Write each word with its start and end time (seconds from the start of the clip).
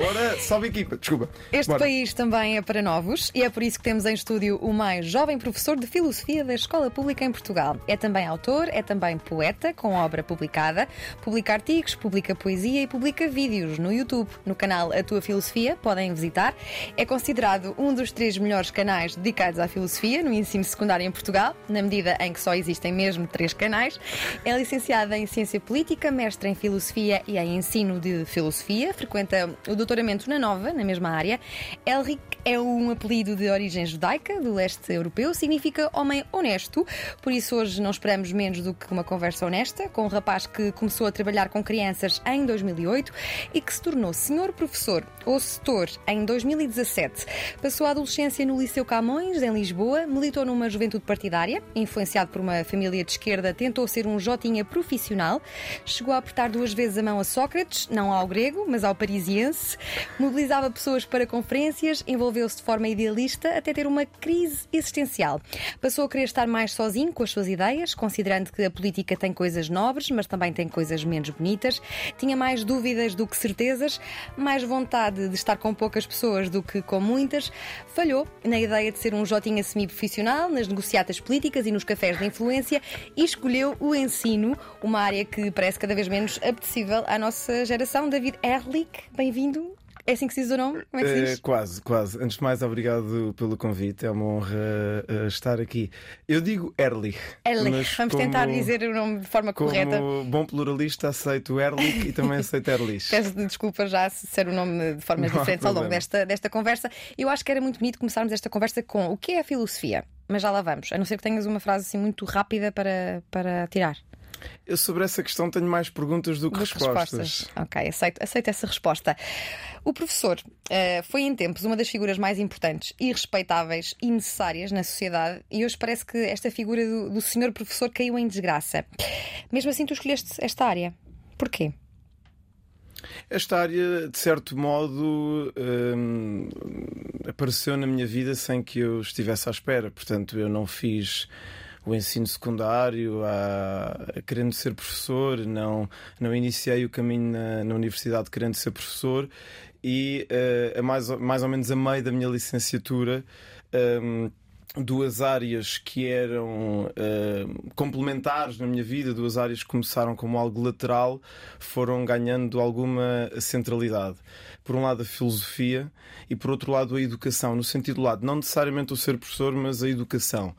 Bora, 0.00 0.38
salve 0.38 0.68
equipa, 0.68 0.96
desculpa. 0.96 1.28
Este 1.52 1.68
Bora. 1.68 1.80
país 1.80 2.14
também 2.14 2.56
é 2.56 2.62
para 2.62 2.80
novos 2.80 3.30
e 3.34 3.42
é 3.42 3.50
por 3.50 3.62
isso 3.62 3.76
que 3.76 3.84
temos 3.84 4.06
em 4.06 4.14
estúdio 4.14 4.56
o 4.56 4.72
mais 4.72 5.04
jovem 5.04 5.36
professor 5.36 5.78
de 5.78 5.86
filosofia 5.86 6.42
da 6.42 6.54
Escola 6.54 6.90
Pública 6.90 7.22
em 7.22 7.30
Portugal. 7.30 7.76
É 7.86 7.98
também 7.98 8.26
autor, 8.26 8.70
é 8.70 8.82
também 8.82 9.18
poeta, 9.18 9.74
com 9.74 9.92
obra 9.92 10.22
publicada, 10.22 10.88
publica 11.20 11.52
artigos, 11.52 11.94
publica 11.94 12.34
poesia 12.34 12.80
e 12.80 12.86
publica 12.86 13.28
vídeos 13.28 13.78
no 13.78 13.92
YouTube, 13.92 14.30
no 14.46 14.54
canal 14.54 14.90
A 14.90 15.02
Tua 15.02 15.20
Filosofia, 15.20 15.76
podem 15.82 16.14
visitar. 16.14 16.54
É 16.96 17.04
considerado 17.04 17.74
um 17.76 17.92
dos 17.92 18.10
três 18.10 18.38
melhores 18.38 18.70
canais 18.70 19.14
dedicados 19.14 19.60
à 19.60 19.68
filosofia 19.68 20.22
no 20.22 20.32
ensino 20.32 20.64
secundário 20.64 21.04
em 21.04 21.10
Portugal, 21.10 21.54
na 21.68 21.82
medida 21.82 22.16
em 22.20 22.32
que 22.32 22.40
só 22.40 22.54
existem 22.54 22.90
mesmo 22.90 23.26
três 23.26 23.52
canais. 23.52 24.00
É 24.46 24.56
licenciada 24.56 25.14
em 25.18 25.26
Ciência 25.26 25.60
Política, 25.60 26.10
mestre 26.10 26.48
em 26.48 26.54
Filosofia 26.54 27.20
e 27.28 27.36
em 27.36 27.56
Ensino 27.56 28.00
de 28.00 28.24
Filosofia, 28.24 28.94
frequenta 28.94 29.54
o 29.68 29.76
doutoramento 29.90 30.30
na 30.30 30.38
Nova, 30.38 30.72
na 30.72 30.84
mesma 30.84 31.10
área. 31.10 31.40
Elric 31.84 32.20
é 32.44 32.58
um 32.58 32.90
apelido 32.90 33.34
de 33.34 33.50
origem 33.50 33.84
judaica, 33.84 34.40
do 34.40 34.54
leste 34.54 34.92
europeu, 34.92 35.34
significa 35.34 35.90
homem 35.92 36.24
honesto, 36.30 36.86
por 37.20 37.32
isso 37.32 37.56
hoje 37.56 37.82
não 37.82 37.90
esperamos 37.90 38.32
menos 38.32 38.60
do 38.60 38.72
que 38.72 38.90
uma 38.92 39.02
conversa 39.02 39.44
honesta 39.44 39.88
com 39.88 40.04
um 40.04 40.08
rapaz 40.08 40.46
que 40.46 40.70
começou 40.72 41.08
a 41.08 41.12
trabalhar 41.12 41.48
com 41.48 41.62
crianças 41.62 42.22
em 42.24 42.46
2008 42.46 43.12
e 43.52 43.60
que 43.60 43.74
se 43.74 43.82
tornou 43.82 44.12
senhor 44.12 44.52
professor 44.52 45.04
ou 45.26 45.40
setor 45.40 45.90
em 46.06 46.24
2017. 46.24 47.26
Passou 47.60 47.86
a 47.86 47.90
adolescência 47.90 48.46
no 48.46 48.60
Liceu 48.60 48.84
Camões, 48.84 49.42
em 49.42 49.52
Lisboa, 49.52 50.06
militou 50.06 50.46
numa 50.46 50.70
juventude 50.70 51.04
partidária, 51.04 51.62
influenciado 51.74 52.30
por 52.30 52.40
uma 52.40 52.62
família 52.62 53.04
de 53.04 53.10
esquerda, 53.10 53.52
tentou 53.52 53.86
ser 53.88 54.06
um 54.06 54.18
jotinha 54.20 54.64
profissional, 54.64 55.42
chegou 55.84 56.14
a 56.14 56.18
apertar 56.18 56.48
duas 56.48 56.72
vezes 56.72 56.96
a 56.96 57.02
mão 57.02 57.18
a 57.18 57.24
Sócrates, 57.24 57.88
não 57.88 58.12
ao 58.12 58.26
grego, 58.26 58.64
mas 58.68 58.84
ao 58.84 58.94
parisiense, 58.94 59.76
mobilizava 60.18 60.70
pessoas 60.70 61.04
para 61.04 61.26
conferências, 61.26 62.02
envolveu-se 62.06 62.56
de 62.56 62.62
forma 62.62 62.88
idealista 62.88 63.56
até 63.56 63.72
ter 63.72 63.86
uma 63.86 64.04
crise 64.06 64.66
existencial. 64.72 65.40
Passou 65.80 66.04
a 66.04 66.08
querer 66.08 66.24
estar 66.24 66.46
mais 66.46 66.72
sozinho 66.72 67.12
com 67.12 67.22
as 67.22 67.30
suas 67.30 67.48
ideias, 67.48 67.94
considerando 67.94 68.52
que 68.52 68.64
a 68.64 68.70
política 68.70 69.16
tem 69.16 69.32
coisas 69.32 69.68
nobres, 69.68 70.10
mas 70.10 70.26
também 70.26 70.52
tem 70.52 70.68
coisas 70.68 71.04
menos 71.04 71.30
bonitas. 71.30 71.80
Tinha 72.18 72.36
mais 72.36 72.64
dúvidas 72.64 73.14
do 73.14 73.26
que 73.26 73.36
certezas, 73.36 74.00
mais 74.36 74.62
vontade 74.62 75.28
de 75.28 75.34
estar 75.34 75.56
com 75.56 75.74
poucas 75.74 76.06
pessoas 76.06 76.48
do 76.48 76.62
que 76.62 76.82
com 76.82 77.00
muitas. 77.00 77.52
Falhou 77.88 78.26
na 78.44 78.58
ideia 78.58 78.90
de 78.90 78.98
ser 78.98 79.14
um 79.14 79.24
jotinha 79.24 79.62
semi-profissional, 79.62 80.48
nas 80.50 80.68
negociatas 80.68 81.20
políticas 81.20 81.66
e 81.66 81.72
nos 81.72 81.84
cafés 81.84 82.18
de 82.18 82.26
influência 82.26 82.80
e 83.16 83.24
escolheu 83.24 83.76
o 83.80 83.94
ensino, 83.94 84.56
uma 84.82 85.00
área 85.00 85.24
que 85.24 85.50
parece 85.50 85.78
cada 85.78 85.94
vez 85.94 86.08
menos 86.08 86.38
apetecível 86.38 87.04
à 87.06 87.18
nossa 87.18 87.64
geração. 87.64 88.08
David 88.08 88.38
Erlich, 88.42 88.90
bem-vindo. 89.12 89.69
É 90.06 90.12
assim 90.12 90.26
que 90.26 90.34
se 90.34 90.42
diz 90.42 90.50
o 90.50 90.56
nome? 90.56 90.82
Como 90.90 91.00
é 91.02 91.06
que 91.06 91.12
se 91.14 91.18
Eh, 91.20 91.24
diz? 91.26 91.40
quase, 91.40 91.80
quase. 91.82 92.18
Antes 92.22 92.36
de 92.38 92.42
mais, 92.42 92.62
obrigado 92.62 93.34
pelo 93.36 93.56
convite. 93.56 94.06
É 94.06 94.10
uma 94.10 94.24
honra 94.24 94.56
eh, 95.08 95.26
estar 95.26 95.60
aqui. 95.60 95.90
Eu 96.26 96.40
digo 96.40 96.74
Erlich. 96.78 97.18
Erlich. 97.44 97.96
Vamos 97.96 98.14
como- 98.14 98.24
tentar 98.24 98.46
dizer 98.46 98.82
o 98.82 98.94
nome 98.94 99.20
de 99.20 99.26
forma 99.26 99.52
Como 99.52 99.70
correta. 99.70 100.00
bom 100.26 100.44
pluralista, 100.46 101.08
aceito 101.08 101.60
Erlich 101.60 102.08
e 102.08 102.12
também 102.12 102.38
aceito 102.40 102.68
Erlich. 102.68 103.10
Peço 103.10 103.32
desculpa 103.32 103.86
já 103.86 104.08
se 104.10 104.26
ser 104.26 104.48
o 104.48 104.52
nome 104.52 104.94
de 104.94 105.00
formas 105.02 105.30
Não 105.32 105.38
diferentes 105.40 105.66
ao 105.66 105.72
longo 105.72 105.88
desta, 105.88 106.24
desta 106.26 106.48
conversa. 106.50 106.90
Eu 107.18 107.28
acho 107.28 107.44
que 107.44 107.50
era 107.50 107.60
muito 107.60 107.78
bonito 107.78 107.98
começarmos 107.98 108.32
esta 108.32 108.48
conversa 108.48 108.82
com 108.82 109.06
o 109.12 109.16
que 109.16 109.32
é 109.32 109.40
a 109.40 109.44
filosofia. 109.44 110.04
Mas 110.28 110.42
já 110.42 110.50
lá 110.52 110.62
vamos, 110.62 110.92
a 110.92 110.96
não 110.98 111.04
ser 111.04 111.16
que 111.16 111.24
tenhas 111.24 111.44
uma 111.44 111.58
frase 111.58 111.86
assim 111.88 111.98
muito 111.98 112.24
rápida 112.24 112.70
para, 112.70 113.20
para 113.32 113.66
tirar. 113.66 113.96
Eu 114.66 114.76
sobre 114.76 115.04
essa 115.04 115.22
questão 115.22 115.50
tenho 115.50 115.66
mais 115.66 115.90
perguntas 115.90 116.38
do 116.38 116.50
que 116.50 116.58
Duas 116.58 116.72
respostas. 116.72 117.48
Ok, 117.56 117.88
aceito, 117.88 118.22
aceito 118.22 118.48
essa 118.48 118.66
resposta. 118.66 119.16
O 119.84 119.92
professor 119.92 120.38
eh, 120.68 121.02
foi 121.02 121.22
em 121.22 121.34
tempos 121.34 121.64
uma 121.64 121.76
das 121.76 121.88
figuras 121.88 122.18
mais 122.18 122.38
importantes 122.38 122.92
e 123.00 123.10
respeitáveis 123.12 123.94
e 124.02 124.10
necessárias 124.10 124.70
na 124.70 124.82
sociedade 124.82 125.42
e 125.50 125.64
hoje 125.64 125.76
parece 125.76 126.04
que 126.04 126.18
esta 126.18 126.50
figura 126.50 126.84
do, 126.84 127.10
do 127.10 127.20
senhor 127.20 127.52
professor 127.52 127.90
caiu 127.90 128.18
em 128.18 128.28
desgraça. 128.28 128.84
Mesmo 129.50 129.70
assim, 129.70 129.86
tu 129.86 129.92
escolheste 129.92 130.34
esta 130.38 130.64
área. 130.64 130.94
Porquê? 131.36 131.72
Esta 133.28 133.58
área, 133.58 134.08
de 134.08 134.18
certo 134.18 134.56
modo, 134.56 135.52
hum, 135.56 136.48
apareceu 137.28 137.76
na 137.76 137.86
minha 137.86 138.06
vida 138.06 138.34
sem 138.34 138.62
que 138.62 138.78
eu 138.78 139.00
estivesse 139.00 139.48
à 139.48 139.52
espera. 139.52 139.90
Portanto, 139.90 140.38
eu 140.38 140.48
não 140.48 140.66
fiz 140.66 141.28
o 141.84 141.94
ensino 141.94 142.26
secundário 142.26 143.24
a, 143.24 144.06
a 144.16 144.22
querendo 144.22 144.52
ser 144.52 144.74
professor, 144.74 145.38
não, 145.46 145.88
não 146.18 146.34
iniciei 146.34 146.84
o 146.84 146.90
caminho 146.90 147.32
na, 147.32 147.64
na 147.64 147.74
universidade 147.74 148.30
querendo 148.30 148.54
ser 148.54 148.70
professor 148.70 149.28
e 149.82 150.28
a 150.76 150.82
mais, 150.82 151.08
mais 151.08 151.42
ou 151.42 151.48
menos 151.48 151.70
a 151.70 151.76
meio 151.76 152.02
da 152.02 152.12
minha 152.12 152.28
licenciatura. 152.28 153.24
hum, 154.02 154.30
duas 154.76 155.20
áreas 155.20 155.78
que 155.78 156.06
eram 156.06 156.90
eh, 156.94 157.44
complementares 157.74 158.58
na 158.58 158.66
minha 158.66 158.84
vida, 158.84 159.12
duas 159.12 159.36
áreas 159.36 159.62
que 159.62 159.68
começaram 159.68 160.14
como 160.14 160.38
algo 160.38 160.62
lateral, 160.62 161.20
foram 161.58 162.04
ganhando 162.04 162.60
alguma 162.60 163.30
centralidade. 163.40 164.18
Por 164.62 164.76
um 164.76 164.82
lado, 164.82 165.02
a 165.02 165.04
filosofia 165.04 165.90
e 166.28 166.36
por 166.36 166.50
outro 166.50 166.70
lado, 166.70 166.94
a 166.94 167.02
educação. 167.02 167.56
No 167.56 167.64
sentido 167.64 168.00
lado, 168.00 168.24
não 168.24 168.36
necessariamente 168.36 168.92
o 168.92 168.96
ser 168.96 169.18
professor, 169.18 169.52
mas 169.52 169.82
a 169.82 169.88
educação. 169.88 170.54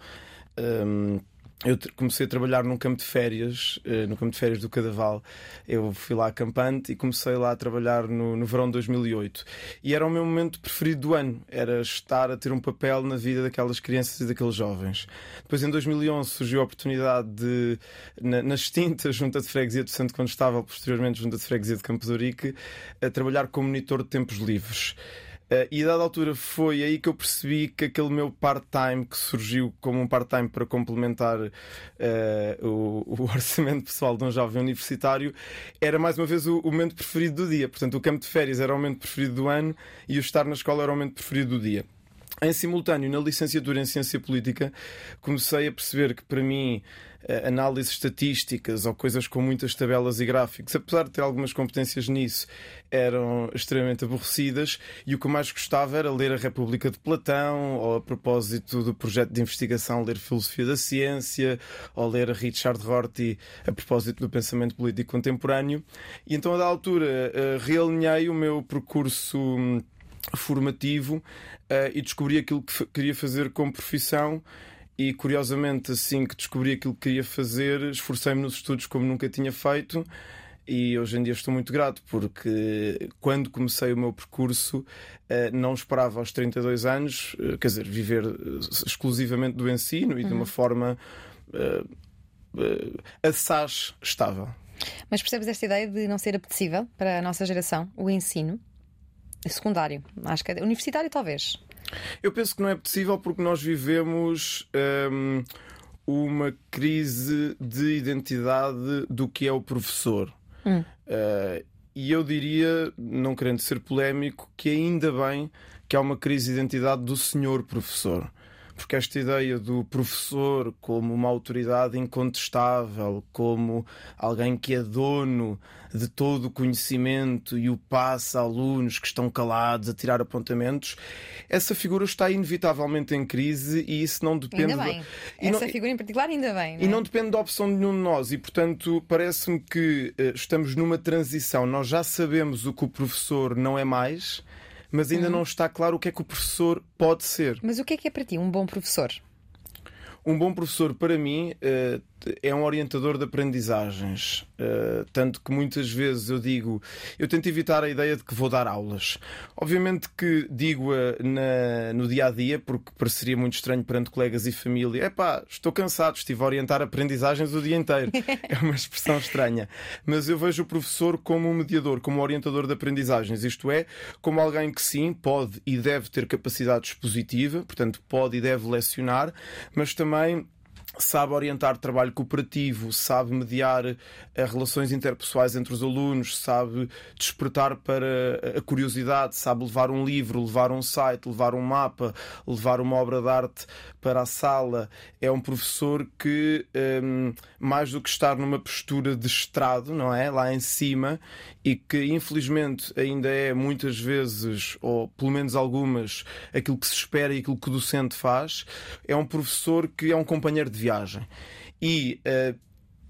Hum, 0.58 1.20
eu 1.64 1.78
comecei 1.96 2.26
a 2.26 2.30
trabalhar 2.30 2.64
num 2.64 2.76
campo 2.76 2.98
de 2.98 3.04
férias, 3.04 3.80
eh, 3.86 4.08
no 4.08 4.18
campo 4.18 4.32
de 4.32 4.40
férias 4.40 4.60
do 4.62 4.68
Cadaval. 4.68 5.24
Eu 5.68 5.94
fui 5.94 6.16
lá 6.16 6.26
acampante 6.26 6.92
e 6.92 6.96
comecei 6.96 7.36
lá 7.36 7.52
a 7.52 7.56
trabalhar 7.56 8.08
no, 8.08 8.36
no 8.36 8.48
verão 8.48 8.66
de 8.66 8.72
2008. 8.72 9.46
E 9.84 9.94
era 9.94 10.04
o 10.04 10.10
meu 10.10 10.26
momento 10.26 10.60
preferido 10.60 11.02
do 11.02 11.14
ano, 11.14 11.40
era 11.48 11.80
estar 11.80 12.32
a 12.32 12.38
ter 12.38 12.52
um 12.52 12.60
papel 12.60 13.04
na 13.04 13.16
vida 13.16 13.44
daquelas 13.44 13.80
crianças 13.80 14.20
e 14.22 14.26
daqueles 14.26 14.56
jovens. 14.56 15.08
Depois, 15.44 15.62
em 15.62 15.70
2011, 15.70 16.32
surgiu 16.32 16.62
a 16.62 16.64
oportunidade 16.64 17.28
de, 17.28 17.78
na, 18.20 18.42
na 18.42 18.56
extinta 18.56 19.12
Junta 19.14 19.40
de 19.40 19.48
Freguesia 19.48 19.84
de 19.84 19.92
Santo 19.92 20.16
Condestável, 20.16 20.64
posteriormente 20.64 21.22
Junta 21.22 21.38
de 21.38 21.44
Freguesia 21.44 21.78
de 21.78 21.84
Campo 21.84 22.04
de 22.04 22.12
Ourique, 22.12 22.56
a 23.00 23.10
trabalhar 23.12 23.48
como 23.50 23.68
monitor 23.68 24.02
de 24.02 24.10
tempos 24.10 24.38
livres. 24.38 24.96
Uh, 25.52 25.68
e 25.70 25.84
dada 25.84 26.02
altura 26.02 26.34
foi 26.34 26.82
aí 26.82 26.98
que 26.98 27.10
eu 27.10 27.14
percebi 27.14 27.68
que 27.68 27.84
aquele 27.84 28.10
meu 28.10 28.32
part-time 28.32 29.06
que 29.06 29.18
surgiu 29.18 29.74
como 29.82 30.00
um 30.00 30.08
part-time 30.08 30.48
para 30.48 30.66
complementar 30.66 31.42
uh, 31.42 31.52
o, 32.66 33.04
o 33.06 33.24
orçamento 33.30 33.84
pessoal 33.84 34.16
de 34.16 34.24
um 34.24 34.32
jovem 34.32 34.62
universitário 34.62 35.34
era 35.82 36.00
mais 36.00 36.18
uma 36.18 36.26
vez 36.26 36.48
o, 36.48 36.60
o 36.60 36.72
momento 36.72 36.96
preferido 36.96 37.44
do 37.44 37.50
dia. 37.50 37.68
Portanto, 37.68 37.98
o 37.98 38.00
campo 38.00 38.20
de 38.20 38.28
férias 38.28 38.62
era 38.62 38.74
o 38.74 38.78
momento 38.78 39.00
preferido 39.00 39.36
do 39.36 39.50
ano 39.50 39.76
e 40.08 40.18
o 40.18 40.22
estar 40.22 40.46
na 40.46 40.54
escola 40.54 40.84
era 40.84 40.92
o 40.94 40.96
momento 40.96 41.16
preferido 41.16 41.58
do 41.58 41.62
dia. 41.62 41.84
Em 42.42 42.54
simultâneo, 42.54 43.12
na 43.12 43.20
licenciatura 43.20 43.82
em 43.82 43.86
Ciência 43.86 44.20
Política, 44.20 44.72
comecei 45.20 45.68
a 45.68 45.72
perceber 45.72 46.16
que, 46.16 46.24
para 46.24 46.42
mim, 46.42 46.82
eh, 46.82 47.11
análises 47.46 47.94
estatísticas 47.94 48.86
ou 48.86 48.94
coisas 48.94 49.28
com 49.28 49.42
muitas 49.42 49.76
tabelas 49.76 50.20
e 50.20 50.26
gráficos, 50.26 50.76
apesar 50.76 51.04
de 51.04 51.12
ter 51.12 51.22
algumas 51.22 51.54
competências 51.54 52.08
nisso, 52.08 52.48
eram 52.90 53.50
extremamente 53.54 54.04
aborrecidas 54.04 54.80
e 55.06 55.16
o 55.16 55.20
que 55.20 55.28
eu 55.28 55.32
mais 55.32 55.52
gostava 55.52 55.98
era 55.98 56.12
ler 56.12 56.32
a 56.32 56.38
República 56.38 56.90
de 56.90 57.00
Platão, 57.00 57.76
ou 57.78 57.96
a 57.96 58.02
propósito 58.02 58.84
do 58.84 58.94
projeto 58.94 59.32
de 59.32 59.42
investigação, 59.42 60.04
ler 60.04 60.18
Filosofia 60.18 60.66
da 60.66 60.78
Ciência, 60.78 61.60
ou 61.96 62.10
ler 62.10 62.30
Richard 62.30 62.84
Rorty 62.84 63.38
a 63.66 63.72
propósito 63.72 64.20
do 64.20 64.30
pensamento 64.30 64.76
político 64.76 65.12
contemporâneo. 65.12 65.84
E 66.28 66.36
então, 66.36 66.54
a 66.54 66.58
da 66.58 66.66
altura, 66.66 67.32
eh, 67.34 67.58
realinhei 67.60 68.30
o 68.30 68.34
meu 68.34 68.62
percurso. 68.62 69.38
hum, 69.38 69.82
formativo 70.36 71.22
eh, 71.70 71.92
e 71.96 72.02
descobri 72.02 72.38
aquilo 72.38 72.62
que 72.62 72.86
queria 72.88 73.16
fazer 73.16 73.50
como 73.52 73.74
profissão 73.74 74.42
e 75.08 75.14
curiosamente 75.14 75.92
assim 75.92 76.26
que 76.26 76.36
descobri 76.36 76.74
aquilo 76.74 76.94
que 76.94 77.02
queria 77.02 77.24
fazer 77.24 77.82
esforcei-me 77.90 78.42
nos 78.42 78.56
estudos 78.56 78.86
como 78.86 79.04
nunca 79.06 79.28
tinha 79.28 79.52
feito 79.52 80.06
e 80.68 80.98
hoje 80.98 81.18
em 81.18 81.24
dia 81.24 81.34
estou 81.34 81.52
muito 81.52 81.74
grato 81.74 82.04
porque 82.08 83.10
quando 83.20 83.50
comecei 83.50 83.92
o 83.94 83.98
meu 83.98 84.14
percurso 84.14 84.86
eh, 85.28 85.50
não 85.50 85.74
esperava 85.74 86.20
aos 86.20 86.32
32 86.32 86.86
anos 86.86 87.36
eh, 87.40 87.58
quer 87.58 87.68
dizer, 87.68 87.88
viver 87.88 88.26
eh, 88.26 88.60
exclusivamente 88.86 89.58
do 89.58 89.68
ensino 89.70 90.20
e 90.20 90.24
de 90.24 90.34
uma 90.34 90.46
forma 90.46 90.96
eh, 91.54 91.84
eh, 92.58 93.28
assaz 93.28 93.96
estável 94.02 94.50
Mas 95.10 95.22
percebes 95.22 95.48
esta 95.48 95.66
ideia 95.66 95.88
de 95.88 96.08
não 96.08 96.20
ser 96.20 96.36
apetecível 96.36 96.88
para 96.96 97.20
a 97.20 97.22
nossa 97.22 97.44
geração, 97.46 97.90
o 97.98 98.08
ensino? 98.08 98.60
Secundário, 99.48 100.04
acho 100.26 100.44
que 100.44 100.52
é 100.52 100.62
universitário 100.62 101.10
talvez. 101.10 101.58
Eu 102.22 102.32
penso 102.32 102.56
que 102.56 102.62
não 102.62 102.70
é 102.70 102.76
possível 102.76 103.18
porque 103.18 103.42
nós 103.42 103.62
vivemos 103.62 104.70
hum, 105.12 105.44
uma 106.06 106.56
crise 106.70 107.56
de 107.60 107.98
identidade 107.98 109.06
do 109.10 109.28
que 109.28 109.48
é 109.48 109.52
o 109.52 109.62
professor. 109.62 110.32
Hum. 110.66 110.80
Uh, 110.80 111.66
e 111.94 112.12
eu 112.12 112.24
diria, 112.24 112.92
não 112.98 113.36
querendo 113.36 113.60
ser 113.60 113.80
polémico, 113.80 114.50
que 114.56 114.70
ainda 114.70 115.12
bem 115.12 115.52
que 115.88 115.96
há 115.96 116.00
uma 116.00 116.16
crise 116.16 116.48
de 116.48 116.60
identidade 116.60 117.04
do 117.04 117.18
senhor 117.18 117.64
professor 117.64 118.32
porque 118.82 118.96
esta 118.96 119.20
ideia 119.20 119.60
do 119.60 119.84
professor 119.84 120.74
como 120.82 121.14
uma 121.14 121.30
autoridade 121.30 122.00
incontestável, 122.00 123.24
como 123.32 123.86
alguém 124.18 124.58
que 124.58 124.74
é 124.74 124.82
dono 124.82 125.60
de 125.94 126.08
todo 126.08 126.46
o 126.46 126.50
conhecimento 126.50 127.60
e 127.60 127.70
o 127.70 127.78
passa 127.78 128.40
a 128.40 128.42
alunos 128.42 128.98
que 128.98 129.06
estão 129.06 129.30
calados 129.30 129.88
a 129.88 129.94
tirar 129.94 130.20
apontamentos, 130.20 130.96
essa 131.48 131.76
figura 131.76 132.06
está 132.06 132.32
inevitavelmente 132.32 133.14
em 133.14 133.24
crise 133.24 133.86
e 133.88 134.02
isso 134.02 134.26
não 134.26 134.36
depende. 134.36 134.72
Ainda 134.72 134.84
bem. 134.84 135.04
Essa 135.38 135.66
não... 135.66 135.70
figura 135.70 135.92
em 135.92 135.98
particular, 135.98 136.30
ainda 136.30 136.52
bem. 136.52 136.78
É? 136.78 136.84
E 136.84 136.88
não 136.88 137.04
depende 137.04 137.30
da 137.30 137.40
opção 137.40 137.68
de 137.68 137.76
nenhum 137.76 137.92
de 137.92 138.00
nós. 138.00 138.32
E, 138.32 138.38
portanto, 138.38 139.04
parece-me 139.08 139.60
que 139.60 140.12
uh, 140.18 140.34
estamos 140.34 140.76
numa 140.76 140.98
transição. 140.98 141.68
Nós 141.68 141.88
já 141.88 142.04
sabemos 142.04 142.66
o 142.66 142.74
que 142.74 142.86
o 142.86 142.88
professor 142.88 143.56
não 143.56 143.78
é 143.78 143.84
mais 143.84 144.44
mas 144.92 145.12
ainda 145.12 145.28
uhum. 145.28 145.32
não 145.32 145.44
está 145.44 145.70
claro 145.70 145.96
o 145.96 146.00
que 146.00 146.10
é 146.10 146.12
que 146.12 146.22
o 146.22 146.26
professor 146.26 146.84
pode 146.98 147.24
ser. 147.24 147.60
Mas 147.64 147.80
o 147.80 147.86
que 147.86 147.94
é 147.94 147.98
que 147.98 148.08
é 148.08 148.12
para 148.12 148.26
ti 148.26 148.38
um 148.38 148.52
bom 148.52 148.66
professor? 148.66 149.12
Um 150.26 150.38
bom 150.38 150.54
professor, 150.54 150.94
para 150.94 151.18
mim, 151.18 151.54
eh, 151.62 152.00
é 152.42 152.54
um 152.54 152.64
orientador 152.64 153.18
de 153.18 153.26
aprendizagens. 153.26 154.46
Uh, 154.60 155.06
tanto 155.12 155.42
que 155.42 155.52
muitas 155.52 155.90
vezes 155.92 156.30
eu 156.30 156.40
digo, 156.40 156.82
eu 157.18 157.28
tento 157.28 157.48
evitar 157.48 157.84
a 157.84 157.90
ideia 157.90 158.16
de 158.16 158.24
que 158.24 158.34
vou 158.34 158.50
dar 158.50 158.68
aulas. 158.68 159.18
Obviamente 159.56 160.08
que 160.16 160.48
digo-a 160.50 161.18
no 161.94 162.08
dia 162.08 162.28
a 162.28 162.32
dia, 162.32 162.60
porque 162.60 162.92
pareceria 162.98 163.36
muito 163.36 163.54
estranho 163.54 163.84
perante 163.84 164.10
colegas 164.10 164.46
e 164.46 164.52
família. 164.52 165.06
Epá, 165.06 165.44
estou 165.50 165.72
cansado, 165.72 166.16
estive 166.16 166.42
a 166.44 166.46
orientar 166.46 166.82
aprendizagens 166.82 167.54
o 167.54 167.62
dia 167.62 167.76
inteiro. 167.76 168.12
é 168.48 168.58
uma 168.62 168.76
expressão 168.76 169.18
estranha. 169.18 169.68
Mas 170.06 170.30
eu 170.30 170.38
vejo 170.38 170.64
o 170.64 170.66
professor 170.66 171.18
como 171.18 171.50
um 171.50 171.54
mediador, 171.54 172.00
como 172.02 172.18
um 172.18 172.22
orientador 172.22 172.68
de 172.68 172.74
aprendizagens. 172.74 173.44
Isto 173.44 173.72
é, 173.72 173.86
como 174.22 174.40
alguém 174.40 174.72
que 174.72 174.82
sim, 174.82 175.14
pode 175.14 175.62
e 175.66 175.78
deve 175.78 176.10
ter 176.10 176.26
capacidade 176.28 176.88
expositiva, 176.88 177.64
portanto, 177.64 178.02
pode 178.08 178.38
e 178.38 178.42
deve 178.42 178.68
lecionar, 178.68 179.34
mas 179.76 179.94
também 179.94 180.48
sabe 180.98 181.34
orientar 181.34 181.78
trabalho 181.78 182.12
cooperativo, 182.12 182.92
sabe 182.92 183.34
mediar 183.34 183.86
eh, 183.86 183.98
relações 184.36 184.92
interpessoais 184.92 185.56
entre 185.56 185.74
os 185.74 185.82
alunos, 185.82 186.38
sabe 186.38 186.90
despertar 187.16 187.78
para 187.78 188.58
a 188.58 188.62
curiosidade, 188.62 189.36
sabe 189.36 189.64
levar 189.64 189.90
um 189.90 190.04
livro, 190.04 190.44
levar 190.44 190.72
um 190.72 190.82
site, 190.82 191.28
levar 191.28 191.56
um 191.56 191.62
mapa, 191.62 192.14
levar 192.46 192.82
uma 192.82 192.96
obra 192.98 193.22
de 193.22 193.30
arte 193.30 193.66
para 194.02 194.22
a 194.22 194.26
sala. 194.26 194.90
É 195.22 195.32
um 195.32 195.40
professor 195.40 196.06
que, 196.20 196.66
um, 197.04 197.34
mais 197.60 197.92
do 197.92 198.02
que 198.02 198.10
estar 198.10 198.36
numa 198.36 198.60
postura 198.60 199.16
de 199.16 199.28
estrado, 199.28 199.94
não 199.94 200.14
é? 200.14 200.30
Lá 200.30 200.54
em 200.54 200.60
cima, 200.60 201.20
e 201.64 201.76
que 201.76 202.06
infelizmente 202.06 202.92
ainda 203.00 203.30
é 203.30 203.54
muitas 203.54 204.00
vezes, 204.00 204.78
ou 204.82 205.08
pelo 205.10 205.32
menos 205.32 205.56
algumas, 205.56 206.24
aquilo 206.54 206.78
que 206.78 206.88
se 206.88 206.96
espera 206.96 207.34
e 207.34 207.40
aquilo 207.40 207.58
que 207.58 207.70
o 207.70 207.74
docente 207.74 208.16
faz, 208.16 208.66
é 209.08 209.16
um 209.16 209.26
professor 209.26 209.88
que 209.88 210.12
é 210.12 210.16
um 210.16 210.24
companheiro 210.24 210.70
de 210.70 210.80
viagem. 210.80 211.28
E 211.82 212.20
uh, 212.26 212.58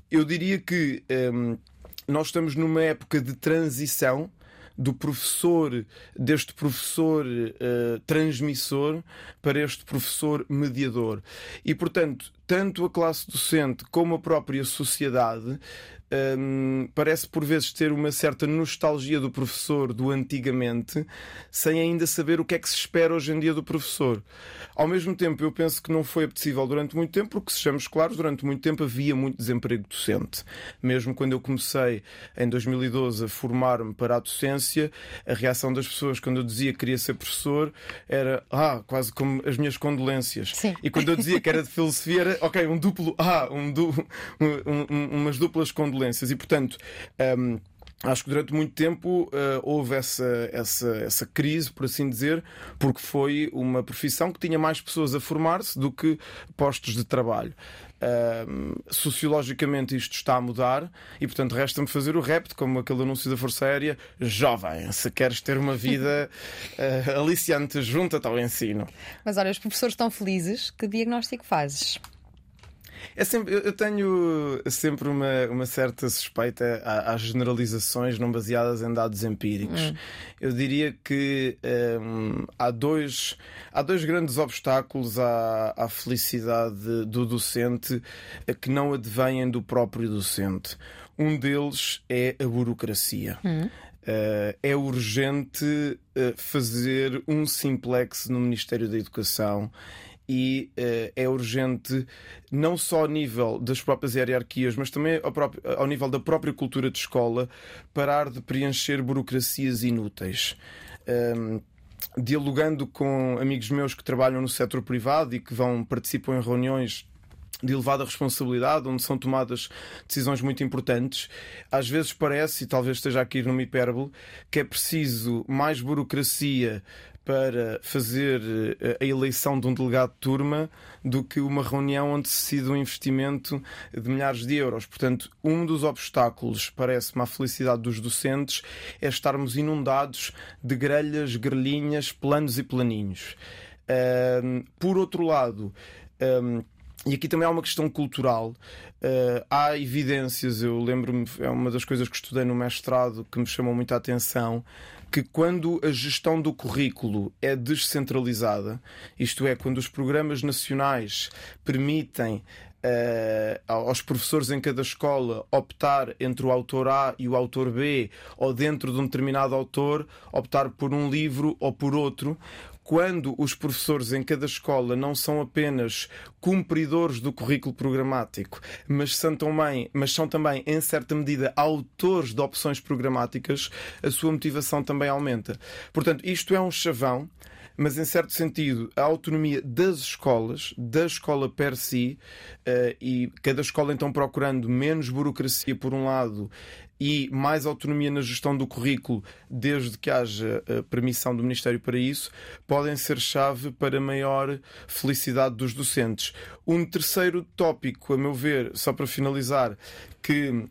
eu 0.10 0.26
diria 0.26 0.60
que 0.60 1.04
um, 1.34 1.58
nós 2.08 2.28
estamos 2.28 2.56
numa 2.56 2.82
época 2.82 3.22
de 3.22 3.34
transição 3.36 4.30
do 4.78 4.94
professor, 4.94 5.86
deste 6.18 6.54
professor 6.54 7.26
uh, 7.26 8.00
transmissor 8.06 9.04
para 9.42 9.62
este 9.62 9.86
professor 9.86 10.46
mediador. 10.50 11.22
E, 11.64 11.76
portanto, 11.76 12.32
tanto 12.48 12.84
a 12.84 12.90
classe 12.90 13.30
docente 13.30 13.86
como 13.92 14.16
a 14.16 14.20
própria 14.20 14.64
sociedade 14.64 15.60
um, 16.12 16.90
parece 16.94 17.28
por 17.28 17.46
vezes 17.46 17.72
ter 17.72 17.92
uma 17.92 18.12
certa 18.12 18.46
nostalgia 18.46 19.20
do 19.20 19.32
professor 19.32 19.94
do 19.94 20.12
antigamente, 20.12 21.06
sem 21.50 21.80
ainda 21.80 22.06
saber 22.06 22.40
o 22.40 22.46
que 22.46 22.56
é 22.56 22.60
que 22.60 22.68
se 22.68 22.76
espera 22.76 23.14
hoje 23.14 23.32
em 23.32 23.40
dia 23.40 23.54
do 23.54 23.64
professor. 23.64 24.22
Ao 24.76 24.88
mesmo 24.88 25.16
tempo, 25.16 25.44
eu 25.44 25.52
penso 25.52 25.82
que 25.82 25.92
não 25.92 26.04
foi 26.04 26.28
possível 26.28 26.68
durante 26.68 26.96
muito 26.96 27.12
tempo, 27.12 27.30
porque, 27.30 27.52
sejamos 27.52 27.88
claros, 27.88 28.18
durante 28.18 28.46
muito 28.46 28.62
tempo 28.62 28.84
havia 28.84 29.16
muito 29.16 29.38
desemprego 29.38 29.86
docente. 29.88 30.44
Mesmo 30.82 31.14
quando 31.14 31.34
eu 31.34 31.40
comecei 31.40 32.04
em 32.38 32.50
2012 32.50 33.26
a 33.26 33.28
formar-me 33.28 33.94
para 33.94 34.18
a 34.18 34.20
docência, 34.20 34.92
a 35.26 35.34
reação 35.34 35.72
das 35.72 35.88
pessoas 35.88 36.20
quando 36.20 36.38
eu 36.38 36.44
dizia 36.44 36.74
que 36.74 36.80
queria 36.80 36.98
ser 36.98 37.14
professor 37.14 37.72
era 38.10 38.44
ah, 38.50 38.82
quase 38.86 39.14
como 39.14 39.42
as 39.46 39.58
minhas 39.58 39.78
condolências. 39.78 40.52
Sim. 40.56 40.74
E 40.84 40.90
quando 40.90 41.10
eu 41.10 41.16
dizia 41.16 41.40
que 41.40 41.48
era 41.48 41.64
de 41.64 41.70
filosofia, 41.70 42.22
era 42.22 42.38
ok, 42.42 42.66
um 42.68 42.78
duplo 42.78 43.16
ah, 43.18 43.48
um, 43.52 43.72
du, 43.72 43.90
um, 44.40 44.96
um, 44.96 45.22
umas 45.22 45.38
duplas 45.38 45.72
condolências 45.72 46.01
e, 46.04 46.36
portanto. 46.36 46.78
Um, 47.38 47.60
Acho 48.04 48.24
que 48.24 48.32
durante 48.32 48.52
muito 48.52 48.74
tempo 48.74 49.30
uh, 49.32 49.62
houve 49.62 49.96
essa, 49.96 50.50
essa, 50.52 50.90
essa 50.98 51.26
crise, 51.26 51.72
por 51.72 51.86
assim 51.86 52.10
dizer, 52.10 52.44
porque 52.80 53.00
foi 53.00 53.48
uma 53.54 53.84
profissão 53.84 54.32
que 54.32 54.40
tinha 54.40 54.58
mais 54.58 54.82
pessoas 54.82 55.14
a 55.14 55.20
formar-se 55.20 55.78
do 55.78 55.92
que 55.92 56.18
postos 56.58 56.96
de 56.96 57.04
trabalho. 57.04 57.54
Uh, 58.02 58.82
sociologicamente 58.90 59.96
isto 59.96 60.14
está 60.14 60.36
a 60.36 60.42
mudar 60.42 60.92
e, 61.20 61.28
portanto, 61.28 61.54
resta-me 61.54 61.88
fazer 61.88 62.18
o 62.18 62.22
repto, 62.22 62.56
como 62.56 62.80
aquele 62.80 63.04
anúncio 63.04 63.30
da 63.30 63.38
Força 63.38 63.66
Aérea: 63.66 63.96
jovem, 64.20 64.92
se 64.92 65.12
queres 65.12 65.40
ter 65.40 65.56
uma 65.56 65.76
vida 65.76 66.28
uh, 66.80 67.12
aliciante, 67.22 67.84
junta-te 67.84 68.26
ao 68.26 68.40
ensino. 68.40 68.88
Mas 69.24 69.38
olha, 69.38 69.52
os 69.52 69.60
professores 69.60 69.94
estão 69.94 70.10
felizes, 70.10 70.72
que 70.72 70.88
diagnóstico 70.88 71.46
fazes? 71.46 72.00
É 73.16 73.24
sempre, 73.24 73.54
eu 73.54 73.74
tenho 73.74 74.62
sempre 74.70 75.08
uma, 75.10 75.48
uma 75.50 75.66
certa 75.66 76.10
suspeita 76.10 76.82
às 76.84 77.22
generalizações 77.22 78.18
não 78.18 78.32
baseadas 78.32 78.82
em 78.82 78.94
dados 78.94 79.24
empíricos. 79.24 79.82
Hum. 79.82 79.96
Eu 80.40 80.52
diria 80.52 80.96
que 81.04 81.58
um, 82.02 82.46
há, 82.58 82.72
dois, 82.72 83.38
há 83.72 83.82
dois 83.82 84.04
grandes 84.06 84.38
obstáculos 84.38 85.20
à, 85.20 85.74
à 85.78 85.90
felicidade 85.90 87.06
do 87.06 87.26
docente 87.26 88.02
que 88.60 88.70
não 88.70 88.94
advêm 88.94 89.50
do 89.50 89.62
próprio 89.62 90.10
docente. 90.10 90.78
Um 91.18 91.38
deles 91.38 92.02
é 92.10 92.36
a 92.40 92.48
burocracia. 92.48 93.38
Hum. 93.44 93.70
Uh, 94.02 94.58
é 94.64 94.76
urgente 94.76 95.64
uh, 95.64 96.34
fazer 96.36 97.22
um 97.28 97.46
simplex 97.46 98.28
no 98.28 98.40
Ministério 98.40 98.90
da 98.90 98.98
Educação 98.98 99.72
e 100.34 100.72
uh, 100.78 101.12
é 101.14 101.28
urgente 101.28 102.08
não 102.50 102.78
só 102.78 103.02
ao 103.02 103.08
nível 103.08 103.60
das 103.60 103.82
próprias 103.82 104.16
hierarquias, 104.16 104.78
mas 104.78 104.90
também 104.90 105.20
ao, 105.22 105.32
próprio, 105.34 105.62
ao, 105.78 105.86
nível 105.86 106.08
da 106.08 106.22
própria 106.22 106.54
cultura 106.54 106.90
de 106.90 106.98
escola, 106.98 107.50
parar 107.94 108.30
de 108.30 108.42
preencher 108.42 109.02
burocracias 109.02 109.84
inúteis. 109.84 110.56
Um, 111.06 111.60
dialogando 112.18 112.88
com 112.88 113.38
amigos 113.42 113.70
meus 113.70 113.94
que 113.94 114.06
trabalham 114.06 114.42
no 114.42 114.48
setor 114.48 114.82
privado 114.82 115.36
e 115.36 115.40
que 115.42 115.54
vão 115.54 115.84
participam 115.84 116.38
em 116.38 116.42
reuniões 116.42 117.06
de 117.62 117.74
elevada 117.74 118.06
responsabilidade, 118.06 118.88
onde 118.88 119.04
são 119.04 119.18
tomadas 119.18 119.68
decisões 120.08 120.42
muito 120.42 120.64
importantes. 120.64 121.30
Às 121.70 121.90
vezes 121.90 122.14
parece, 122.14 122.64
e 122.64 122.68
talvez 122.68 122.98
esteja 122.98 123.20
aqui 123.20 123.44
numa 123.44 123.62
hipérbole, 123.62 124.12
que 124.50 124.62
é 124.62 124.64
preciso 124.64 125.46
mais 125.48 125.82
burocracia 125.82 126.82
para 127.24 127.80
fazer 127.84 128.42
eh, 128.80 128.98
a 129.00 129.06
eleição 129.06 129.60
de 129.60 129.68
um 129.68 129.74
delegado 129.74 130.12
de 130.12 130.18
turma 130.18 130.70
do 131.04 131.24
que 131.24 131.40
uma 131.40 131.64
reunião 131.64 132.12
onde 132.14 132.28
se 132.28 132.56
decide 132.56 132.72
um 132.72 132.76
investimento 132.76 133.62
de 133.94 134.10
milhares 134.10 134.46
de 134.46 134.56
euros. 134.56 134.86
Portanto, 134.86 135.30
um 135.44 135.66
dos 135.66 135.84
obstáculos, 135.84 136.70
parece-me, 136.70 137.22
à 137.22 137.26
felicidade 137.26 137.82
dos 137.82 138.00
docentes 138.00 138.62
é 139.00 139.08
estarmos 139.08 139.56
inundados 139.56 140.32
de 140.64 140.76
grelhas, 140.76 141.36
grelhinhas, 141.36 142.12
planos 142.12 142.58
e 142.58 142.64
planinhos. 142.64 143.36
por 144.80 144.98
outro 144.98 145.26
lado, 145.26 145.74
e 147.06 147.16
aqui 147.16 147.28
também 147.28 147.48
há 147.48 147.50
uma 147.50 147.62
questão 147.62 147.90
cultural. 147.90 148.54
Uh, 149.02 149.44
há 149.50 149.76
evidências, 149.78 150.62
eu 150.62 150.80
lembro-me, 150.80 151.26
é 151.40 151.50
uma 151.50 151.72
das 151.72 151.84
coisas 151.84 152.08
que 152.08 152.16
estudei 152.16 152.46
no 152.46 152.54
mestrado 152.54 153.26
que 153.32 153.40
me 153.40 153.48
chamou 153.48 153.74
muita 153.74 153.96
atenção, 153.96 154.64
que 155.12 155.22
quando 155.22 155.82
a 155.84 155.92
gestão 155.92 156.42
do 156.42 156.54
currículo 156.54 157.34
é 157.42 157.54
descentralizada, 157.54 158.82
isto 159.20 159.46
é, 159.46 159.56
quando 159.56 159.78
os 159.78 159.88
programas 159.88 160.42
nacionais 160.42 161.30
permitem 161.66 162.42
Uh, 162.84 163.62
aos 163.68 164.02
professores 164.02 164.50
em 164.50 164.60
cada 164.60 164.82
escola 164.82 165.46
optar 165.52 166.16
entre 166.20 166.44
o 166.44 166.52
autor 166.52 166.88
A 166.88 167.14
e 167.20 167.30
o 167.30 167.36
autor 167.36 167.70
B, 167.70 168.10
ou 168.36 168.56
dentro 168.56 168.92
de 168.92 169.00
um 169.00 169.06
determinado 169.06 169.54
autor, 169.54 170.08
optar 170.32 170.68
por 170.72 170.92
um 170.92 171.08
livro 171.08 171.56
ou 171.60 171.72
por 171.72 171.94
outro, 171.94 172.36
quando 172.84 173.36
os 173.38 173.54
professores 173.54 174.12
em 174.12 174.24
cada 174.24 174.46
escola 174.46 174.96
não 174.96 175.14
são 175.14 175.40
apenas 175.42 176.10
cumpridores 176.40 177.20
do 177.20 177.32
currículo 177.32 177.74
programático, 177.74 178.60
mas 178.88 179.16
são 179.16 179.36
também, 179.36 179.90
mas 179.94 180.12
são 180.12 180.28
também 180.28 180.64
em 180.66 180.82
certa 180.82 181.16
medida, 181.16 181.54
autores 181.56 182.34
de 182.34 182.42
opções 182.42 182.80
programáticas, 182.80 183.70
a 184.02 184.10
sua 184.10 184.32
motivação 184.32 184.84
também 184.84 185.10
aumenta. 185.10 185.58
Portanto, 185.94 186.26
isto 186.26 186.56
é 186.56 186.62
um 186.62 186.72
chavão 186.72 187.30
mas 187.78 187.98
em 187.98 188.06
certo 188.06 188.34
sentido 188.34 188.92
a 188.96 189.02
autonomia 189.02 189.62
das 189.64 190.00
escolas, 190.00 190.74
da 190.78 191.06
escola 191.06 191.50
per 191.50 191.76
si, 191.76 192.20
uh, 192.60 192.96
e 193.02 193.32
cada 193.42 193.62
escola 193.62 193.94
então 193.94 194.12
procurando 194.12 194.70
menos 194.70 195.10
burocracia 195.10 195.76
por 195.76 195.94
um 195.94 196.06
lado 196.06 196.52
e 197.04 197.28
mais 197.32 197.66
autonomia 197.66 198.12
na 198.12 198.22
gestão 198.22 198.56
do 198.56 198.68
currículo, 198.68 199.24
desde 199.50 199.98
que 199.98 200.12
haja 200.12 200.64
a 200.70 200.84
permissão 200.84 201.36
do 201.36 201.42
Ministério 201.42 201.80
para 201.80 201.98
isso, 201.98 202.30
podem 202.68 202.96
ser 202.96 203.20
chave 203.20 203.72
para 203.72 204.00
maior 204.00 204.60
felicidade 204.86 205.56
dos 205.56 205.74
docentes. 205.74 206.32
Um 206.66 206.86
terceiro 206.86 207.44
tópico, 207.56 208.14
a 208.14 208.18
meu 208.20 208.36
ver, 208.36 208.70
só 208.76 208.94
para 208.94 209.08
finalizar, 209.08 209.76
que 210.22 210.70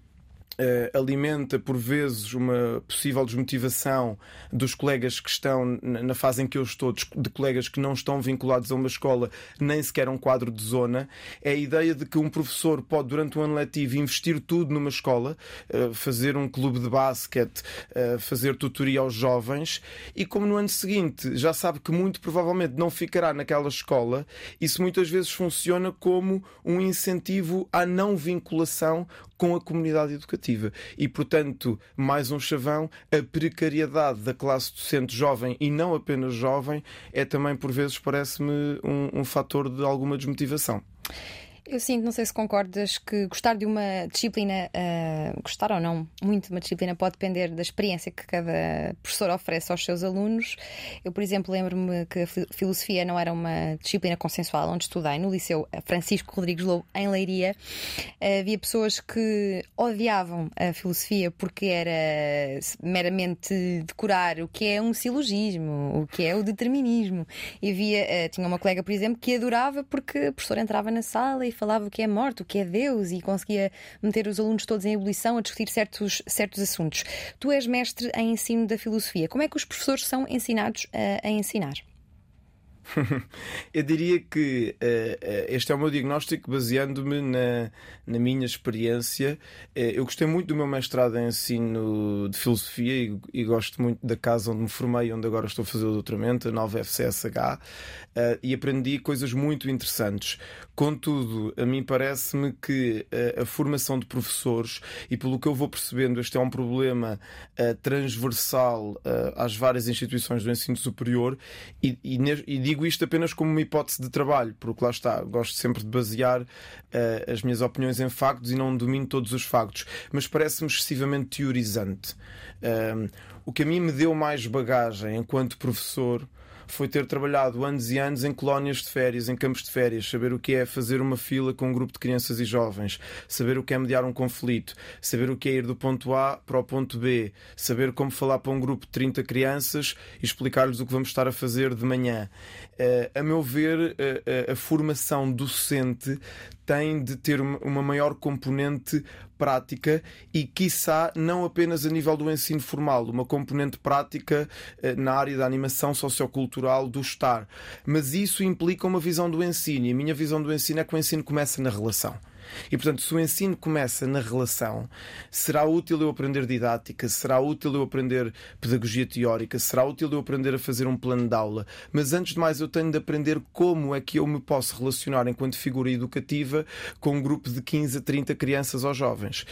Uh, 0.59 0.99
alimenta 0.99 1.59
por 1.59 1.75
vezes 1.75 2.35
uma 2.35 2.83
possível 2.87 3.25
desmotivação 3.25 4.19
dos 4.52 4.75
colegas 4.75 5.19
que 5.19 5.30
estão 5.30 5.78
na 5.80 6.14
fase 6.14 6.42
em 6.42 6.47
que 6.47 6.59
eu 6.59 6.62
estou, 6.62 6.92
de 6.92 7.30
colegas 7.30 7.66
que 7.66 7.80
não 7.80 7.95
estão 7.95 8.21
vinculados 8.21 8.71
a 8.71 8.75
uma 8.75 8.88
escola, 8.88 9.30
nem 9.59 9.83
sequer 9.83 10.09
a 10.09 10.11
um 10.11 10.19
quadro 10.19 10.50
de 10.50 10.62
zona, 10.62 11.09
é 11.40 11.52
a 11.52 11.54
ideia 11.54 11.95
de 11.95 12.04
que 12.04 12.19
um 12.19 12.28
professor 12.28 12.83
pode, 12.83 13.09
durante 13.09 13.38
um 13.38 13.42
ano 13.42 13.54
letivo, 13.54 13.97
investir 13.97 14.38
tudo 14.38 14.75
numa 14.75 14.90
escola, 14.90 15.35
uh, 15.73 15.95
fazer 15.95 16.37
um 16.37 16.47
clube 16.47 16.78
de 16.78 16.90
basquete, 16.90 17.62
uh, 17.92 18.19
fazer 18.19 18.54
tutoria 18.54 19.00
aos 19.00 19.14
jovens, 19.14 19.80
e 20.14 20.26
como 20.26 20.45
no 20.45 20.57
ano 20.57 20.69
seguinte 20.69 21.37
já 21.38 21.54
sabe 21.54 21.80
que 21.80 21.90
muito 21.90 22.21
provavelmente 22.21 22.75
não 22.76 22.90
ficará 22.90 23.33
naquela 23.33 23.69
escola, 23.69 24.26
isso 24.61 24.83
muitas 24.83 25.09
vezes 25.09 25.30
funciona 25.30 25.90
como 25.90 26.45
um 26.62 26.83
incentivo 26.83 27.66
à 27.73 27.87
não 27.87 28.14
vinculação 28.14 29.07
com 29.38 29.57
a 29.57 29.61
comunidade 29.61 30.12
educativa. 30.12 30.39
E, 30.97 31.09
portanto, 31.09 31.78
mais 31.97 32.30
um 32.30 32.40
chavão, 32.40 32.90
a 33.12 33.23
precariedade 33.23 34.20
da 34.20 34.35
classe 34.35 34.73
docente 34.73 35.16
jovem 35.16 35.56
e 35.61 35.70
não 35.70 35.94
apenas 35.94 36.35
jovem 36.35 36.82
é 37.12 37.25
também, 37.25 37.56
por 37.56 37.70
vezes, 37.70 37.99
parece-me 37.99 38.80
um, 38.82 39.20
um 39.20 39.25
fator 39.25 39.68
de 39.68 39.82
alguma 39.85 40.16
desmotivação. 40.16 40.82
Eu 41.71 41.79
sinto, 41.79 42.05
não 42.05 42.11
sei 42.11 42.27
se 42.27 42.35
concordas, 42.35 42.99
que 42.99 43.29
gostar 43.29 43.55
de 43.55 43.65
uma 43.65 44.09
disciplina, 44.12 44.69
uh, 44.75 45.41
gostar 45.41 45.71
ou 45.71 45.79
não 45.79 46.05
muito 46.21 46.47
de 46.47 46.50
uma 46.50 46.59
disciplina, 46.59 46.97
pode 46.97 47.12
depender 47.12 47.47
da 47.47 47.62
experiência 47.62 48.11
que 48.11 48.27
cada 48.27 48.93
professor 49.00 49.31
oferece 49.31 49.71
aos 49.71 49.85
seus 49.85 50.03
alunos. 50.03 50.57
Eu, 51.05 51.12
por 51.12 51.23
exemplo, 51.23 51.53
lembro-me 51.53 52.07
que 52.07 52.23
a 52.23 52.27
filosofia 52.27 53.05
não 53.05 53.17
era 53.17 53.33
uma 53.33 53.77
disciplina 53.81 54.17
consensual 54.17 54.69
onde 54.69 54.83
estudei, 54.83 55.17
no 55.21 55.31
Liceu 55.31 55.69
Francisco 55.85 56.35
Rodrigues 56.35 56.65
Lobo, 56.65 56.85
em 56.93 57.09
Leiria. 57.09 57.55
Uh, 58.21 58.41
havia 58.41 58.59
pessoas 58.59 58.99
que 58.99 59.65
odiavam 59.77 60.50
a 60.57 60.73
filosofia 60.73 61.31
porque 61.31 61.67
era 61.67 62.59
meramente 62.83 63.85
decorar 63.87 64.41
o 64.41 64.49
que 64.49 64.67
é 64.67 64.83
um 64.83 64.93
silogismo, 64.93 66.03
o 66.03 66.07
que 66.09 66.25
é 66.25 66.35
o 66.35 66.43
determinismo. 66.43 67.25
E 67.62 67.71
havia, 67.71 68.03
uh, 68.03 68.29
tinha 68.29 68.45
uma 68.45 68.59
colega, 68.59 68.83
por 68.83 68.91
exemplo, 68.91 69.21
que 69.21 69.37
adorava 69.37 69.85
porque 69.85 70.19
a 70.19 70.33
professora 70.33 70.61
entrava 70.61 70.91
na 70.91 71.03
sala 71.03 71.47
e 71.47 71.60
falava 71.61 71.87
o 71.87 71.90
que 71.90 72.00
é 72.00 72.07
morte, 72.07 72.40
o 72.40 72.45
que 72.45 72.59
é 72.59 72.64
Deus 72.64 73.11
e 73.11 73.21
conseguia 73.21 73.71
meter 74.02 74.26
os 74.26 74.40
alunos 74.40 74.64
todos 74.64 74.87
em 74.87 74.95
ebulição 74.95 75.37
a 75.37 75.43
discutir 75.43 75.69
certos, 75.71 76.23
certos 76.26 76.62
assuntos. 76.62 77.05
Tu 77.38 77.52
és 77.52 77.67
mestre 77.67 78.11
em 78.17 78.33
ensino 78.33 78.67
da 78.67 78.79
filosofia. 78.79 79.29
Como 79.29 79.43
é 79.43 79.49
que 79.49 79.59
os 79.59 79.64
professores 79.64 80.07
são 80.07 80.26
ensinados 80.26 80.87
a, 80.93 81.29
a 81.29 81.31
ensinar? 81.31 81.75
Eu 83.73 83.83
diria 83.83 84.21
que 84.21 84.76
uh, 84.83 85.47
este 85.49 85.73
é 85.73 85.75
o 85.75 85.79
meu 85.79 85.90
diagnóstico 85.90 86.50
baseando-me 86.50 87.21
na, 87.21 87.71
na 88.07 88.19
minha 88.19 88.45
experiência. 88.45 89.38
Uh, 89.76 89.81
eu 89.95 90.05
gostei 90.05 90.26
muito 90.26 90.49
do 90.49 90.57
meu 90.57 90.67
mestrado 90.67 91.17
em 91.19 91.29
ensino 91.29 92.29
de 92.29 92.38
filosofia 92.38 93.05
e, 93.05 93.21
e, 93.33 93.45
gosto 93.45 93.81
muito 93.81 94.05
da 94.05 94.17
casa 94.17 94.50
onde 94.50 94.62
me 94.62 94.69
formei, 94.69 95.12
onde 95.12 95.26
agora 95.26 95.47
estou 95.47 95.62
a 95.62 95.67
fazer 95.67 95.87
o 95.87 95.93
doutoramento, 95.93 96.49
a 96.49 96.52
nova 96.52 96.79
FCSH, 96.83 97.26
uh, 97.26 98.38
e 98.43 98.55
aprendi 98.55 98.99
coisas 98.99 99.33
muito 99.33 99.71
interessantes. 99.71 100.38
Contudo, 100.81 101.53
a 101.59 101.67
mim 101.67 101.83
parece-me 101.83 102.55
que 102.55 103.07
a 103.39 103.45
formação 103.45 103.99
de 103.99 104.07
professores, 104.07 104.81
e 105.11 105.17
pelo 105.19 105.39
que 105.39 105.47
eu 105.47 105.55
vou 105.55 105.69
percebendo, 105.69 106.19
este 106.19 106.39
é 106.39 106.41
um 106.41 106.49
problema 106.49 107.21
transversal 107.83 108.99
às 109.37 109.55
várias 109.55 109.89
instituições 109.89 110.43
do 110.43 110.51
ensino 110.51 110.79
superior, 110.79 111.37
e, 111.83 111.99
e, 112.03 112.19
e 112.47 112.59
digo 112.59 112.87
isto 112.87 113.05
apenas 113.05 113.35
como 113.35 113.51
uma 113.51 113.61
hipótese 113.61 114.01
de 114.01 114.09
trabalho, 114.09 114.57
porque 114.59 114.83
lá 114.83 114.91
está, 114.91 115.21
gosto 115.21 115.55
sempre 115.55 115.83
de 115.83 115.89
basear 115.91 116.47
as 117.31 117.43
minhas 117.43 117.61
opiniões 117.61 118.01
em 118.01 118.09
factos 118.09 118.51
e 118.51 118.55
não 118.55 118.75
domino 118.75 119.05
todos 119.05 119.35
os 119.35 119.43
factos, 119.43 119.85
mas 120.11 120.27
parece-me 120.27 120.71
excessivamente 120.71 121.43
teorizante. 121.43 122.15
Uh, 122.63 123.11
o 123.45 123.53
que 123.53 123.65
a 123.65 123.67
mim 123.67 123.81
me 123.81 123.93
deu 123.93 124.15
mais 124.15 124.47
bagagem 124.47 125.17
enquanto 125.17 125.59
professor 125.59 126.27
foi 126.73 126.89
ter 126.89 127.07
trabalhado 127.07 127.65
anos 127.65 127.91
e 127.91 127.99
anos 127.99 128.25
em 128.25 128.33
colónias 128.33 128.79
de 128.79 128.91
férias, 128.91 129.29
em 129.29 129.37
campos 129.37 129.62
de 129.62 129.71
férias, 129.71 130.09
saber 130.09 130.33
o 130.33 130.39
que 130.39 130.55
é 130.55 130.67
fazer 130.67 131.00
uma 131.00 131.17
fila 131.17 131.53
com 131.53 131.69
um 131.69 131.73
grupo 131.73 131.93
de 131.93 131.99
crianças 131.99 132.41
e 132.41 132.45
jovens, 132.45 132.99
saber 133.29 133.59
o 133.59 133.62
que 133.62 133.75
é 133.75 133.79
mediar 133.79 134.05
um 134.05 134.12
conflito, 134.12 134.75
saber 135.00 135.31
o 135.31 135.37
que 135.37 135.49
é 135.49 135.53
ir 135.53 135.67
do 135.67 135.77
ponto 135.77 136.15
A 136.15 136.37
para 136.37 136.59
o 136.59 136.65
ponto 136.65 136.99
B, 136.99 137.33
saber 137.57 137.93
como 137.93 138.11
falar 138.11 138.39
para 138.39 138.53
um 138.53 138.61
grupo 138.61 138.87
de 138.87 138.93
30 138.93 139.23
crianças 139.25 139.95
e 140.23 140.25
explicar-lhes 140.25 140.81
o 140.81 140.87
que 140.87 140.93
vamos 140.93 141.09
estar 141.09 141.27
a 141.27 141.33
fazer 141.33 141.75
de 141.75 141.85
manhã. 141.85 142.29
Uh, 142.75 143.19
a 143.19 143.23
meu 143.23 143.43
ver, 143.43 143.79
uh, 143.79 144.53
a 144.53 144.57
formação 144.57 145.31
docente 145.31 146.19
tem 146.71 147.03
de 147.03 147.17
ter 147.17 147.41
uma 147.41 147.83
maior 147.83 148.15
componente 148.15 149.05
prática 149.37 150.00
e, 150.33 150.45
quiçá, 150.45 151.11
não 151.17 151.45
apenas 151.45 151.85
a 151.85 151.91
nível 151.91 152.17
do 152.17 152.31
ensino 152.31 152.61
formal, 152.61 153.07
uma 153.07 153.25
componente 153.25 153.77
prática 153.77 154.49
eh, 154.81 154.95
na 154.95 155.15
área 155.15 155.37
da 155.37 155.45
animação 155.45 155.93
sociocultural 155.93 156.87
do 156.87 157.00
estar. 157.00 157.49
Mas 157.85 158.15
isso 158.15 158.45
implica 158.45 158.87
uma 158.87 159.00
visão 159.00 159.29
do 159.29 159.43
ensino 159.43 159.87
e 159.87 159.91
a 159.91 159.95
minha 159.97 160.15
visão 160.15 160.41
do 160.41 160.55
ensino 160.55 160.79
é 160.79 160.85
que 160.85 160.95
o 160.95 160.99
ensino 160.99 161.25
começa 161.25 161.61
na 161.61 161.71
relação. 161.71 162.15
E, 162.71 162.76
portanto, 162.76 163.02
se 163.02 163.14
o 163.14 163.21
ensino 163.21 163.57
começa 163.57 164.07
na 164.07 164.21
relação, 164.21 164.88
será 165.30 165.64
útil 165.64 166.00
eu 166.00 166.09
aprender 166.09 166.47
didática, 166.47 167.09
será 167.09 167.40
útil 167.40 167.75
eu 167.75 167.83
aprender 167.83 168.33
pedagogia 168.61 169.07
teórica, 169.07 169.59
será 169.59 169.85
útil 169.85 170.11
eu 170.12 170.19
aprender 170.19 170.54
a 170.54 170.59
fazer 170.59 170.87
um 170.87 170.97
plano 170.97 171.28
de 171.28 171.35
aula. 171.35 171.66
Mas, 171.92 172.12
antes 172.12 172.35
de 172.35 172.40
mais, 172.40 172.61
eu 172.61 172.69
tenho 172.69 172.90
de 172.90 172.99
aprender 172.99 173.40
como 173.52 173.95
é 173.95 174.00
que 174.00 174.19
eu 174.19 174.26
me 174.26 174.40
posso 174.40 174.76
relacionar 174.76 175.26
enquanto 175.28 175.57
figura 175.57 175.90
educativa 175.90 176.64
com 176.99 177.16
um 177.16 177.23
grupo 177.23 177.50
de 177.50 177.62
15 177.62 177.99
a 177.99 178.00
30 178.00 178.35
crianças 178.35 178.85
ou 178.85 178.95
jovens. 178.95 179.47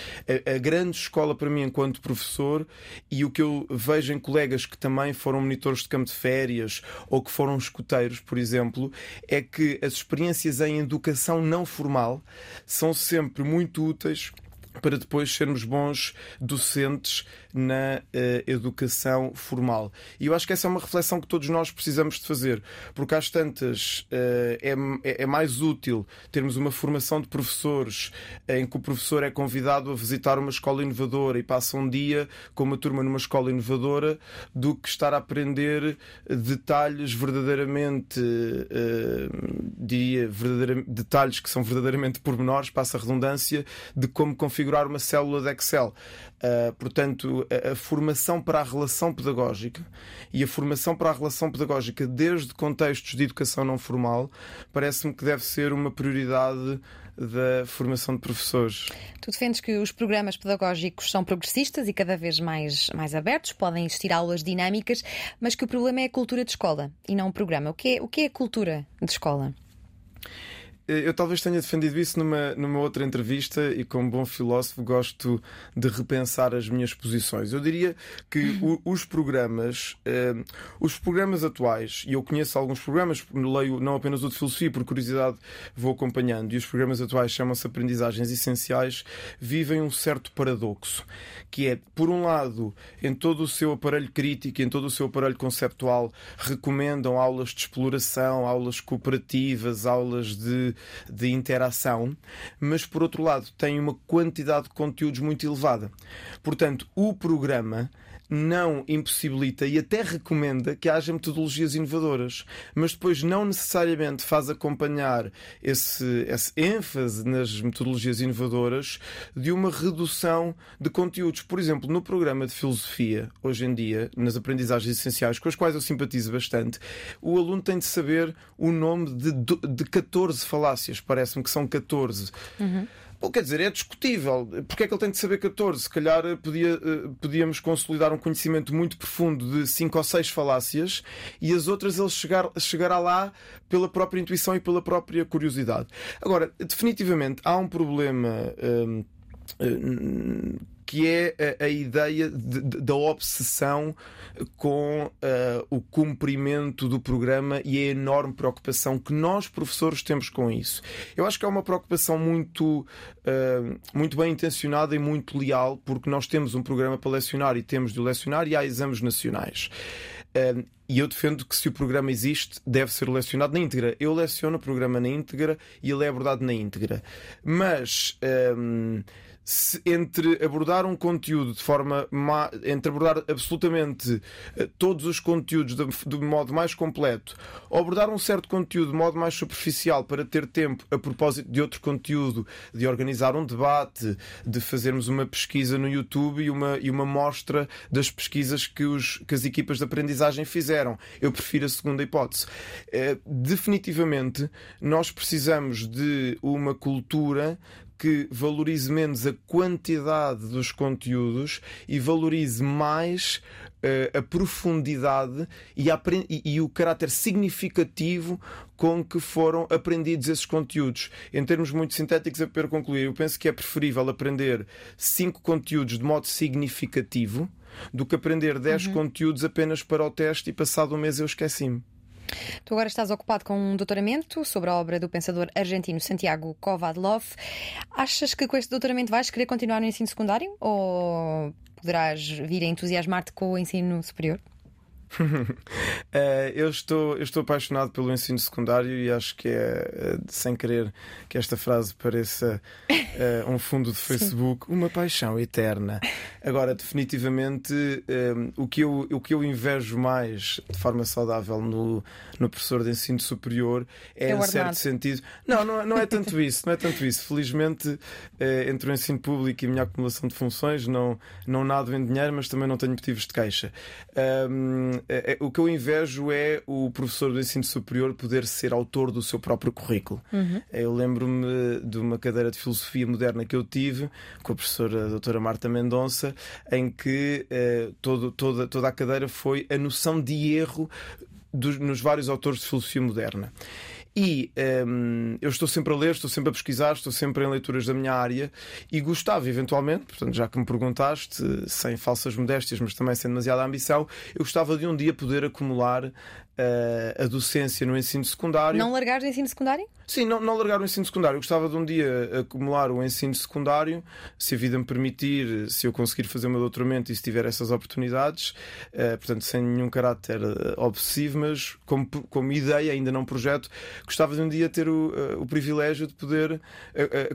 A, 0.46 0.54
a 0.54 0.58
grande 0.58 0.96
escola 0.96 1.34
para 1.34 1.50
mim, 1.50 1.62
enquanto 1.62 2.00
professor, 2.00 2.66
e 3.10 3.24
o 3.24 3.30
que 3.30 3.42
eu 3.42 3.66
vejo 3.70 4.12
em 4.12 4.18
colegas 4.18 4.66
que 4.66 4.76
também 4.76 5.12
foram 5.12 5.40
monitores 5.40 5.80
de 5.80 5.88
campo 5.88 6.06
de 6.06 6.12
férias 6.12 6.82
ou 7.08 7.22
que 7.22 7.30
foram 7.30 7.56
escuteiros, 7.56 8.20
por 8.20 8.38
exemplo, 8.38 8.90
é 9.26 9.40
que 9.40 9.78
as 9.82 9.94
experiências 9.94 10.60
em 10.60 10.78
educação 10.78 11.40
não 11.42 11.64
formal 11.64 12.22
são 12.66 12.87
são 12.88 12.94
sempre 12.94 13.42
muito 13.44 13.84
úteis 13.84 14.32
para 14.80 14.96
depois 14.96 15.34
sermos 15.34 15.64
bons 15.64 16.14
docentes 16.40 17.26
na 17.58 18.00
uh, 18.00 18.42
educação 18.46 19.32
formal. 19.34 19.92
E 20.20 20.26
eu 20.26 20.34
acho 20.34 20.46
que 20.46 20.52
essa 20.52 20.68
é 20.68 20.70
uma 20.70 20.78
reflexão 20.78 21.20
que 21.20 21.26
todos 21.26 21.48
nós 21.48 21.72
precisamos 21.72 22.20
de 22.20 22.26
fazer, 22.26 22.62
porque 22.94 23.14
às 23.14 23.28
tantas 23.28 24.06
uh, 24.12 25.02
é, 25.02 25.22
é, 25.22 25.26
mais 25.26 25.60
útil 25.60 26.06
termos 26.30 26.56
uma 26.56 26.70
formação 26.70 27.20
de 27.20 27.26
professores 27.26 28.12
em 28.48 28.64
que 28.64 28.76
o 28.76 28.80
professor 28.80 29.24
é 29.24 29.30
convidado 29.30 29.90
a 29.90 29.94
visitar 29.94 30.38
uma 30.38 30.50
escola 30.50 30.82
inovadora 30.82 31.38
e 31.38 31.42
passa 31.42 31.76
um 31.76 31.88
dia 31.88 32.28
com 32.54 32.62
uma 32.62 32.78
turma 32.78 33.02
numa 33.02 33.18
escola 33.18 33.50
inovadora 33.50 34.18
do 34.54 34.76
que 34.76 34.88
estar 34.88 35.12
a 35.12 35.16
aprender 35.16 35.98
detalhes 36.28 37.12
verdadeiramente, 37.12 38.20
uh, 38.20 39.74
diria, 39.76 40.30
detalhes 40.86 41.40
que 41.40 41.50
são 41.50 41.62
verdadeiramente 41.62 42.20
pormenores, 42.20 42.70
passa 42.70 42.96
a 42.96 43.00
redundância, 43.00 43.64
de 43.96 44.06
como 44.06 44.36
configurar 44.36 44.86
uma 44.86 45.00
célula 45.00 45.40
de 45.40 45.50
Excel. 45.50 45.92
Uh, 46.38 46.72
portanto, 46.74 47.44
a, 47.50 47.72
a, 47.72 47.74
formação 47.74 48.40
para 48.40 48.60
a 48.60 48.62
relação 48.62 49.12
pedagógica 49.12 49.84
e 50.32 50.44
a 50.44 50.46
formação 50.46 50.94
para 50.94 51.10
a 51.10 51.12
relação 51.12 51.50
pedagógica 51.50 52.06
desde 52.06 52.54
contextos 52.54 53.16
de 53.16 53.24
educação 53.24 53.64
não 53.64 53.76
formal 53.76 54.30
parece-me 54.72 55.12
que 55.12 55.24
deve 55.24 55.42
ser 55.42 55.72
uma 55.72 55.90
prioridade 55.90 56.80
da 57.18 57.66
formação 57.66 58.14
de 58.14 58.20
professores. 58.20 58.86
Tu 59.20 59.32
defendes 59.32 59.60
que 59.60 59.76
os 59.78 59.90
programas 59.90 60.36
pedagógicos 60.36 61.10
são 61.10 61.24
progressistas 61.24 61.88
e 61.88 61.92
cada 61.92 62.16
vez 62.16 62.38
mais, 62.38 62.88
mais 62.94 63.14
abertos, 63.14 63.52
podem 63.52 63.84
existir 63.84 64.12
aulas 64.12 64.44
dinâmicas, 64.44 65.02
mas 65.40 65.56
que 65.56 65.64
o 65.64 65.66
problema 65.66 66.02
é 66.02 66.04
a 66.04 66.10
cultura 66.10 66.44
de 66.44 66.52
escola 66.52 66.92
e 67.08 67.16
não 67.16 67.28
o 67.28 67.32
programa. 67.32 67.70
O 67.70 67.74
que 67.74 67.96
é, 67.96 68.02
o 68.02 68.06
que 68.06 68.20
é 68.20 68.26
a 68.26 68.30
cultura 68.30 68.86
de 69.02 69.10
escola? 69.10 69.52
Eh, 70.88 71.02
eu 71.06 71.12
talvez 71.12 71.42
tenha 71.42 71.60
defendido 71.60 71.98
isso 71.98 72.18
numa, 72.18 72.54
numa 72.54 72.78
outra 72.78 73.04
entrevista 73.04 73.70
e, 73.70 73.84
como 73.84 74.10
bom 74.10 74.24
filósofo, 74.24 74.82
gosto 74.82 75.40
de 75.76 75.88
repensar 75.88 76.54
as 76.54 76.68
minhas 76.68 76.94
posições. 76.94 77.52
Eu 77.52 77.60
diria 77.60 77.94
que 78.30 78.58
o, 78.62 78.80
os 78.84 79.04
programas, 79.04 79.96
eh, 80.04 80.34
os 80.80 80.98
programas 80.98 81.44
atuais, 81.44 82.04
e 82.08 82.14
eu 82.14 82.22
conheço 82.22 82.58
alguns 82.58 82.80
programas, 82.80 83.24
leio 83.32 83.78
não 83.78 83.94
apenas 83.96 84.24
o 84.24 84.30
de 84.30 84.34
filosofia, 84.34 84.70
por 84.70 84.84
curiosidade 84.84 85.36
vou 85.76 85.92
acompanhando, 85.92 86.54
e 86.54 86.56
os 86.56 86.64
programas 86.64 87.00
atuais 87.00 87.30
chamam-se 87.30 87.66
Aprendizagens 87.66 88.30
Essenciais, 88.30 89.04
vivem 89.38 89.82
um 89.82 89.90
certo 89.90 90.32
paradoxo, 90.32 91.04
que 91.50 91.66
é, 91.66 91.78
por 91.94 92.08
um 92.08 92.22
lado, 92.22 92.74
em 93.02 93.14
todo 93.14 93.42
o 93.42 93.48
seu 93.48 93.72
aparelho 93.72 94.10
crítico, 94.10 94.62
em 94.62 94.68
todo 94.68 94.86
o 94.86 94.90
seu 94.90 95.06
aparelho 95.06 95.36
conceptual, 95.36 96.10
recomendam 96.38 97.18
aulas 97.18 97.50
de 97.50 97.60
exploração, 97.60 98.46
aulas 98.46 98.80
cooperativas, 98.80 99.84
aulas 99.84 100.36
de, 100.36 100.74
de 101.10 101.30
interação, 101.30 102.16
mas 102.60 102.84
por 102.84 103.02
outro 103.02 103.22
lado 103.22 103.48
têm 103.56 103.78
uma 103.78 103.94
quantidade 104.06 104.64
de 104.64 104.74
conteúdos 104.74 105.20
muito 105.20 105.46
elevada. 105.46 105.90
Portanto, 106.42 106.88
o 106.94 107.14
programa 107.14 107.90
não 108.28 108.84
impossibilita 108.86 109.66
e 109.66 109.78
até 109.78 110.02
recomenda 110.02 110.76
que 110.76 110.88
haja 110.88 111.12
metodologias 111.12 111.74
inovadoras, 111.74 112.44
mas 112.74 112.92
depois 112.92 113.22
não 113.22 113.44
necessariamente 113.44 114.22
faz 114.22 114.50
acompanhar 114.50 115.30
esse, 115.62 116.26
esse 116.28 116.52
ênfase 116.56 117.26
nas 117.26 117.60
metodologias 117.60 118.20
inovadoras 118.20 118.98
de 119.34 119.50
uma 119.50 119.70
redução 119.70 120.54
de 120.80 120.90
conteúdos. 120.90 121.42
Por 121.42 121.58
exemplo, 121.58 121.90
no 121.90 122.02
programa 122.02 122.46
de 122.46 122.54
filosofia, 122.54 123.30
hoje 123.42 123.64
em 123.64 123.74
dia, 123.74 124.10
nas 124.16 124.36
aprendizagens 124.36 124.98
essenciais, 124.98 125.38
com 125.38 125.48
as 125.48 125.54
quais 125.54 125.74
eu 125.74 125.80
simpatizo 125.80 126.32
bastante, 126.32 126.78
o 127.22 127.38
aluno 127.38 127.62
tem 127.62 127.78
de 127.78 127.84
saber 127.84 128.34
o 128.56 128.70
nome 128.70 129.14
de, 129.14 129.32
de 129.32 129.84
14 129.84 130.44
falácias, 130.44 131.00
parece-me 131.00 131.42
que 131.42 131.50
são 131.50 131.66
14. 131.66 132.30
Uhum. 132.60 132.86
Bom, 133.20 133.30
quer 133.32 133.42
dizer, 133.42 133.60
é 133.60 133.70
discutível. 133.70 134.48
Porque 134.68 134.84
é 134.84 134.86
que 134.86 134.94
ele 134.94 135.00
tem 135.00 135.10
de 135.10 135.18
saber 135.18 135.38
14? 135.38 135.82
Se 135.82 135.90
calhar 135.90 136.36
podia, 136.38 136.74
eh, 136.74 137.10
podíamos 137.20 137.58
consolidar 137.58 138.12
um 138.12 138.18
conhecimento 138.18 138.74
muito 138.74 138.96
profundo 138.96 139.50
de 139.50 139.66
5 139.66 139.98
ou 139.98 140.04
6 140.04 140.28
falácias 140.28 141.02
e 141.40 141.52
as 141.52 141.66
outras 141.66 141.98
ele 141.98 142.08
chegar, 142.08 142.48
chegará 142.58 142.98
lá 142.98 143.32
pela 143.68 143.88
própria 143.88 144.20
intuição 144.20 144.54
e 144.54 144.60
pela 144.60 144.80
própria 144.80 145.24
curiosidade. 145.24 145.88
Agora, 146.22 146.52
definitivamente, 146.58 147.42
há 147.44 147.56
um 147.56 147.66
problema. 147.66 148.54
Hum, 148.62 149.04
hum, 149.60 150.56
que 150.88 151.06
é 151.06 151.34
a, 151.60 151.64
a 151.66 151.68
ideia 151.68 152.30
de, 152.30 152.62
de, 152.62 152.80
da 152.80 152.94
obsessão 152.94 153.94
com 154.56 155.04
uh, 155.04 155.66
o 155.68 155.82
cumprimento 155.82 156.88
do 156.88 156.98
programa 156.98 157.60
e 157.62 157.76
a 157.76 157.90
enorme 157.90 158.32
preocupação 158.32 158.98
que 158.98 159.12
nós, 159.12 159.46
professores, 159.46 160.02
temos 160.02 160.30
com 160.30 160.50
isso. 160.50 160.80
Eu 161.14 161.26
acho 161.26 161.38
que 161.38 161.44
é 161.44 161.48
uma 161.48 161.62
preocupação 161.62 162.18
muito, 162.18 162.80
uh, 162.80 163.80
muito 163.92 164.16
bem 164.16 164.32
intencionada 164.32 164.96
e 164.96 164.98
muito 164.98 165.36
leal, 165.36 165.76
porque 165.84 166.08
nós 166.08 166.26
temos 166.26 166.54
um 166.54 166.62
programa 166.62 166.96
para 166.96 167.10
lecionar 167.10 167.54
e 167.58 167.62
temos 167.62 167.92
de 167.92 168.00
lecionar 168.00 168.48
e 168.48 168.56
há 168.56 168.64
exames 168.64 169.02
nacionais. 169.02 169.68
Uh, 170.34 170.64
e 170.88 171.00
eu 171.00 171.06
defendo 171.06 171.44
que 171.44 171.54
se 171.54 171.68
o 171.68 171.72
programa 171.72 172.10
existe, 172.10 172.60
deve 172.66 172.90
ser 172.90 173.10
lecionado 173.10 173.52
na 173.52 173.58
íntegra. 173.58 173.94
Eu 174.00 174.14
leciono 174.14 174.56
o 174.56 174.60
programa 174.60 174.98
na 174.98 175.08
íntegra 175.08 175.58
e 175.82 175.90
ele 175.90 176.06
é 176.06 176.08
abordado 176.08 176.42
na 176.42 176.54
íntegra. 176.54 177.02
Mas 177.44 178.18
entre 179.86 180.44
abordar 180.44 180.84
um 180.84 180.94
conteúdo 180.94 181.54
de 181.54 181.62
forma 181.62 182.06
má, 182.10 182.50
entre 182.64 182.90
abordar 182.90 183.24
absolutamente 183.26 184.20
uh, 184.56 184.68
todos 184.78 185.06
os 185.06 185.18
conteúdos 185.18 185.74
de, 185.74 185.84
de, 185.86 186.18
modo 186.18 186.52
mais 186.52 186.74
completo 186.74 187.34
ou 187.70 187.78
abordar 187.78 188.10
um 188.10 188.18
certo 188.18 188.48
conteúdo 188.48 188.90
de 188.90 188.96
modo 188.96 189.18
mais 189.18 189.34
superficial 189.34 190.04
para 190.04 190.24
ter 190.24 190.46
tempo 190.46 190.84
a 190.90 190.98
propósito 190.98 191.50
de 191.50 191.62
outro 191.62 191.80
conteúdo, 191.80 192.46
de 192.74 192.86
organizar 192.86 193.34
um 193.36 193.44
debate, 193.44 194.16
de 194.46 194.60
fazermos 194.60 195.08
uma 195.08 195.26
pesquisa 195.26 195.78
no 195.78 195.88
YouTube 195.88 196.42
e 196.42 196.50
uma, 196.50 196.78
e 196.78 196.90
uma 196.90 197.06
mostra 197.06 197.68
das 197.90 198.10
pesquisas 198.10 198.66
que, 198.66 198.84
os, 198.84 199.18
que 199.26 199.34
as 199.34 199.44
equipas 199.44 199.78
de 199.78 199.84
aprendizagem 199.84 200.44
fizeram. 200.44 200.98
Eu 201.20 201.32
prefiro 201.32 201.64
a 201.64 201.68
segunda 201.68 202.02
hipótese. 202.02 202.46
Uh, 202.88 203.18
definitivamente, 203.24 204.50
nós 204.80 205.10
precisamos 205.10 205.86
de 205.86 206.38
uma 206.42 206.74
cultura 206.74 207.58
que 207.98 208.28
valorize 208.30 208.90
menos 208.90 209.26
a 209.26 209.34
quantidade 209.46 210.46
dos 210.46 210.70
conteúdos 210.70 211.60
e 211.88 211.98
valorize 211.98 212.62
mais 212.62 213.42
uh, 213.82 214.18
a 214.18 214.22
profundidade 214.22 215.48
e, 215.76 215.90
a, 215.90 216.00
e, 216.30 216.54
e, 216.54 216.60
o 216.60 216.68
caráter 216.68 217.10
significativo 217.10 218.40
com 218.76 219.04
que 219.04 219.18
foram 219.18 219.66
aprendidos 219.68 220.28
esses 220.28 220.46
conteúdos. 220.46 221.10
Em 221.32 221.44
termos 221.44 221.72
muito 221.72 221.94
sintéticos, 221.94 222.44
para 222.46 222.68
concluir, 222.68 223.06
eu 223.06 223.12
penso 223.12 223.38
que 223.38 223.48
é 223.48 223.52
preferível 223.52 224.08
aprender 224.08 224.66
cinco 224.96 225.42
conteúdos 225.42 225.98
de 225.98 226.04
modo 226.04 226.26
significativo 226.26 227.48
do 227.92 228.06
que 228.06 228.14
aprender 228.14 228.58
10 228.58 228.86
uhum. 228.86 228.92
conteúdos 228.92 229.44
apenas 229.44 229.82
para 229.82 230.04
o 230.04 230.10
teste 230.10 230.50
e 230.50 230.52
passado 230.52 230.94
um 230.94 230.98
mês 230.98 231.18
eu 231.18 231.26
esqueci-me. 231.26 231.82
Tu 232.64 232.74
agora 232.74 232.88
estás 232.88 233.10
ocupado 233.10 233.44
com 233.44 233.58
um 233.58 233.76
doutoramento 233.76 234.44
sobre 234.44 234.70
a 234.70 234.74
obra 234.74 235.00
do 235.00 235.08
pensador 235.08 235.48
argentino 235.54 236.00
Santiago 236.00 236.56
Kovadlov. 236.60 237.24
Achas 237.96 238.34
que 238.34 238.46
com 238.46 238.56
este 238.56 238.70
doutoramento 238.70 239.10
vais 239.10 239.30
querer 239.30 239.46
continuar 239.46 239.80
no 239.80 239.86
ensino 239.86 240.06
secundário 240.06 240.54
ou 240.60 241.54
poderás 241.76 242.28
vir 242.28 242.62
a 242.62 242.66
entusiasmar-te 242.66 243.32
com 243.32 243.52
o 243.52 243.58
ensino 243.58 244.02
superior? 244.02 244.40
Uh, 245.20 245.56
eu, 246.54 246.68
estou, 246.68 247.16
eu 247.16 247.22
estou 247.22 247.42
apaixonado 247.42 247.90
pelo 247.90 248.12
ensino 248.12 248.38
secundário 248.38 248.90
e 248.90 249.10
acho 249.10 249.36
que 249.36 249.48
é, 249.48 250.18
uh, 250.18 250.24
sem 250.28 250.54
querer 250.54 250.92
que 251.28 251.36
esta 251.36 251.56
frase 251.56 251.94
pareça 251.94 252.60
uh, 252.90 253.50
um 253.50 253.58
fundo 253.58 253.90
de 253.90 253.98
Facebook, 253.98 254.66
Sim. 254.66 254.72
uma 254.72 254.88
paixão 254.88 255.38
eterna. 255.38 256.00
Agora, 256.42 256.74
definitivamente, 256.74 257.74
o, 258.56 258.66
que 258.66 258.82
eu, 258.82 259.06
o 259.12 259.20
que 259.20 259.34
eu 259.34 259.44
invejo 259.44 259.98
mais 259.98 260.60
de 260.70 260.78
forma 260.78 261.04
saudável 261.04 261.60
no, 261.60 262.02
no 262.38 262.48
professor 262.48 262.82
de 262.82 262.90
ensino 262.90 263.20
superior 263.20 263.86
é, 264.14 264.32
em 264.32 264.42
certo 264.42 264.74
sentido. 264.74 265.20
Não, 265.46 265.64
não, 265.64 265.84
não 265.84 265.98
é 265.98 266.06
tanto 266.06 266.40
isso, 266.40 266.62
não 266.64 266.72
é 266.72 266.76
tanto 266.76 267.04
isso. 267.04 267.24
Felizmente, 267.24 267.98
entre 268.66 268.90
o 268.90 268.92
ensino 268.92 269.18
público 269.18 269.64
e 269.64 269.66
a 269.66 269.70
minha 269.70 269.82
acumulação 269.82 270.28
de 270.28 270.34
funções, 270.34 270.86
não, 270.86 271.18
não 271.46 271.64
nado 271.64 271.94
em 271.94 272.04
dinheiro, 272.04 272.32
mas 272.32 272.48
também 272.48 272.68
não 272.68 272.76
tenho 272.76 272.92
motivos 272.92 273.22
de 273.22 273.32
queixa. 273.32 273.72
É, 274.14 274.28
é, 274.28 274.48
o 275.40 275.50
que 275.50 275.60
eu 275.60 275.68
invejo 275.68 276.30
é 276.30 276.62
o 276.66 276.90
professor 276.90 277.32
do 277.32 277.40
ensino 277.40 277.64
superior 277.64 278.14
poder 278.14 278.46
ser 278.46 278.72
autor 278.72 279.10
do 279.10 279.22
seu 279.22 279.38
próprio 279.38 279.72
currículo. 279.72 280.22
Uhum. 280.32 280.60
Eu 280.72 280.92
lembro-me 280.94 281.80
de 281.84 281.98
uma 281.98 282.18
cadeira 282.18 282.50
de 282.50 282.58
filosofia 282.58 283.06
moderna 283.06 283.44
que 283.44 283.56
eu 283.56 283.64
tive 283.64 284.10
com 284.42 284.52
a 284.52 284.54
professora 284.56 285.06
a 285.06 285.08
doutora 285.08 285.40
Marta 285.40 285.68
Mendonça, 285.68 286.34
em 286.70 286.90
que 286.90 287.46
eh, 287.50 287.90
todo, 288.00 288.30
toda, 288.32 288.66
toda 288.66 288.88
a 288.88 288.92
cadeira 288.92 289.28
foi 289.28 289.66
a 289.70 289.78
noção 289.78 290.20
de 290.20 290.54
erro 290.54 290.88
dos, 291.52 291.78
nos 291.78 292.00
vários 292.00 292.28
autores 292.28 292.60
de 292.60 292.66
filosofia 292.66 293.02
moderna. 293.02 293.52
E 294.20 294.50
um, 294.84 295.38
eu 295.40 295.48
estou 295.48 295.68
sempre 295.68 295.94
a 295.94 295.96
ler, 295.96 296.10
estou 296.10 296.28
sempre 296.28 296.50
a 296.50 296.52
pesquisar, 296.52 296.94
estou 296.94 297.12
sempre 297.12 297.44
em 297.44 297.48
leituras 297.48 297.86
da 297.86 297.94
minha 297.94 298.12
área. 298.12 298.50
E 298.90 299.00
gostava, 299.00 299.48
eventualmente, 299.48 300.06
portanto, 300.06 300.34
já 300.34 300.48
que 300.48 300.58
me 300.58 300.64
perguntaste, 300.64 301.40
sem 301.68 301.96
falsas 301.96 302.34
modéstias, 302.34 302.80
mas 302.80 302.94
também 302.94 303.14
sem 303.14 303.30
demasiada 303.30 303.64
ambição, 303.64 304.08
eu 304.34 304.40
gostava 304.40 304.76
de 304.76 304.88
um 304.88 304.96
dia 304.96 305.14
poder 305.14 305.44
acumular 305.44 306.12
a 307.16 307.26
docência 307.26 307.86
no 307.86 307.96
ensino 307.96 308.24
secundário. 308.24 308.78
Não 308.78 308.92
largar 308.92 309.22
o 309.22 309.26
ensino 309.26 309.46
secundário? 309.46 309.86
Sim, 310.08 310.24
não, 310.24 310.40
não 310.40 310.56
largar 310.56 310.80
o 310.80 310.84
ensino 310.84 311.04
secundário. 311.04 311.36
Eu 311.36 311.40
gostava 311.40 311.68
de 311.68 311.76
um 311.76 311.84
dia 311.84 312.40
acumular 312.40 312.90
o 312.90 313.02
ensino 313.02 313.34
secundário, 313.34 314.02
se 314.38 314.54
a 314.54 314.58
vida 314.58 314.78
me 314.78 314.84
permitir, 314.84 315.70
se 315.70 315.86
eu 315.86 315.92
conseguir 315.92 316.26
fazer 316.26 316.46
o 316.46 316.50
meu 316.50 316.60
doutoramento 316.60 317.12
e 317.12 317.16
se 317.16 317.22
tiver 317.22 317.44
essas 317.44 317.70
oportunidades, 317.70 318.54
uh, 318.94 319.18
portanto, 319.18 319.44
sem 319.44 319.62
nenhum 319.62 319.90
caráter 319.90 320.42
uh, 320.42 320.74
obsessivo, 320.78 321.38
mas 321.38 321.76
como, 321.84 322.06
como 322.06 322.52
ideia, 322.52 322.92
ainda 322.92 323.12
não 323.12 323.24
projeto, 323.24 323.68
gostava 324.04 324.34
de 324.34 324.40
um 324.40 324.48
dia 324.48 324.68
ter 324.68 324.88
o, 324.88 325.08
uh, 325.10 325.42
o 325.42 325.46
privilégio 325.46 326.06
de 326.06 326.14
poder 326.14 326.60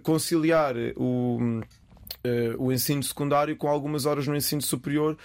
conciliar 0.01 0.75
o. 0.95 1.62
Uh, 2.25 2.55
o 2.57 2.71
ensino 2.71 3.03
secundário 3.03 3.53
com 3.57 3.67
algumas 3.67 4.05
horas 4.05 4.25
no 4.27 4.36
ensino 4.36 4.62
superior, 4.62 5.17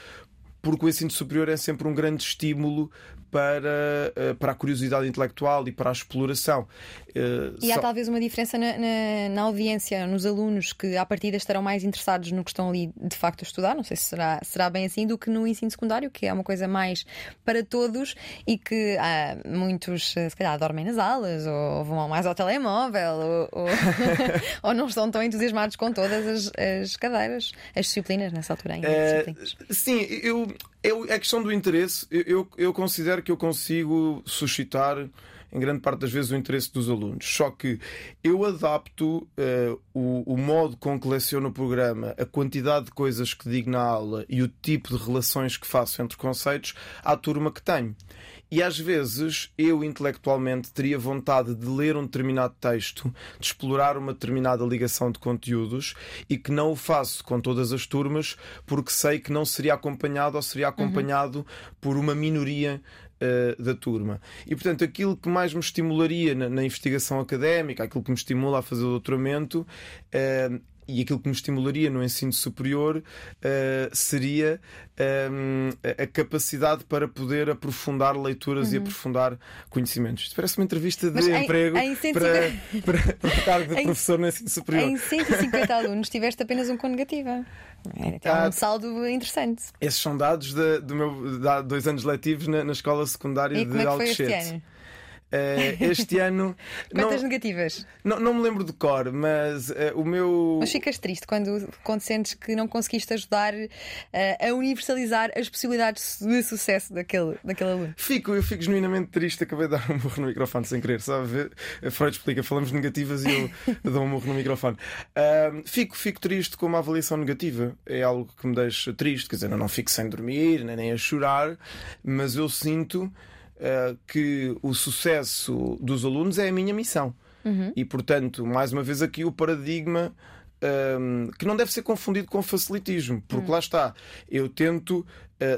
porque 0.61 0.85
o 0.85 0.89
ensino 0.89 1.11
superior 1.13 1.49
é 1.49 1.57
sempre 1.57 1.87
um 1.87 1.95
grande 1.95 2.25
estímulo 2.25 2.91
para, 3.31 4.13
eh, 4.17 4.35
para 4.35 4.53
a 4.53 4.55
curiosidade 4.55 5.07
intelectual 5.07 5.67
e 5.69 5.73
para 5.73 5.91
a 5.91 5.93
exploração. 5.93 6.67
Eh, 7.15 7.53
e 7.63 7.73
há 7.73 7.77
Só... 7.77 7.81
talvez 7.81 8.09
uma 8.09 8.21
diferença 8.21 8.57
na, 8.59 8.73
na, 8.79 9.29
na, 9.31 9.43
audiência, 9.43 10.07
nos 10.07 10.25
alunos 10.25 10.73
que 10.73 10.97
à 10.97 11.05
partida 11.05 11.37
estarão 11.37 11.63
mais 11.63 11.85
interessados 11.85 12.31
no 12.33 12.45
que 12.45 12.51
estão 12.51 12.69
ali 12.69 12.93
de 12.97 13.17
facto 13.17 13.43
a 13.43 13.45
estudar, 13.45 13.75
não 13.75 13.85
sei 13.85 13.97
se 13.97 14.05
será, 14.05 14.41
será 14.43 14.71
bem 14.71 14.87
assim, 14.87 15.07
do 15.07 15.19
que 15.19 15.31
no 15.31 15.47
ensino 15.47 15.71
secundário, 15.71 16.11
que 16.11 16.27
é 16.27 16.33
uma 16.33 16.45
coisa 16.45 16.69
mais 16.69 17.05
para 17.45 17.63
todos 17.63 18.15
e 18.47 18.57
que 18.57 18.97
há 18.99 19.37
muitos, 19.47 20.13
se 20.13 20.37
calhar, 20.37 20.59
dormem 20.59 20.85
nas 20.85 20.99
aulas 20.99 21.47
ou 21.47 21.85
vão 21.85 22.09
mais 22.09 22.27
ao 22.27 22.35
telemóvel 22.35 23.49
ou, 23.53 23.63
ou, 23.63 23.69
ou 24.63 24.75
não 24.75 24.87
estão 24.87 25.11
tão 25.11 25.23
entusiasmados 25.23 25.77
com 25.77 25.93
todas 25.93 26.27
as, 26.27 26.53
as 26.57 26.97
cadeiras, 26.97 27.53
as 27.75 27.87
disciplinas 27.87 28.33
nessa 28.33 28.53
altura 28.53 28.75
ainda. 28.75 28.89
É, 28.89 29.35
sim, 29.71 30.01
eu, 30.23 30.47
eu, 30.83 31.05
é 31.07 31.19
questão 31.19 31.43
do 31.43 31.53
interesse. 31.53 32.07
Eu, 32.11 32.49
eu 32.57 32.73
considero 32.73 33.23
que 33.23 33.31
eu 33.31 33.37
consigo 33.37 34.23
suscitar 34.25 35.09
em 35.53 35.59
grande 35.59 35.81
parte 35.81 36.01
das 36.01 36.13
vezes, 36.13 36.31
o 36.31 36.37
interesse 36.37 36.73
dos 36.73 36.89
alunos. 36.91 37.27
Só 37.27 37.51
que 37.51 37.79
eu 38.23 38.45
adapto 38.45 39.19
uh, 39.19 39.81
o, 39.95 40.35
o, 40.35 40.37
modo 40.37 40.77
com 40.77 40.99
que 41.01 41.09
leciono 41.09 41.49
o 41.49 41.53
programa, 41.53 42.15
a 42.19 42.25
quantidade 42.25 42.87
de 42.87 42.93
coisas 42.93 43.33
que 43.35 43.49
digo 43.49 43.71
na 43.71 43.81
aula 43.81 44.25
e 44.29 44.43
o 44.43 44.49
tipo 44.49 44.97
de 44.97 45.05
relações 45.05 45.57
que 45.57 45.67
faço 45.67 46.03
entre 46.03 46.17
conceitos 46.17 46.75
à 47.03 47.17
turma 47.17 47.51
que 47.51 47.63
tenho. 47.63 47.97
E 48.51 48.63
às 48.63 48.79
vezes 48.79 49.53
eu 49.59 49.85
intelectualmente 49.85 50.73
teria 50.73 50.99
vontade 50.99 51.55
de 51.55 51.67
ler 51.67 51.97
um 51.97 52.05
determinado 52.05 52.55
texto, 52.59 53.15
de 53.39 53.47
explorar 53.47 53.99
uma 53.99 54.15
determinada 54.15 54.65
ligação 54.65 55.13
de 55.13 55.19
conteúdos 55.19 55.95
e 56.31 56.39
que 56.39 56.51
não 56.51 56.73
o 56.73 56.77
faço 56.77 57.23
com 57.25 57.41
todas 57.41 57.73
as 57.73 57.87
turmas 57.87 58.37
porque 58.67 58.91
sei 58.91 59.19
que 59.19 59.31
não 59.31 59.45
seria 59.45 59.75
acompanhado 59.75 60.37
ou 60.37 60.43
seria 60.43 60.69
acompanhado 60.69 61.41
uhum. 61.41 61.45
por 61.79 61.97
uma 61.99 62.15
minoria 62.15 62.81
Uh, 63.21 63.61
da 63.61 63.75
turma. 63.75 64.21
E 64.47 64.55
portanto, 64.55 64.85
aquilo 64.85 65.17
que 65.17 65.29
mais 65.29 65.53
me 65.53 65.59
estimularia 65.59 66.37
na, 66.37 66.49
na, 66.49 66.63
investigação 66.63 67.19
académica, 67.19 67.83
aquilo 67.83 68.05
que 68.05 68.13
me 68.13 68.17
estimula 68.17 68.61
a 68.61 68.63
fazer 68.63 68.85
o 68.85 68.91
doutoramento, 68.91 69.67
uh, 70.15 70.61
e 70.89 71.03
aquilo 71.03 71.21
que 71.21 71.29
me 71.29 71.35
estimularia 71.35 71.91
no 71.91 72.03
ensino 72.03 72.33
superior 72.33 72.97
uh, 72.97 73.03
seria 73.93 74.59
um, 75.31 75.69
ehm, 75.85 76.03
a 76.03 76.07
capacidade 76.07 76.85
para 76.85 77.07
poder 77.07 77.51
aprofundar 77.51 78.17
leituras 78.17 78.69
uhum. 78.69 78.75
e 78.75 78.79
aprofundar 78.79 79.39
conhecimentos. 79.69 80.25
Isto 80.25 80.37
parece 80.37 80.57
uma 80.57 80.65
entrevista 80.65 81.11
de 81.11 81.15
Mas 81.15 81.29
emprego 81.29 81.77
em, 81.77 81.93
em 81.93 81.95
150... 81.95 82.83
para, 82.83 83.03
para, 83.03 83.15
para 83.17 83.31
o 83.31 83.45
cargo 83.45 83.75
de 83.75 83.81
em, 83.83 83.85
professor 83.85 84.19
no 84.19 84.27
ensino 84.27 84.49
superior. 84.49 84.89
Em 84.89 84.97
150 84.97 85.75
alunos 85.75 86.09
tiveste 86.09 86.43
apenas 86.43 86.71
um 86.71 86.77
com 86.79 86.89
negativa. 86.89 87.45
É, 88.25 88.49
um 88.49 88.53
saldo 88.53 89.07
interessante. 89.07 89.65
Esses 89.81 90.01
são 90.01 90.17
dados 90.17 90.55
de, 90.55 90.81
do 90.81 90.95
meu 90.95 91.39
de 91.39 91.63
dois 91.69 91.87
anos 91.87 92.03
letivos 92.03 92.49
na, 92.49 92.65
na 92.65 92.73
escola 92.73 93.07
secundária 93.07 93.57
e 93.57 93.65
de 93.65 93.71
como 93.71 94.03
é? 94.03 94.61
Uh, 95.31 95.85
este 95.91 96.19
ano. 96.21 96.57
Quantas 96.91 97.23
não, 97.23 97.29
negativas? 97.29 97.87
Não, 98.03 98.19
não 98.19 98.35
me 98.35 98.43
lembro 98.43 98.65
de 98.65 98.73
cor, 98.73 99.13
mas 99.13 99.69
uh, 99.71 99.75
o 99.95 100.05
meu. 100.05 100.59
Mas 100.61 100.73
ficas 100.73 100.99
triste 100.99 101.27
quando, 101.27 101.69
quando 101.85 102.01
sentes 102.01 102.35
que 102.35 102.57
não 102.57 102.67
conseguiste 102.67 103.13
ajudar 103.13 103.55
uh, 103.55 103.69
a 104.41 104.53
universalizar 104.55 105.31
as 105.37 105.49
possibilidades 105.49 106.19
de 106.21 106.43
sucesso 106.43 106.95
daquele, 106.95 107.37
daquele 107.45 107.71
aluno? 107.71 107.95
Fico, 107.97 108.33
eu 108.33 108.43
fico 108.43 108.63
genuinamente 108.63 109.11
triste. 109.11 109.45
Acabei 109.45 109.67
de 109.67 109.73
dar 109.73 109.91
um 109.91 109.99
morro 109.99 110.23
no 110.23 110.27
microfone 110.29 110.65
sem 110.65 110.81
querer, 110.81 111.01
sabe? 111.01 111.51
Freud 111.91 112.17
explica, 112.17 112.43
falamos 112.43 112.73
negativas 112.73 113.25
e 113.25 113.31
eu 113.31 113.51
dou 113.93 114.05
um 114.05 114.09
morro 114.09 114.27
no 114.27 114.35
microfone. 114.35 114.77
fico, 115.67 115.97
fico 115.97 116.21
triste 116.21 116.57
com 116.57 116.67
uma 116.67 116.79
avaliação 116.79 117.19
negativa. 117.19 117.77
É 117.85 118.03
algo 118.03 118.31
que 118.41 118.47
me 118.47 118.55
deixa 118.55 118.95
triste, 118.95 119.29
quer 119.29 119.37
dizer, 119.37 119.51
eu 119.51 119.59
não 119.59 119.69
fico 119.69 119.91
sem 119.91 120.09
dormir, 120.09 120.65
nem 120.65 120.91
a 120.93 120.97
chorar, 120.97 121.59
mas 122.03 122.35
eu 122.35 122.49
sinto. 122.49 123.13
Eh, 123.61 123.97
que 124.07 124.57
o 124.63 124.73
sucesso 124.73 125.77
dos 125.81 126.05
alunos 126.05 126.39
é 126.39 126.49
a 126.49 126.53
minha 126.53 126.73
missão. 126.73 127.13
Uhum. 127.45 127.73
E, 127.75 127.85
portanto, 127.85 128.47
mais 128.47 128.73
uma 128.73 128.85
vez 128.85 129.03
aqui 129.03 129.25
o 129.25 129.33
paradigma. 129.33 130.15
Um, 130.61 131.27
ehm, 131.27 131.31
que 131.39 131.47
não 131.47 131.57
deve 131.57 131.73
ser 131.73 131.83
confundido 131.83 132.27
com 132.27 132.43
facilitismo, 132.43 133.23
porque 133.29 133.47
uhum. 133.47 133.53
lá 133.53 133.61
está, 133.61 133.95
eu 134.29 134.49
tento 134.49 134.99
uh, 135.01 135.07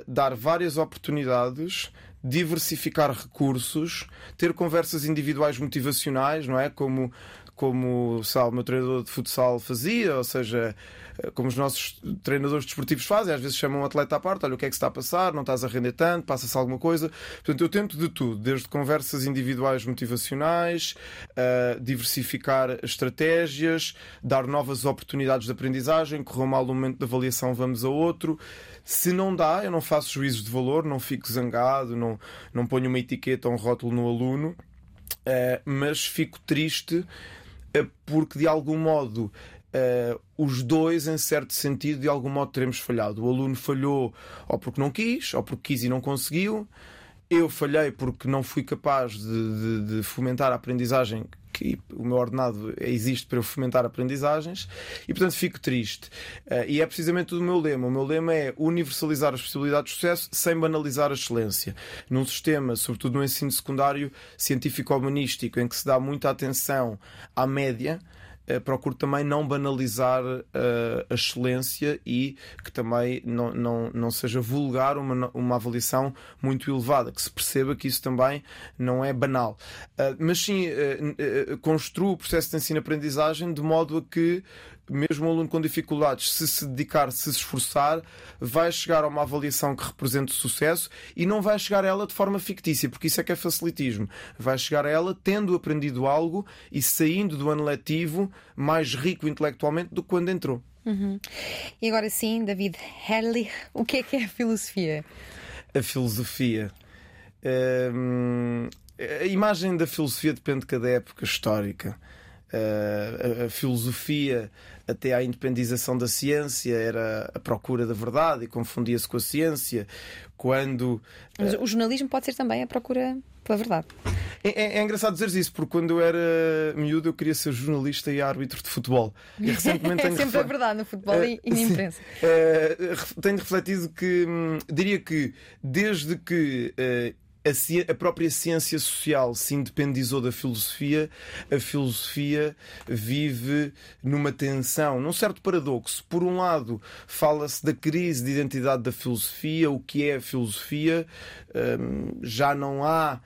dar 0.07 0.35
várias 0.35 0.77
oportunidades, 0.77 1.91
diversificar 2.23 3.11
recursos, 3.11 4.07
ter 4.37 4.53
conversas 4.53 5.07
individuais 5.07 5.59
motivacionais, 5.59 6.47
não 6.47 6.61
é? 6.61 6.69
Como, 6.69 7.11
como 7.61 8.25
sabe, 8.25 8.49
o 8.49 8.53
meu 8.53 8.65
treinador 8.65 9.05
de 9.05 9.11
futsal 9.11 9.61
fazia, 9.61 10.17
ou 10.17 10.25
seja, 10.25 10.75
como 11.35 11.47
os 11.47 11.55
nossos 11.55 12.01
treinadores 12.23 12.65
desportivos 12.65 13.05
fazem, 13.05 13.35
às 13.35 13.41
vezes 13.43 13.55
chamam 13.55 13.83
um 13.83 13.85
atleta 13.85 14.17
à 14.17 14.19
parte, 14.19 14.47
olha 14.47 14.55
o 14.55 14.57
que 14.57 14.65
é 14.65 14.71
que 14.71 14.75
está 14.75 14.87
a 14.87 14.91
passar, 14.91 15.35
não 15.35 15.43
estás 15.43 15.63
a 15.63 15.69
render 15.69 15.93
tanto, 15.93 16.25
passa-se 16.25 16.57
alguma 16.57 16.79
coisa. 16.79 17.11
Portanto, 17.35 17.61
eu 17.63 17.69
tento 17.69 17.99
de 17.99 18.09
tudo, 18.09 18.41
desde 18.41 18.67
conversas 18.67 19.27
individuais 19.27 19.85
motivacionais, 19.85 20.95
uh, 21.33 21.79
diversificar 21.79 22.79
estratégias, 22.83 23.95
dar 24.25 24.47
novas 24.47 24.87
oportunidades 24.87 25.45
de 25.45 25.53
aprendizagem, 25.53 26.25
correu 26.25 26.47
mal 26.47 26.65
no 26.65 26.73
momento 26.75 26.97
de 26.97 27.05
avaliação, 27.05 27.53
vamos 27.53 27.85
a 27.85 27.91
outro. 27.91 28.39
Se 28.83 29.13
não 29.13 29.37
dá, 29.37 29.61
eu 29.63 29.71
não 29.71 29.83
faço 29.83 30.15
juízos 30.15 30.43
de 30.43 30.51
valor, 30.51 30.87
não 30.87 30.99
fico 30.99 31.31
zangado, 31.31 31.95
não, 31.95 32.19
não 32.55 32.67
ponho 32.67 32.89
uma 32.89 32.99
etiqueta 32.99 33.49
ou 33.49 33.55
um 33.55 33.59
rótulo 33.59 33.93
no 33.95 34.09
aluno, 34.09 34.57
uh, 35.27 35.61
mas 35.67 36.07
fico 36.07 36.41
triste 36.41 37.05
porque 38.05 38.39
de 38.39 38.47
algum 38.47 38.79
modo 38.79 39.33
Uh, 39.73 40.21
os 40.37 40.65
dois, 40.65 41.07
em 41.07 41.17
certo 41.17 41.55
sentido, 41.55 42.01
de 42.01 42.09
algum 42.09 42.29
modo 42.29 42.51
teremos 42.51 42.81
falhado. 42.81 43.25
O 43.25 43.29
aluno 43.29 43.55
falhou 43.55 44.13
ou 44.49 44.59
porque 44.59 44.81
não 44.81 44.91
quis, 44.91 45.33
ou 45.33 45.45
porque 45.45 45.75
quis 45.75 45.85
e 45.85 45.89
não 45.89 46.01
conseguiu. 46.01 46.67
Eu 47.29 47.49
falhei 47.49 47.93
porque 47.93 48.27
não 48.27 48.43
fui 48.43 48.65
capaz 48.65 49.13
de, 49.13 49.23
de, 49.23 49.97
de 49.97 50.03
fomentar 50.03 50.51
a 50.51 50.57
aprendizagem 50.57 51.25
que 51.53 51.79
o 51.93 52.05
meu 52.05 52.17
ordenado 52.17 52.75
existe 52.81 53.27
para 53.27 53.39
eu 53.39 53.43
fomentar 53.43 53.85
aprendizagens 53.85 54.69
e, 55.09 55.13
portanto, 55.13 55.35
fico 55.35 55.59
triste. 55.61 56.09
Uh, 56.47 56.65
e 56.67 56.81
é 56.81 56.87
precisamente 56.87 57.35
o 57.35 57.41
meu 57.41 57.59
lema. 57.59 57.87
O 57.87 57.91
meu 57.91 58.05
lema 58.05 58.35
é 58.35 58.55
universalizar 58.57 59.35
as 59.35 59.43
possibilidades 59.43 59.93
de 59.93 59.95
sucesso 59.97 60.29
sem 60.33 60.59
banalizar 60.59 61.11
a 61.11 61.15
excelência. 61.15 61.75
Num 62.09 62.25
sistema, 62.25 62.77
sobretudo 62.77 63.19
no 63.19 63.25
ensino 63.25 63.51
secundário 63.51 64.11
científico-humanístico, 64.37 65.61
em 65.61 65.69
que 65.69 65.77
se 65.77 65.87
dá 65.87 65.99
muita 65.99 66.31
atenção 66.31 66.99
à 67.35 67.47
média, 67.47 68.01
procuro 68.59 68.95
também 68.95 69.23
não 69.23 69.47
banalizar 69.47 70.25
uh, 70.25 70.43
a 71.09 71.15
excelência 71.15 72.01
e 72.05 72.37
que 72.65 72.73
também 72.73 73.23
não, 73.25 73.53
não, 73.53 73.91
não 73.93 74.11
seja 74.11 74.41
vulgar 74.41 74.97
uma, 74.99 75.31
uma 75.35 75.57
avaliação 75.57 76.15
muito 76.43 76.71
elevada, 76.71 77.13
que 77.13 77.21
se 77.21 77.31
perceba 77.31 77.77
que 77.77 77.87
isso 77.87 78.03
também 78.03 78.43
não 78.79 79.05
é 79.05 79.13
banal. 79.13 79.59
Uh, 79.93 80.17
mas 80.19 80.41
sim, 80.41 80.69
construo 81.61 82.13
o 82.13 82.17
processo 82.17 82.51
de 82.51 82.57
ensino-aprendizagem 82.57 83.53
de 83.53 83.63
modo 83.63 83.99
a 83.99 84.03
que 84.03 84.43
mesmo 84.91 85.27
um 85.27 85.31
aluno 85.31 85.49
com 85.49 85.61
dificuldades, 85.61 86.33
se 86.33 86.49
se 86.49 86.67
dedicar, 86.67 87.13
se 87.13 87.25
se 87.25 87.39
esforçar, 87.39 88.03
vai 88.41 88.73
chegar 88.73 89.05
a 89.05 89.09
uma 89.09 89.23
avaliação 89.23 89.77
que 89.77 89.85
represente 89.85 90.33
sucesso 90.33 90.91
e 91.17 91.25
não 91.25 91.41
vai 91.41 91.59
chegar 91.59 91.85
a 91.85 91.89
ela 91.89 92.07
de 92.07 92.13
forma 92.13 92.39
fictícia, 92.39 92.89
porque 92.89 93.07
isso 93.07 93.21
é 93.21 93.25
que 93.25 93.33
é 93.33 93.37
facilitismo. 93.37 94.09
Vai 94.39 94.59
chegar 94.59 94.85
a 94.85 94.91
ela 94.91 95.17
tendo 95.23 95.55
aprendido 95.55 96.07
algo 96.07 96.45
e 96.73 96.83
saindo 96.83 97.37
do 97.37 97.49
ano 97.49 97.63
letivo 97.63 98.31
mais 98.57 98.95
rico 98.95 99.29
intelectualmente 99.29 99.95
do 99.95 100.03
que 100.03 100.09
quando 100.09 100.29
entrou. 100.29 100.63
Uhum. 100.85 101.21
E 101.81 101.89
agora 101.89 102.11
sim, 102.11 102.45
David 102.45 102.77
Herrlich, 103.09 103.51
o 103.73 103.85
que 103.85 103.99
é 103.99 104.03
que 104.03 104.17
é 104.17 104.25
a 104.25 104.29
filosofia? 104.29 105.05
A 105.75 105.83
filosofia. 105.83 106.73
Hum, 107.95 108.69
a 108.99 109.25
imagem 109.25 109.77
da 109.77 109.87
filosofia 109.87 110.33
depende 110.33 110.61
de 110.61 110.67
cada 110.67 110.89
época 110.89 111.25
histórica. 111.25 111.97
Uh, 112.53 113.43
a, 113.43 113.47
a, 113.47 113.51
filosofia 113.51 114.51
até 114.91 115.15
à 115.15 115.23
independização 115.23 115.97
da 115.97 116.09
ciência 116.09 116.75
era 116.75 117.31
a 117.35 117.39
procura 117.39 117.87
da 117.87 117.95
verdade 117.95 118.45
e 118.45 118.47
confundia-se 118.47 119.09
com 119.09 119.17
a 119.17 119.21
ciência. 119.21 119.87
Quando. 120.37 121.03
Mas 121.39 121.55
o 121.55 121.67
jornalismo 121.67 122.09
pode 122.09 122.25
ser 122.25 122.35
também 122.35 122.63
a 122.63 122.67
procura 122.67 123.17
pela 123.45 123.59
verdade. 123.59 123.87
É, 124.43 124.49
é, 124.49 124.79
é 124.79 124.83
engraçado 124.83 125.13
dizer 125.13 125.39
isso, 125.39 125.53
porque 125.53 125.71
quando 125.71 126.01
eu 126.01 126.01
era 126.01 126.75
miúdo 126.77 127.09
eu 127.09 127.13
queria 127.13 127.35
ser 127.35 127.53
jornalista 127.53 128.11
e 128.11 128.23
árbitro 128.23 128.63
de 128.63 128.69
futebol. 128.69 129.15
E 129.39 129.51
recentemente 129.51 130.07
é 130.07 130.11
sempre 130.13 130.39
a 130.39 130.43
verdade 130.43 130.79
no 130.79 130.85
futebol 130.85 131.19
uh, 131.19 131.25
e, 131.25 131.41
na 131.45 131.61
imprensa. 131.61 132.01
Uh, 132.23 133.21
tenho 133.21 133.37
refletido 133.37 133.89
que 133.91 134.25
hum, 134.27 134.59
diria 134.71 134.99
que 134.99 135.35
desde 135.63 136.17
que 136.17 136.75
uh, 136.79 137.30
a, 137.89 137.95
própria 137.95 138.31
ciência 138.31 138.79
social 138.79 139.35
se 139.35 139.55
independizou 139.55 140.21
da 140.21 140.31
filosofia, 140.31 141.09
a 141.51 141.59
filosofia 141.59 142.55
vive 142.87 143.73
numa 144.03 144.31
tensão, 144.31 145.01
num 145.01 145.13
certo 145.13 145.41
paradoxo. 145.41 146.05
Por 146.09 146.23
um 146.23 146.37
lado, 146.37 146.81
fala-se 147.07 147.65
da 147.65 147.73
crise 147.73 148.25
de 148.25 148.33
identidade 148.33 148.83
da 148.83 148.93
filosofia, 148.93 149.71
o 149.71 149.81
que 149.81 150.09
é 150.09 150.17
a 150.17 150.21
filosofia, 150.21 151.07
hum, 151.55 152.19
já 152.23 152.55
não 152.55 152.85
há 152.85 153.21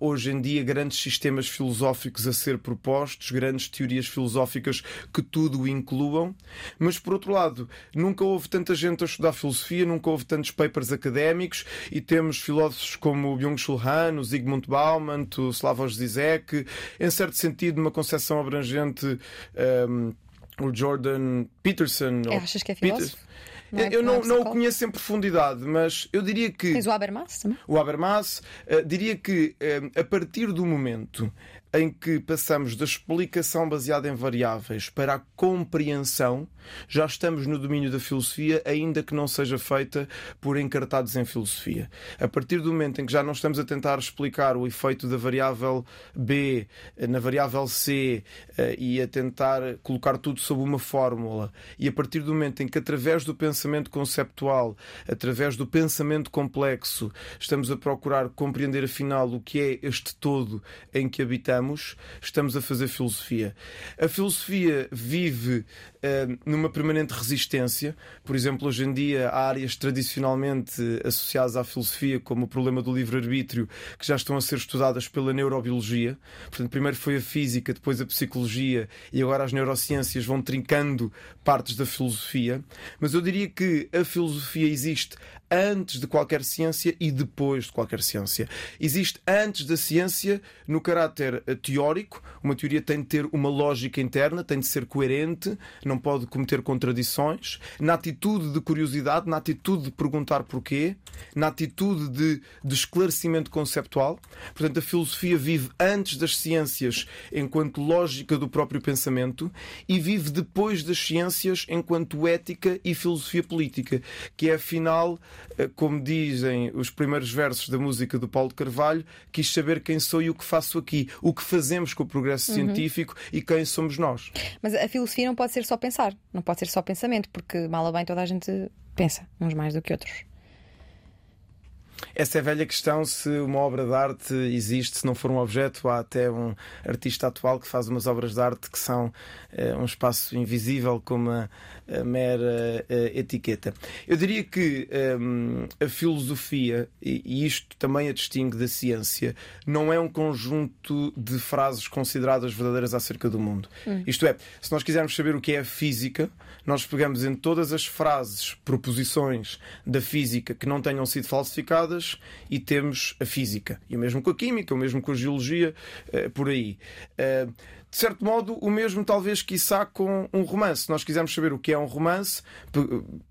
hoje 0.00 0.30
em 0.30 0.40
dia 0.40 0.62
grandes 0.62 0.98
sistemas 0.98 1.48
filosóficos 1.48 2.26
a 2.26 2.32
ser 2.32 2.58
propostos, 2.58 3.30
grandes 3.30 3.68
teorias 3.68 4.06
filosóficas 4.06 4.82
que 5.12 5.22
tudo 5.22 5.66
incluam, 5.66 6.34
mas 6.78 6.98
por 6.98 7.14
outro 7.14 7.32
lado, 7.32 7.68
nunca 7.94 8.24
houve 8.24 8.48
tanta 8.48 8.74
gente 8.74 9.02
a 9.02 9.06
estudar 9.06 9.32
filosofia, 9.32 9.84
nunca 9.84 10.10
houve 10.10 10.24
tantos 10.24 10.50
papers 10.50 10.92
académicos 10.92 11.64
e 11.90 12.00
temos 12.00 12.40
filósofos 12.40 12.96
como 12.96 13.36
Byung-Chul 13.36 13.80
Han, 13.84 14.20
o 14.20 14.24
Zygmunt 14.24 14.66
Bauman, 14.66 15.26
o 15.38 15.50
Slavoj 15.50 15.92
Zizek, 15.94 16.66
em 17.00 17.10
certo 17.10 17.36
sentido, 17.36 17.80
uma 17.80 17.90
concepção 17.90 18.40
abrangente, 18.40 19.06
um, 19.06 19.18
ehm, 19.56 20.12
o 20.60 20.74
Jordan 20.74 21.46
Peterson. 21.62 22.22
É, 22.30 22.36
achas 22.36 22.62
que 22.62 22.72
é 22.72 22.74
filósofo? 22.74 23.16
Peter... 23.16 23.34
Não 23.74 23.82
é, 23.82 23.88
eu 23.92 24.02
não, 24.02 24.20
não 24.22 24.42
o 24.42 24.44
conheço 24.44 24.84
em 24.84 24.90
profundidade, 24.90 25.64
mas 25.64 26.08
eu 26.12 26.22
diria 26.22 26.50
que. 26.50 26.72
Tens 26.72 26.86
o 26.86 26.92
Habermas 26.92 27.38
também? 27.40 27.58
O 27.66 27.76
Habermas, 27.76 28.38
uh, 28.68 28.86
diria 28.86 29.16
que 29.16 29.56
uh, 29.60 30.00
a 30.00 30.04
partir 30.04 30.52
do 30.52 30.64
momento 30.64 31.32
em 31.74 31.90
que 31.90 32.20
passamos 32.20 32.76
da 32.76 32.84
explicação 32.84 33.68
baseada 33.68 34.08
em 34.08 34.14
variáveis 34.14 34.88
para 34.88 35.14
a 35.14 35.18
compreensão, 35.34 36.46
já 36.88 37.04
estamos 37.04 37.48
no 37.48 37.58
domínio 37.58 37.90
da 37.90 37.98
filosofia, 37.98 38.62
ainda 38.64 39.02
que 39.02 39.12
não 39.12 39.26
seja 39.26 39.58
feita 39.58 40.08
por 40.40 40.56
encartados 40.56 41.16
em 41.16 41.24
filosofia. 41.24 41.90
A 42.20 42.28
partir 42.28 42.60
do 42.60 42.72
momento 42.72 43.00
em 43.00 43.06
que 43.06 43.12
já 43.12 43.24
não 43.24 43.32
estamos 43.32 43.58
a 43.58 43.64
tentar 43.64 43.98
explicar 43.98 44.56
o 44.56 44.68
efeito 44.68 45.08
da 45.08 45.16
variável 45.16 45.84
B 46.14 46.68
na 46.96 47.18
variável 47.18 47.66
C 47.66 48.22
eh, 48.56 48.76
e 48.78 49.02
a 49.02 49.08
tentar 49.08 49.60
colocar 49.82 50.16
tudo 50.18 50.40
sob 50.40 50.62
uma 50.62 50.78
fórmula, 50.78 51.52
e 51.76 51.88
a 51.88 51.92
partir 51.92 52.20
do 52.20 52.32
momento 52.32 52.62
em 52.62 52.68
que, 52.68 52.78
através 52.78 53.24
do 53.24 53.34
pensamento 53.34 53.90
conceptual, 53.90 54.76
através 55.08 55.56
do 55.56 55.66
pensamento 55.66 56.30
complexo, 56.30 57.10
estamos 57.38 57.70
a 57.70 57.76
procurar 57.76 58.28
compreender 58.28 58.84
afinal 58.84 59.28
o 59.32 59.40
que 59.40 59.60
é 59.60 59.78
este 59.82 60.14
todo 60.14 60.62
em 60.92 61.08
que 61.08 61.20
habitamos, 61.20 61.63
estamos 62.20 62.56
a 62.56 62.60
fazer 62.60 62.88
filosofia. 62.88 63.54
A 63.98 64.08
filosofia 64.08 64.88
vive 64.92 65.64
numa 66.44 66.70
permanente 66.70 67.12
resistência. 67.12 67.96
Por 68.24 68.36
exemplo, 68.36 68.68
hoje 68.68 68.84
em 68.84 68.92
dia 68.92 69.28
há 69.28 69.48
áreas 69.48 69.76
tradicionalmente 69.76 70.80
associadas 71.04 71.56
à 71.56 71.64
filosofia, 71.64 72.20
como 72.20 72.44
o 72.44 72.48
problema 72.48 72.82
do 72.82 72.94
livre-arbítrio, 72.94 73.68
que 73.98 74.06
já 74.06 74.16
estão 74.16 74.36
a 74.36 74.40
ser 74.40 74.56
estudadas 74.56 75.08
pela 75.08 75.32
neurobiologia. 75.32 76.18
Portanto, 76.50 76.70
primeiro 76.70 76.96
foi 76.96 77.16
a 77.16 77.20
física, 77.20 77.72
depois 77.72 78.00
a 78.00 78.06
psicologia 78.06 78.88
e 79.12 79.22
agora 79.22 79.44
as 79.44 79.52
neurociências 79.52 80.24
vão 80.24 80.40
trincando 80.42 81.12
partes 81.42 81.76
da 81.76 81.86
filosofia. 81.86 82.62
Mas 83.00 83.14
eu 83.14 83.20
diria 83.20 83.48
que 83.48 83.88
a 83.92 84.04
filosofia 84.04 84.68
existe 84.68 85.16
antes 85.50 86.00
de 86.00 86.06
qualquer 86.06 86.42
ciência 86.42 86.96
e 86.98 87.10
depois 87.10 87.66
de 87.66 87.72
qualquer 87.72 88.02
ciência. 88.02 88.48
Existe 88.80 89.20
antes 89.26 89.64
da 89.64 89.76
ciência 89.76 90.42
no 90.66 90.80
caráter 90.80 91.42
eh, 91.46 91.54
teórico. 91.54 92.22
Uma 92.42 92.56
teoria 92.56 92.82
tem 92.82 93.00
de 93.00 93.06
ter 93.06 93.28
uma 93.32 93.48
lógica 93.48 94.00
interna, 94.00 94.42
tem 94.42 94.58
de 94.58 94.66
ser 94.66 94.86
coerente, 94.86 95.56
não 95.84 95.93
pode 95.98 96.26
cometer 96.26 96.62
contradições. 96.62 97.58
Na 97.78 97.94
atitude 97.94 98.52
de 98.52 98.60
curiosidade, 98.60 99.28
na 99.28 99.36
atitude 99.36 99.84
de 99.84 99.90
perguntar 99.90 100.42
porquê, 100.44 100.96
na 101.34 101.48
atitude 101.48 102.08
de, 102.08 102.42
de 102.62 102.74
esclarecimento 102.74 103.50
conceptual. 103.50 104.18
Portanto, 104.54 104.78
a 104.78 104.82
filosofia 104.82 105.36
vive 105.36 105.70
antes 105.78 106.16
das 106.16 106.36
ciências 106.36 107.06
enquanto 107.32 107.80
lógica 107.80 108.36
do 108.36 108.48
próprio 108.48 108.80
pensamento 108.80 109.50
e 109.88 109.98
vive 109.98 110.30
depois 110.30 110.82
das 110.82 110.98
ciências 110.98 111.66
enquanto 111.68 112.26
ética 112.26 112.80
e 112.84 112.94
filosofia 112.94 113.42
política, 113.42 114.02
que 114.36 114.50
é 114.50 114.54
afinal 114.54 115.18
eh, 115.58 115.68
como 115.74 116.00
dizem 116.00 116.70
os 116.74 116.90
primeiros 116.90 117.30
versos 117.32 117.68
da 117.68 117.78
música 117.78 118.18
do 118.18 118.28
Paulo 118.28 118.48
de 118.48 118.54
Carvalho, 118.54 119.04
quis 119.32 119.52
saber 119.52 119.80
quem 119.80 119.98
sou 119.98 120.22
e 120.22 120.30
o 120.30 120.34
que 120.34 120.44
faço 120.44 120.78
aqui, 120.78 121.08
o 121.22 121.32
que 121.32 121.42
fazemos 121.42 121.94
com 121.94 122.02
o 122.02 122.06
progresso 122.06 122.50
uhum. 122.50 122.56
científico 122.56 123.14
e 123.32 123.40
quem 123.40 123.64
somos 123.64 123.98
nós. 123.98 124.30
Mas 124.62 124.74
a 124.74 124.88
filosofia 124.88 125.26
não 125.26 125.34
pode 125.34 125.52
ser 125.52 125.64
só 125.64 125.76
pensar, 125.84 126.16
não 126.32 126.40
pode 126.40 126.60
ser 126.60 126.68
só 126.68 126.80
pensamento, 126.80 127.28
porque 127.28 127.68
mal 127.68 127.84
ou 127.84 127.92
bem 127.92 128.06
toda 128.06 128.22
a 128.22 128.26
gente 128.26 128.70
pensa, 128.96 129.28
uns 129.38 129.52
mais 129.52 129.74
do 129.74 129.82
que 129.82 129.92
outros. 129.92 130.24
Essa 132.14 132.38
é 132.38 132.40
a 132.40 132.44
velha 132.44 132.66
questão 132.66 133.04
se 133.04 133.28
uma 133.38 133.58
obra 133.58 133.84
de 133.86 133.94
arte 133.94 134.34
existe, 134.34 134.98
se 134.98 135.06
não 135.06 135.14
for 135.14 135.30
um 135.30 135.38
objeto. 135.38 135.88
Há 135.88 136.00
até 136.00 136.30
um 136.30 136.54
artista 136.84 137.26
atual 137.26 137.60
que 137.60 137.66
faz 137.66 137.88
umas 137.88 138.06
obras 138.06 138.34
de 138.34 138.40
arte 138.40 138.70
que 138.70 138.78
são 138.78 139.06
uh, 139.06 139.78
um 139.78 139.84
espaço 139.84 140.36
invisível, 140.36 141.00
como 141.04 141.30
a, 141.30 141.48
a 141.88 142.04
mera 142.04 142.84
uh, 142.88 143.18
etiqueta. 143.18 143.72
Eu 144.06 144.16
diria 144.16 144.42
que 144.42 144.88
um, 145.18 145.62
ehm, 145.62 145.68
a 145.80 145.88
filosofia, 145.88 146.88
e, 147.00 147.22
e 147.24 147.46
isto 147.46 147.76
também 147.76 148.08
a 148.08 148.12
distingue 148.12 148.56
da 148.56 148.68
ciência, 148.68 149.34
não 149.66 149.92
é 149.92 149.98
um 149.98 150.08
conjunto 150.08 151.12
de 151.16 151.38
frases 151.38 151.88
consideradas 151.88 152.52
verdadeiras 152.52 152.94
acerca 152.94 153.28
do 153.28 153.38
mundo. 153.38 153.68
Hum. 153.86 154.02
Isto 154.06 154.26
é, 154.26 154.36
se 154.60 154.72
nós 154.72 154.82
quisermos 154.82 155.14
saber 155.14 155.34
o 155.34 155.40
que 155.40 155.52
é 155.52 155.60
a 155.60 155.64
física, 155.64 156.30
nós 156.66 156.86
pegamos 156.86 157.24
em 157.24 157.34
todas 157.34 157.72
as 157.72 157.84
frases, 157.84 158.54
proposições 158.64 159.58
da 159.86 160.00
física 160.00 160.54
que 160.54 160.66
não 160.66 160.80
tenham 160.80 161.04
sido 161.04 161.26
falsificadas 161.26 161.93
e 162.50 162.58
temos 162.58 163.14
a 163.20 163.24
física. 163.24 163.80
E 163.88 163.96
o 163.96 163.98
mesmo 163.98 164.22
com 164.22 164.30
a 164.30 164.34
química, 164.34 164.74
o 164.74 164.78
mesmo 164.78 165.00
com 165.00 165.12
a 165.12 165.14
geologia, 165.14 165.74
eh, 166.12 166.28
por 166.28 166.48
aí. 166.48 166.78
Eh, 167.16 167.46
de 167.94 168.00
certo 168.00 168.24
modo, 168.24 168.54
o 168.54 168.68
mesmo 168.68 169.04
talvez 169.04 169.40
quiçá 169.40 169.86
com 169.86 170.28
um 170.32 170.42
romance. 170.42 170.82
Se 170.82 170.90
nós 170.90 171.04
quisermos 171.04 171.32
saber 171.32 171.52
o 171.52 171.58
que 171.60 171.72
é 171.72 171.78
um 171.78 171.84
romance, 171.84 172.42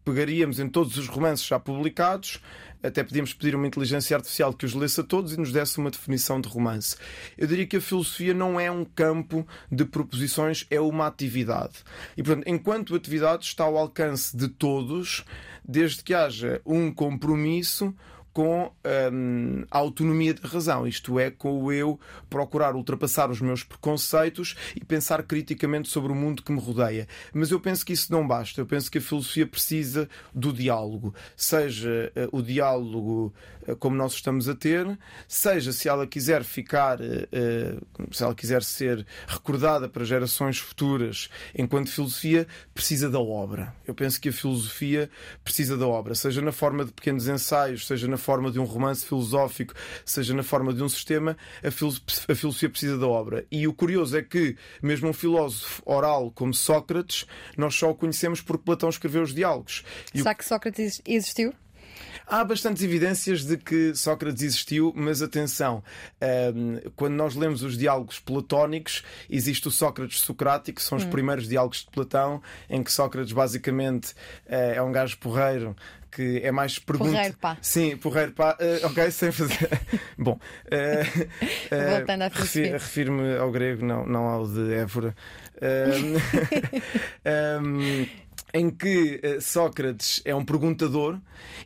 pegaríamos 0.06 0.58
em 0.58 0.70
todos 0.70 0.98
os 0.98 1.10
romances 1.10 1.46
já 1.46 1.60
publicados, 1.60 2.42
até 2.82 3.04
podíamos 3.04 3.34
pedir 3.34 3.56
uma 3.56 3.68
inteligência 3.68 4.16
artificial 4.16 4.54
que 4.54 4.66
os 4.66 4.74
lesse 4.74 5.02
a 5.02 5.04
todos 5.04 5.34
e 5.34 5.38
nos 5.38 5.52
desse 5.52 5.80
uma 5.80 5.92
definição 5.92 6.40
de 6.40 6.48
romance. 6.48 6.96
Eu 7.38 7.46
diria 7.46 7.68
que 7.68 7.76
a 7.76 7.82
filosofia 7.82 8.34
não 8.34 8.58
é 8.58 8.72
um 8.72 8.86
campo 8.86 9.46
de 9.70 9.84
proposições, 9.84 10.66
é 10.70 10.80
uma 10.80 11.08
atividade. 11.08 11.84
E, 12.16 12.24
portanto, 12.24 12.48
enquanto 12.48 12.96
atividade 12.96 13.44
está 13.44 13.66
ao 13.66 13.78
alcance 13.78 14.36
de 14.36 14.48
todos, 14.48 15.26
desde 15.68 16.04
que 16.04 16.14
haja 16.14 16.62
um 16.66 16.90
compromisso 16.90 17.94
com 18.34 18.72
hum, 19.12 19.64
a 19.70 19.78
autonomia 19.78 20.34
da 20.34 20.48
razão, 20.48 20.88
isto 20.88 21.20
é, 21.20 21.30
com 21.30 21.62
o 21.62 21.72
eu 21.72 22.00
procurar 22.30 22.76
ultrapassar 22.76 23.30
os 23.30 23.40
meus 23.40 23.64
preconceitos 23.64 24.56
e 24.76 24.84
pensar 24.84 25.22
criticamente 25.24 25.88
sobre 25.88 26.12
o 26.12 26.16
mundo 26.16 26.42
que 26.42 26.52
me 26.52 26.60
rodeia. 26.60 27.08
Mas 27.32 27.52
eu 27.52 27.60
penso 27.60 27.86
que 27.86 27.94
isso 27.94 28.12
não 28.12 28.28
basta. 28.28 28.60
Eu 28.60 28.66
penso 28.66 28.90
que 28.90 28.98
a 28.98 29.02
filosofia 29.02 29.46
precisa 29.46 30.10
do 30.34 30.52
diálogo, 30.52 31.14
seja 31.38 32.12
uh, 32.32 32.38
o 32.38 32.42
diálogo 32.42 33.34
uh, 33.68 33.76
como 33.76 33.96
nós 33.96 34.14
estamos 34.14 34.50
a 34.50 34.56
ter, 34.56 34.98
seja 35.28 35.72
se 35.72 35.88
ela 35.88 36.08
quiser 36.08 36.44
ficar, 36.44 37.00
uh, 37.00 38.12
se 38.12 38.24
ela 38.24 38.34
quiser 38.34 38.64
ser 38.64 39.06
recordada 39.28 39.88
para 39.88 40.04
gerações 40.04 40.58
futuras 40.58 41.30
enquanto 41.56 41.92
filosofia, 41.92 42.48
precisa 42.74 43.10
da 43.10 43.20
obra. 43.20 43.76
Eu 43.86 43.94
penso 43.94 44.20
que 44.20 44.30
a 44.30 44.34
filosofia 44.34 45.10
precisa 45.44 45.78
da 45.78 45.88
obra, 45.88 46.16
seja 46.16 46.42
na 46.42 46.52
forma 46.52 46.84
de 46.84 46.92
pequenos 46.92 47.28
ensaios, 47.28 47.86
seja 47.86 48.08
na 48.08 48.18
forma 48.24 48.50
de 48.50 48.60
um 48.60 48.64
romance 48.64 49.06
filosófico, 49.06 49.74
seja 50.06 50.34
na 50.34 50.44
forma 50.44 50.74
de 50.74 50.82
um 50.82 50.90
sistema, 50.90 51.38
a, 51.62 51.68
a 51.68 52.36
filosofia 52.36 52.70
precisa 52.70 52.98
da 52.98 53.08
obra. 53.08 53.46
E 53.52 53.68
o 53.68 53.74
curioso 53.74 54.18
é 54.18 54.22
que, 54.22 54.56
mesmo 54.82 55.10
um 55.10 55.14
filósofo 55.14 55.84
oral 55.86 56.32
como 56.32 56.54
Sócrates, 56.54 57.26
nós 57.58 57.76
só 57.76 57.92
o 57.92 57.96
conhecemos 57.96 58.42
porque 58.42 58.64
Platão 58.64 58.90
escreveu 58.90 59.22
os 59.24 59.34
diálogos. 59.34 59.84
E 60.14 60.20
Será 60.20 60.32
o... 60.32 60.36
que 60.36 60.46
Sócrates 60.46 61.02
existiu? 61.06 61.54
Há 62.26 62.44
bastantes 62.44 62.82
evidências 62.82 63.44
de 63.44 63.58
que 63.58 63.94
Sócrates 63.96 64.42
existiu, 64.42 64.94
mas 64.96 65.22
atenção, 65.22 65.84
um, 66.56 66.80
quando 66.96 67.14
nós 67.14 67.36
lemos 67.36 67.64
os 67.64 67.78
diálogos 67.78 68.20
platónicos, 68.20 69.04
existe 69.30 69.68
o 69.68 69.72
Sócrates 69.72 70.22
socrático, 70.22 70.78
que 70.78 70.84
são 70.84 70.98
os 70.98 71.04
hum. 71.04 71.10
primeiros 71.10 71.48
diálogos 71.48 71.80
de 71.80 71.92
Platão, 71.92 72.42
em 72.70 72.82
que 72.82 72.92
Sócrates 72.92 73.34
basicamente 73.34 74.14
uh, 74.48 74.74
é 74.76 74.82
um 74.82 74.92
gajo 74.92 75.18
porreiro 75.18 75.76
que 76.16 76.42
é 76.44 76.52
mais 76.52 76.80
pergunta. 76.80 77.12
Porreiro 77.12 77.38
pá. 77.40 77.58
Sim, 77.62 77.98
porreiro 77.98 78.32
pá. 78.34 78.58
Uh, 78.60 78.86
ok, 78.88 79.10
sem 79.12 79.32
fazer. 79.32 79.70
Bom, 80.18 80.34
uh, 80.34 81.76
uh, 81.76 81.98
voltando 81.98 82.22
a 82.24 82.28
refiro, 82.28 82.74
refiro-me 82.74 83.38
ao 83.38 83.52
grego, 83.52 83.86
não, 83.86 84.06
não 84.06 84.26
ao 84.26 84.48
de 84.48 84.74
Évora. 84.74 85.16
um, 87.62 88.06
em 88.54 88.70
que 88.70 89.20
uh, 89.24 89.42
Sócrates 89.42 90.22
é 90.24 90.36
um 90.36 90.46
perguntador 90.46 91.18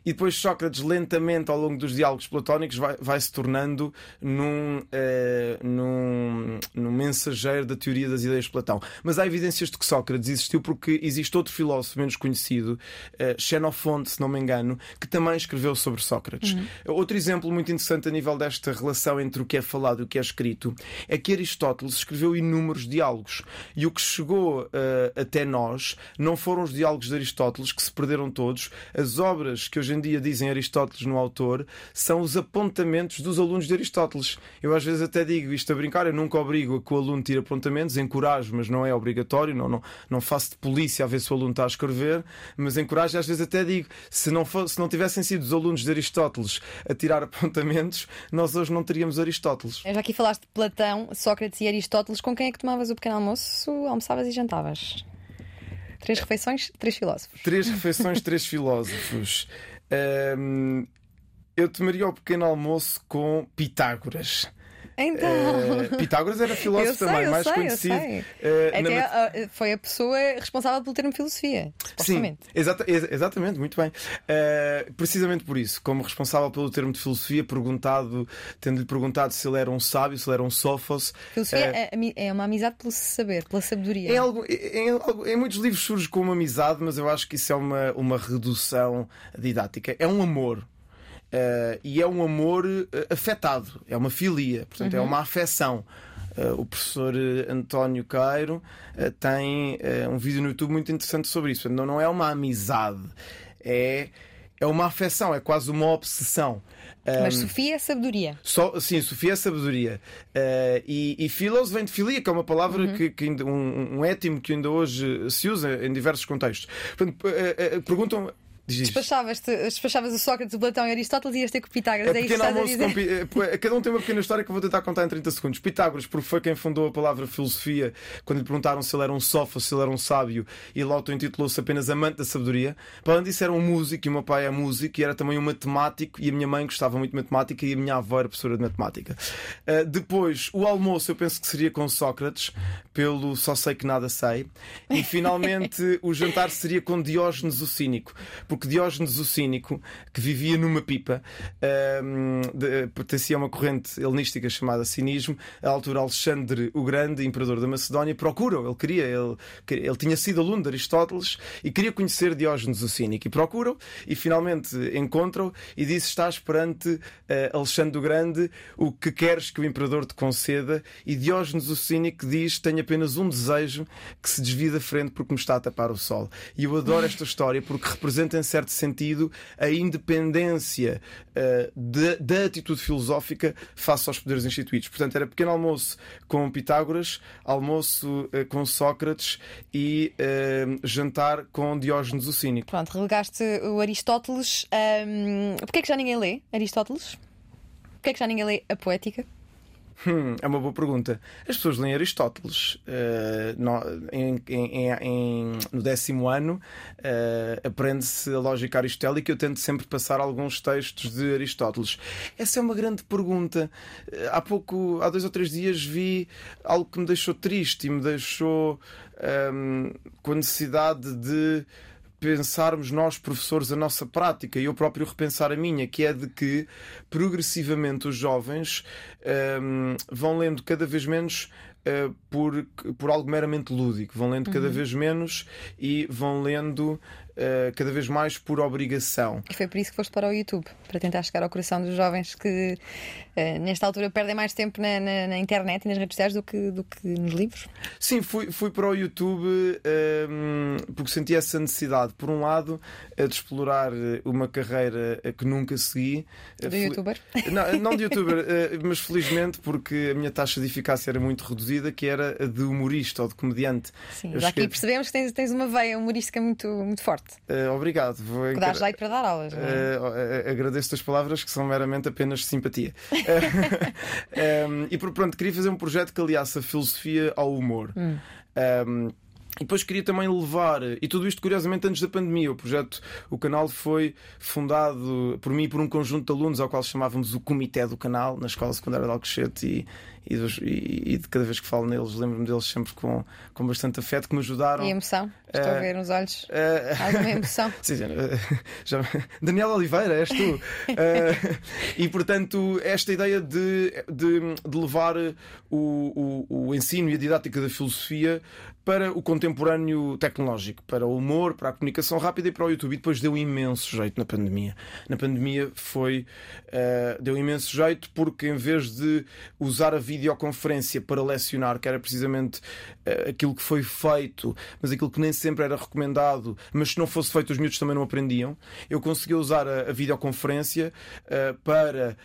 e 0.06 0.12
depois 0.12 0.34
Sócrates 0.34 0.80
lentamente 0.80 1.50
ao 1.50 1.58
longo 1.58 1.76
dos 1.76 1.94
diálogos 1.94 2.26
platónicos 2.26 2.78
vai, 2.78 2.96
vai 2.98 3.20
se 3.20 3.30
tornando 3.30 3.92
num, 4.22 4.78
uh, 4.78 5.66
num, 5.66 6.58
num, 6.74 6.90
mensageiro 6.90 7.66
da 7.66 7.76
teoria 7.76 8.08
das 8.08 8.24
ideias 8.24 8.46
de 8.46 8.50
Platão. 8.50 8.80
Mas 9.02 9.18
há 9.18 9.26
evidências 9.26 9.70
de 9.70 9.76
que 9.76 9.84
Sócrates 9.84 10.30
existiu 10.30 10.62
porque 10.62 10.98
existe 11.02 11.36
outro 11.36 11.52
filósofo 11.52 11.98
menos 11.98 12.16
conhecido, 12.16 12.78
uh, 13.14 13.38
Xenofonte, 13.38 14.10
se 14.10 14.20
não 14.20 14.28
me 14.28 14.40
engano, 14.40 14.78
que 14.98 15.06
também 15.06 15.36
escreveu 15.36 15.74
sobre 15.74 16.02
Sócrates. 16.02 16.54
Uhum. 16.54 16.94
Outro 16.94 17.16
exemplo 17.16 17.52
muito 17.52 17.70
interessante 17.70 18.08
a 18.08 18.10
nível 18.10 18.38
desta 18.38 18.72
relação 18.72 19.20
entre 19.20 19.42
o 19.42 19.44
que 19.44 19.58
é 19.58 19.62
falado 19.62 20.00
e 20.00 20.02
o 20.04 20.06
que 20.06 20.16
é 20.16 20.22
escrito 20.22 20.74
é 21.06 21.18
que 21.18 21.34
Aristóteles 21.34 21.96
escreveu 21.96 22.34
inúmeros 22.34 22.88
diálogos 22.88 23.42
e 23.76 23.86
o 23.86 23.90
que 23.90 24.00
chegou 24.00 24.68
até 25.14 25.44
nós 25.44 25.96
não 26.18 26.36
foram 26.36 26.62
os 26.62 26.72
diálogos 26.78 27.08
de 27.08 27.14
Aristóteles, 27.14 27.72
que 27.72 27.82
se 27.82 27.92
perderam 27.92 28.30
todos. 28.30 28.70
As 28.94 29.18
obras 29.18 29.68
que 29.68 29.78
hoje 29.78 29.94
em 29.94 30.00
dia 30.00 30.20
dizem 30.20 30.48
Aristóteles 30.48 31.02
no 31.02 31.18
autor 31.18 31.66
são 31.92 32.20
os 32.20 32.36
apontamentos 32.36 33.20
dos 33.20 33.38
alunos 33.38 33.66
de 33.66 33.74
Aristóteles. 33.74 34.38
Eu 34.62 34.74
às 34.74 34.84
vezes 34.84 35.02
até 35.02 35.24
digo 35.24 35.52
isto 35.52 35.72
a 35.72 35.76
brincar, 35.76 36.06
eu 36.06 36.12
nunca 36.12 36.38
obrigo 36.38 36.76
a 36.76 36.82
que 36.82 36.94
o 36.94 36.96
aluno 36.96 37.22
tire 37.22 37.38
apontamentos, 37.38 37.96
encorajo, 37.96 38.54
mas 38.54 38.68
não 38.68 38.86
é 38.86 38.94
obrigatório, 38.94 39.54
não, 39.54 39.68
não, 39.68 39.82
não 40.08 40.20
faço 40.20 40.50
de 40.50 40.56
polícia 40.56 41.04
a 41.04 41.08
ver 41.08 41.20
se 41.20 41.32
o 41.32 41.36
aluno 41.36 41.50
está 41.50 41.64
a 41.64 41.66
escrever, 41.66 42.24
mas 42.56 42.76
encorajo 42.76 43.18
às 43.18 43.26
vezes 43.26 43.42
até 43.42 43.64
digo, 43.64 43.88
se 44.10 44.30
não, 44.30 44.44
for, 44.44 44.68
se 44.68 44.78
não 44.78 44.88
tivessem 44.88 45.22
sido 45.22 45.42
os 45.42 45.52
alunos 45.52 45.82
de 45.82 45.90
Aristóteles 45.90 46.60
a 46.88 46.94
tirar 46.94 47.22
apontamentos, 47.24 48.06
nós 48.30 48.54
hoje 48.54 48.72
não 48.72 48.84
teríamos 48.84 49.18
Aristóteles. 49.18 49.82
Já 49.84 50.00
aqui 50.00 50.12
falaste 50.12 50.42
de 50.42 50.48
Platão, 50.54 51.08
Sócrates 51.12 51.60
e 51.60 51.68
Aristóteles, 51.68 52.20
com 52.20 52.34
quem 52.34 52.48
é 52.48 52.52
que 52.52 52.58
tomavas 52.58 52.90
o 52.90 52.94
pequeno 52.94 53.16
almoço, 53.16 53.70
almoçavas 53.86 54.26
e 54.26 54.30
jantavas? 54.30 55.04
Três 56.00 56.18
refeições, 56.18 56.70
três 56.78 56.96
filósofos. 56.96 57.42
Três 57.42 57.68
refeições, 57.68 58.20
três 58.20 58.46
filósofos. 58.46 59.48
Um, 60.38 60.86
eu 61.56 61.68
tomaria 61.68 62.06
o 62.06 62.12
pequeno 62.12 62.44
almoço 62.44 63.00
com 63.08 63.46
Pitágoras. 63.56 64.48
Então. 64.98 65.28
Uh, 65.30 65.96
Pitágoras 65.96 66.40
era 66.40 66.54
filósofo 66.56 66.98
sei, 66.98 67.06
também, 67.06 67.28
mais 67.28 67.44
sei, 67.44 67.52
conhecido. 67.54 67.94
Uh, 67.94 68.24
Até 68.74 69.44
uh, 69.44 69.48
foi 69.52 69.72
a 69.72 69.78
pessoa 69.78 70.18
responsável 70.38 70.82
pelo 70.82 70.94
termo 70.94 71.12
filosofia. 71.12 71.72
Sim, 71.98 72.36
exata, 72.52 72.84
ex 72.88 73.06
exatamente, 73.10 73.58
muito 73.58 73.76
bem. 73.80 73.88
Uh, 73.88 74.92
precisamente 74.94 75.44
por 75.44 75.56
isso, 75.56 75.80
como 75.82 76.02
responsável 76.02 76.50
pelo 76.50 76.68
termo 76.70 76.92
de 76.92 77.00
filosofia, 77.00 77.44
perguntado, 77.44 78.26
tendo-lhe 78.60 78.84
perguntado 78.84 79.32
se 79.32 79.46
ele 79.46 79.58
era 79.58 79.70
um 79.70 79.78
sábio, 79.78 80.18
se 80.18 80.28
ele 80.28 80.34
era 80.34 80.42
um 80.42 80.50
sófos. 80.50 81.14
Filosofia 81.32 81.88
é, 81.92 82.12
é 82.16 82.32
uma 82.32 82.44
amizade 82.44 82.74
pelo 82.76 82.90
saber, 82.90 83.44
pela 83.44 83.62
sabedoria. 83.62 84.12
Em, 84.12 84.16
algo, 84.16 84.44
em, 84.48 84.88
em, 84.88 85.32
em, 85.32 85.36
muitos 85.36 85.58
livros 85.58 85.82
surge 85.82 86.08
como 86.08 86.32
amizade, 86.32 86.82
mas 86.82 86.98
eu 86.98 87.08
acho 87.08 87.28
que 87.28 87.36
isso 87.36 87.52
é 87.52 87.56
uma, 87.56 87.92
uma 87.92 88.18
redução 88.18 89.08
didática. 89.38 89.94
É 89.98 90.06
um 90.06 90.20
amor. 90.20 90.66
Uh, 91.28 91.78
e 91.84 92.00
é 92.00 92.06
um 92.06 92.22
amor 92.22 92.64
uh, 92.64 92.88
afetado, 93.10 93.82
é 93.86 93.94
uma 93.94 94.08
filia, 94.08 94.64
portanto, 94.66 94.94
é 94.94 94.98
uhum. 94.98 95.04
é 95.04 95.06
uma 95.06 95.18
afecção. 95.18 95.84
Uh, 96.36 96.58
o 96.58 96.64
professor 96.64 97.14
António 97.48 98.04
Cairo 98.04 98.62
tem 99.20 99.78
um 100.10 100.18
vídeo 100.18 100.40
no 100.40 100.48
YouTube 100.48 100.70
muito 100.70 100.90
interessante 100.90 101.28
sobre 101.28 101.52
isso. 101.52 101.68
Não, 101.68 101.84
não 101.84 102.00
é 102.00 102.08
uma 102.08 102.30
amizade, 102.30 103.02
é, 103.60 104.08
é 104.60 104.66
uma 104.66 104.86
afecção, 104.86 105.34
é 105.34 105.40
quase 105.40 105.70
uma 105.70 105.86
obsessão. 105.86 106.62
Mas 107.22 107.36
um, 107.36 107.40
Sofia 107.42 107.74
é 107.74 107.78
sabedoria. 107.78 108.38
Só, 108.42 108.78
sim, 108.80 109.00
Sofia 109.00 109.32
é 109.32 109.36
sabedoria. 109.36 110.00
Uh, 110.34 110.82
e, 110.86 111.16
e 111.18 111.28
filos 111.28 111.70
vem 111.70 111.84
de 111.84 111.92
filia, 111.92 112.20
que 112.20 112.28
é 112.28 112.32
uma 112.32 112.44
palavra 112.44 112.82
uhum. 112.82 112.94
que, 112.94 113.10
que 113.10 113.30
um, 113.42 113.98
um 113.98 114.04
étimo 114.04 114.40
que 114.40 114.52
ainda 114.52 114.68
hoje 114.70 115.30
se 115.30 115.48
usa 115.48 115.84
em 115.84 115.92
diversos 115.92 116.24
contextos. 116.24 116.68
Portanto, 116.96 117.24
uh, 117.24 117.78
uh, 117.78 117.82
perguntam 117.82 118.30
Despachavas, 118.68 119.40
despachavas 119.40 120.12
o 120.12 120.18
Sócrates, 120.18 120.54
o 120.54 120.58
Platão 120.58 120.86
e 120.86 120.90
Aristóteles 120.90 121.34
e 121.34 121.40
ias 121.40 121.50
ter 121.50 121.62
com 121.62 121.68
Pitágoras. 121.68 122.14
É, 122.14 122.18
é 122.18 122.22
pequeno 122.22 122.44
almoço 122.44 122.76
com, 123.30 123.42
é, 123.42 123.56
Cada 123.56 123.74
um 123.74 123.80
tem 123.80 123.90
uma 123.90 124.00
pequena 124.00 124.20
história 124.20 124.44
que 124.44 124.50
eu 124.50 124.52
vou 124.52 124.60
tentar 124.60 124.82
contar 124.82 125.06
em 125.06 125.08
30 125.08 125.30
segundos. 125.30 125.58
Pitágoras, 125.58 126.06
porque 126.06 126.26
foi 126.26 126.40
quem 126.40 126.54
fundou 126.54 126.88
a 126.88 126.92
palavra 126.92 127.26
filosofia, 127.26 127.94
quando 128.26 128.40
lhe 128.40 128.44
perguntaram 128.44 128.82
se 128.82 128.94
ele 128.94 129.04
era 129.04 129.12
um 129.12 129.20
sófo, 129.20 129.58
se 129.58 129.74
ele 129.74 129.80
era 129.80 129.90
um 129.90 129.96
sábio, 129.96 130.46
e 130.74 130.80
ele 130.82 130.92
auto-intitulou-se 130.92 131.58
apenas 131.58 131.88
amante 131.88 132.18
da 132.18 132.24
sabedoria. 132.24 132.76
Para 133.02 133.14
além 133.14 133.24
disso, 133.24 133.42
era 133.42 133.52
um 133.52 133.60
músico, 133.60 134.06
e 134.06 134.10
o 134.10 134.12
meu 134.12 134.22
pai 134.22 134.44
é 134.44 134.50
músico, 134.50 135.00
e 135.00 135.04
era 135.04 135.14
também 135.14 135.38
um 135.38 135.42
matemático, 135.42 136.20
e 136.20 136.28
a 136.28 136.32
minha 136.32 136.46
mãe 136.46 136.66
gostava 136.66 136.98
muito 136.98 137.12
de 137.12 137.16
matemática, 137.16 137.64
e 137.64 137.72
a 137.72 137.76
minha 137.76 137.94
avó 137.96 138.20
era 138.20 138.28
professora 138.28 138.56
de 138.56 138.62
matemática. 138.62 139.16
Uh, 139.66 139.86
depois, 139.86 140.50
o 140.52 140.66
almoço, 140.66 141.10
eu 141.10 141.16
penso 141.16 141.40
que 141.40 141.46
seria 141.48 141.70
com 141.70 141.88
Sócrates, 141.88 142.52
pelo 142.98 143.36
Só 143.36 143.54
Sei 143.54 143.76
Que 143.76 143.86
Nada 143.86 144.08
Sei. 144.08 144.44
E 144.90 145.04
finalmente, 145.04 145.80
o 146.02 146.12
jantar 146.12 146.50
seria 146.50 146.82
com 146.82 147.00
Diógenes 147.00 147.60
o 147.60 147.66
Cínico, 147.68 148.12
porque 148.48 148.66
Diógenes 148.66 149.20
o 149.20 149.24
Cínico 149.24 149.80
que 150.12 150.20
vivia 150.20 150.58
numa 150.58 150.82
pipa, 150.82 151.22
um, 152.02 152.40
de, 152.52 152.88
pertencia 152.88 153.36
a 153.36 153.38
uma 153.38 153.48
corrente 153.48 154.00
helenística 154.00 154.50
chamada 154.50 154.84
cinismo. 154.84 155.38
A 155.62 155.68
altura, 155.68 156.00
Alexandre 156.00 156.72
o 156.74 156.82
Grande, 156.82 157.24
imperador 157.24 157.60
da 157.60 157.68
Macedónia, 157.68 158.16
procura 158.16 158.58
ele 158.58 158.74
queria, 158.74 159.04
ele, 159.04 159.36
ele 159.70 159.96
tinha 159.96 160.16
sido 160.16 160.40
aluno 160.40 160.64
de 160.64 160.70
Aristóteles 160.70 161.38
e 161.62 161.70
queria 161.70 161.92
conhecer 161.92 162.34
Diógenes 162.34 162.82
o 162.82 162.88
Cínico. 162.88 163.28
E 163.28 163.30
procura 163.30 163.76
e 164.08 164.16
finalmente 164.16 164.76
encontra-o 164.92 165.52
e 165.76 165.86
diz: 165.86 166.04
Estás 166.04 166.40
perante 166.40 166.88
uh, 166.88 167.00
Alexandre 167.56 167.96
o 167.96 168.02
Grande, 168.02 168.50
o 168.76 168.90
que 168.90 169.12
queres 169.12 169.52
que 169.52 169.60
o 169.60 169.64
imperador 169.64 170.04
te 170.04 170.14
conceda? 170.14 170.82
E 171.06 171.14
Diógenes 171.14 171.68
o 171.68 171.76
Cínico 171.76 172.26
diz: 172.26 172.58
Tenho 172.58 172.87
apenas 172.88 173.18
um 173.18 173.28
desejo 173.28 173.86
que 174.22 174.30
se 174.30 174.40
desvie 174.40 174.70
da 174.70 174.80
frente 174.80 175.10
porque 175.10 175.34
me 175.34 175.38
está 175.38 175.56
a 175.56 175.60
tapar 175.60 175.90
o 175.90 175.96
sol. 175.96 176.30
E 176.56 176.64
eu 176.64 176.74
adoro 176.74 177.04
esta 177.04 177.22
história 177.22 177.60
porque 177.60 177.86
representa, 177.86 178.38
em 178.38 178.42
certo 178.42 178.70
sentido, 178.70 179.30
a 179.58 179.68
independência 179.68 181.02
uh, 181.36 181.72
da 182.18 182.44
atitude 182.46 182.80
filosófica 182.80 183.54
face 183.76 184.08
aos 184.08 184.18
poderes 184.18 184.46
instituídos. 184.46 184.88
Portanto, 184.88 185.16
era 185.16 185.26
pequeno 185.26 185.50
almoço 185.50 185.98
com 186.26 186.50
Pitágoras, 186.50 187.20
almoço 187.44 188.30
uh, 188.32 188.46
com 188.48 188.64
Sócrates 188.64 189.38
e 189.72 190.14
uh, 190.18 190.80
jantar 190.82 191.44
com 191.52 191.78
Diógenes 191.78 192.26
o 192.26 192.32
Cínico. 192.32 192.68
Pronto, 192.68 192.90
relegaste 192.90 193.44
o 193.64 193.80
Aristóteles. 193.80 194.66
Um, 195.06 195.56
Porquê 195.58 195.80
é 195.80 195.82
que 195.82 195.88
já 195.88 195.96
ninguém 195.96 196.16
lê 196.16 196.40
Aristóteles? 196.50 197.18
Porquê 197.94 198.10
é 198.10 198.12
que 198.14 198.18
já 198.18 198.26
ninguém 198.26 198.44
lê 198.44 198.62
a 198.68 198.76
poética? 198.76 199.26
Hum, 200.06 200.36
é 200.40 200.46
uma 200.46 200.60
boa 200.60 200.72
pergunta. 200.72 201.20
As 201.48 201.56
pessoas 201.56 201.76
leem 201.76 201.94
Aristóteles. 201.94 202.76
Uh, 202.86 203.54
no, 203.56 203.80
em, 204.12 204.40
em, 204.48 204.92
em, 204.92 205.52
no 205.72 205.82
décimo 205.82 206.28
ano 206.28 206.60
uh, 206.98 207.66
aprende-se 207.66 208.32
a 208.32 208.38
lógica 208.38 208.78
aristotélica. 208.78 209.32
Eu 209.32 209.36
tento 209.36 209.58
sempre 209.58 209.86
passar 209.86 210.20
alguns 210.20 210.60
textos 210.60 211.12
de 211.12 211.34
Aristóteles. 211.34 211.98
Essa 212.38 212.60
é 212.60 212.62
uma 212.62 212.74
grande 212.74 213.02
pergunta. 213.02 213.68
Uh, 214.06 214.28
há 214.30 214.40
pouco, 214.40 215.00
há 215.02 215.10
dois 215.10 215.24
ou 215.24 215.30
três 215.30 215.50
dias, 215.50 215.84
vi 215.84 216.28
algo 216.62 216.84
que 216.84 217.00
me 217.00 217.06
deixou 217.06 217.34
triste 217.34 217.88
e 217.88 217.90
me 217.90 218.00
deixou 218.00 218.78
um, 219.52 219.92
com 220.22 220.32
a 220.32 220.36
necessidade 220.36 221.12
de 221.16 221.66
pensarmos 222.20 222.90
nós, 222.90 223.18
professores, 223.18 223.70
a 223.72 223.76
nossa 223.76 224.04
prática 224.04 224.58
e 224.58 224.64
eu 224.64 224.74
próprio 224.74 225.06
repensar 225.06 225.52
a 225.52 225.56
minha, 225.56 225.86
que 225.86 226.04
é 226.04 226.12
de 226.12 226.28
que 226.28 226.66
progressivamente 227.08 228.08
os 228.08 228.16
jovens 228.16 228.84
um, 229.60 229.96
vão 230.10 230.38
lendo 230.38 230.62
cada 230.62 230.86
vez 230.86 231.06
menos 231.06 231.50
uh, 231.86 232.14
por, 232.28 232.66
por 232.96 233.10
algo 233.10 233.30
meramente 233.30 233.72
lúdico, 233.72 234.18
vão 234.18 234.30
lendo 234.30 234.50
cada 234.50 234.66
uhum. 234.66 234.72
vez 234.72 234.92
menos 234.92 235.46
e 235.78 236.06
vão 236.10 236.42
lendo 236.42 237.00
uh, 237.38 237.72
cada 237.74 237.90
vez 237.90 238.08
mais 238.08 238.36
por 238.36 238.60
obrigação. 238.60 239.42
E 239.48 239.54
foi 239.54 239.66
por 239.66 239.78
isso 239.78 239.90
que 239.90 239.96
foste 239.96 240.10
para 240.10 240.28
o 240.28 240.32
YouTube, 240.32 240.66
para 240.86 240.98
tentar 240.98 241.22
chegar 241.22 241.42
ao 241.42 241.48
coração 241.48 241.80
dos 241.80 241.94
jovens 241.94 242.34
que, 242.34 242.76
uh, 243.36 243.58
nesta 243.60 243.86
altura, 243.86 244.10
perdem 244.10 244.34
mais 244.34 244.52
tempo 244.52 244.80
na, 244.80 245.00
na, 245.00 245.26
na, 245.28 245.38
internet 245.38 245.84
e 245.84 245.88
nas 245.88 245.98
redes 245.98 246.14
sociais 246.14 246.34
do 246.34 246.42
que, 246.42 246.70
do 246.70 246.84
que 246.84 247.06
nos 247.06 247.32
livros? 247.32 247.68
Sim, 247.98 248.22
fui, 248.22 248.50
fui 248.50 248.70
para 248.70 248.88
o 248.88 248.94
YouTube 248.94 249.46
um, 249.46 250.76
ehm, 250.76 250.76
porque 250.94 251.10
senti 251.10 251.34
essa 251.34 251.58
necessidade, 251.58 252.12
por 252.14 252.28
um 252.28 252.40
lado, 252.40 252.80
de 253.16 253.24
explorar 253.32 253.92
uma 254.24 254.48
carreira 254.48 255.20
que 255.36 255.44
nunca 255.44 255.76
segui. 255.76 256.26
Do 256.60 256.70
Fui... 256.70 256.84
youtuber? 256.84 257.18
Não, 257.52 257.78
não 257.78 257.96
de 257.96 258.04
youtuber, 258.04 258.44
mas 258.84 258.98
felizmente 258.98 259.58
porque 259.60 260.10
a 260.12 260.14
minha 260.14 260.30
taxa 260.30 260.60
de 260.60 260.66
eficácia 260.66 261.10
era 261.10 261.20
muito 261.20 261.44
reduzida, 261.44 261.90
que 261.90 262.06
era 262.06 262.36
a 262.42 262.46
de 262.46 262.62
humorista 262.62 263.22
ou 263.22 263.28
de 263.28 263.34
comediante. 263.34 263.92
Sim, 264.12 264.38
já 264.38 264.48
aqui 264.48 264.68
percebemos 264.68 265.08
que 265.08 265.12
tens, 265.12 265.32
tens 265.32 265.50
uma 265.50 265.66
veia 265.66 265.98
humorística 265.98 266.40
muito, 266.40 266.66
muito 266.68 267.02
forte. 267.02 267.27
Uh, 267.48 267.74
obrigado. 267.74 268.16
Vou 268.16 268.52
que 268.52 268.60
dá 268.60 268.72
jeito 268.72 268.96
para 268.96 269.08
dar 269.08 269.24
aulas. 269.24 269.52
Uh, 269.52 270.50
agradeço 270.50 270.94
as 270.94 271.02
palavras 271.02 271.44
que 271.44 271.50
são 271.50 271.66
meramente 271.66 272.08
apenas 272.08 272.44
simpatia. 272.44 272.94
um, 274.68 274.86
e 274.90 274.98
pronto, 274.98 275.36
queria 275.36 275.52
fazer 275.52 275.68
um 275.68 275.76
projeto 275.76 276.12
que 276.12 276.20
aliasse 276.20 276.58
a 276.58 276.62
filosofia 276.62 277.32
ao 277.36 277.54
humor. 277.54 277.92
Hum. 277.96 278.18
Um, 278.86 279.10
e 279.58 279.64
depois 279.64 279.82
queria 279.82 280.04
também 280.04 280.28
levar, 280.28 280.82
e 280.82 281.08
tudo 281.08 281.26
isto 281.26 281.42
curiosamente 281.42 281.86
antes 281.88 282.00
da 282.00 282.08
pandemia, 282.08 282.52
o 282.52 282.54
projeto, 282.54 283.00
o 283.28 283.36
canal 283.36 283.66
foi 283.66 284.14
fundado 284.38 285.36
por 285.40 285.52
mim 285.52 285.64
e 285.64 285.68
por 285.68 285.80
um 285.80 285.88
conjunto 285.88 286.32
de 286.32 286.38
alunos 286.38 286.60
ao 286.60 286.68
qual 286.68 286.82
chamávamos 286.82 287.34
o 287.34 287.40
Comitê 287.40 287.84
do 287.84 287.96
Canal, 287.96 288.38
na 288.38 288.46
Escola 288.46 288.72
Secundária 288.72 289.06
de 289.06 289.12
Alcochete, 289.12 289.66
e, 289.66 289.86
e, 290.28 290.36
dos, 290.36 290.58
e, 290.58 291.02
e 291.06 291.18
de 291.18 291.28
cada 291.28 291.44
vez 291.44 291.58
que 291.58 291.66
falo 291.66 291.86
neles, 291.86 292.14
lembro-me 292.14 292.46
deles 292.46 292.66
sempre 292.66 292.92
com, 292.92 293.24
com 293.54 293.66
bastante 293.66 293.98
afeto, 293.98 294.28
que 294.28 294.34
me 294.34 294.40
ajudaram. 294.40 294.84
E 294.84 294.90
emoção? 294.90 295.32
Estou 295.52 295.72
uh, 295.72 295.76
a 295.76 295.80
ver 295.80 295.94
nos 295.94 296.10
olhos. 296.10 296.44
Uh, 296.44 297.02
Alguma 297.02 297.30
emoção? 297.30 297.72
sim, 297.80 297.94
uh, 297.94 298.58
já, 298.84 299.00
Daniel 299.40 299.70
Oliveira, 299.70 300.14
és 300.14 300.28
tu. 300.28 300.60
e 301.96 302.08
portanto, 302.08 302.78
esta 302.84 303.12
ideia 303.12 303.40
de, 303.40 304.04
de, 304.12 304.40
de 304.68 304.78
levar 304.78 305.16
o, 305.70 306.46
o, 306.50 306.66
o 306.66 306.74
ensino 306.74 307.08
e 307.08 307.14
a 307.14 307.18
didática 307.18 307.60
da 307.60 307.70
filosofia 307.70 308.42
para 308.88 309.12
o 309.12 309.20
contemporâneo 309.20 310.16
tecnológico, 310.16 310.82
para 310.84 311.04
o 311.04 311.14
humor, 311.14 311.52
para 311.52 311.68
a 311.68 311.72
comunicação 311.74 312.16
rápida 312.16 312.48
e 312.48 312.50
para 312.50 312.64
o 312.64 312.70
YouTube. 312.70 312.94
E 312.94 312.96
depois 312.96 313.20
deu 313.20 313.36
imenso 313.36 313.94
jeito 313.94 314.16
na 314.16 314.24
pandemia. 314.24 314.74
Na 315.10 315.14
pandemia 315.14 315.70
foi. 315.74 316.24
Uh, 316.68 317.22
deu 317.22 317.36
imenso 317.36 317.70
jeito 317.76 318.08
porque, 318.14 318.48
em 318.48 318.56
vez 318.56 318.96
de 318.96 319.26
usar 319.60 319.92
a 319.92 319.98
videoconferência 319.98 321.02
para 321.02 321.22
lecionar, 321.22 321.78
que 321.78 321.86
era 321.86 322.00
precisamente 322.00 322.60
uh, 322.60 323.28
aquilo 323.28 323.54
que 323.54 323.60
foi 323.60 323.82
feito, 323.82 324.56
mas 324.80 324.90
aquilo 324.90 325.10
que 325.10 325.20
nem 325.20 325.34
sempre 325.34 325.66
era 325.66 325.76
recomendado, 325.76 326.56
mas 326.72 326.92
se 326.92 326.98
não 326.98 327.06
fosse 327.06 327.30
feito, 327.30 327.50
os 327.50 327.58
miúdos 327.58 327.78
também 327.78 327.94
não 327.94 328.02
aprendiam, 328.02 328.56
eu 328.88 329.02
consegui 329.02 329.34
usar 329.34 329.68
a, 329.68 329.90
a 329.90 329.92
videoconferência 329.92 330.94
uh, 331.26 331.52
para 331.58 332.16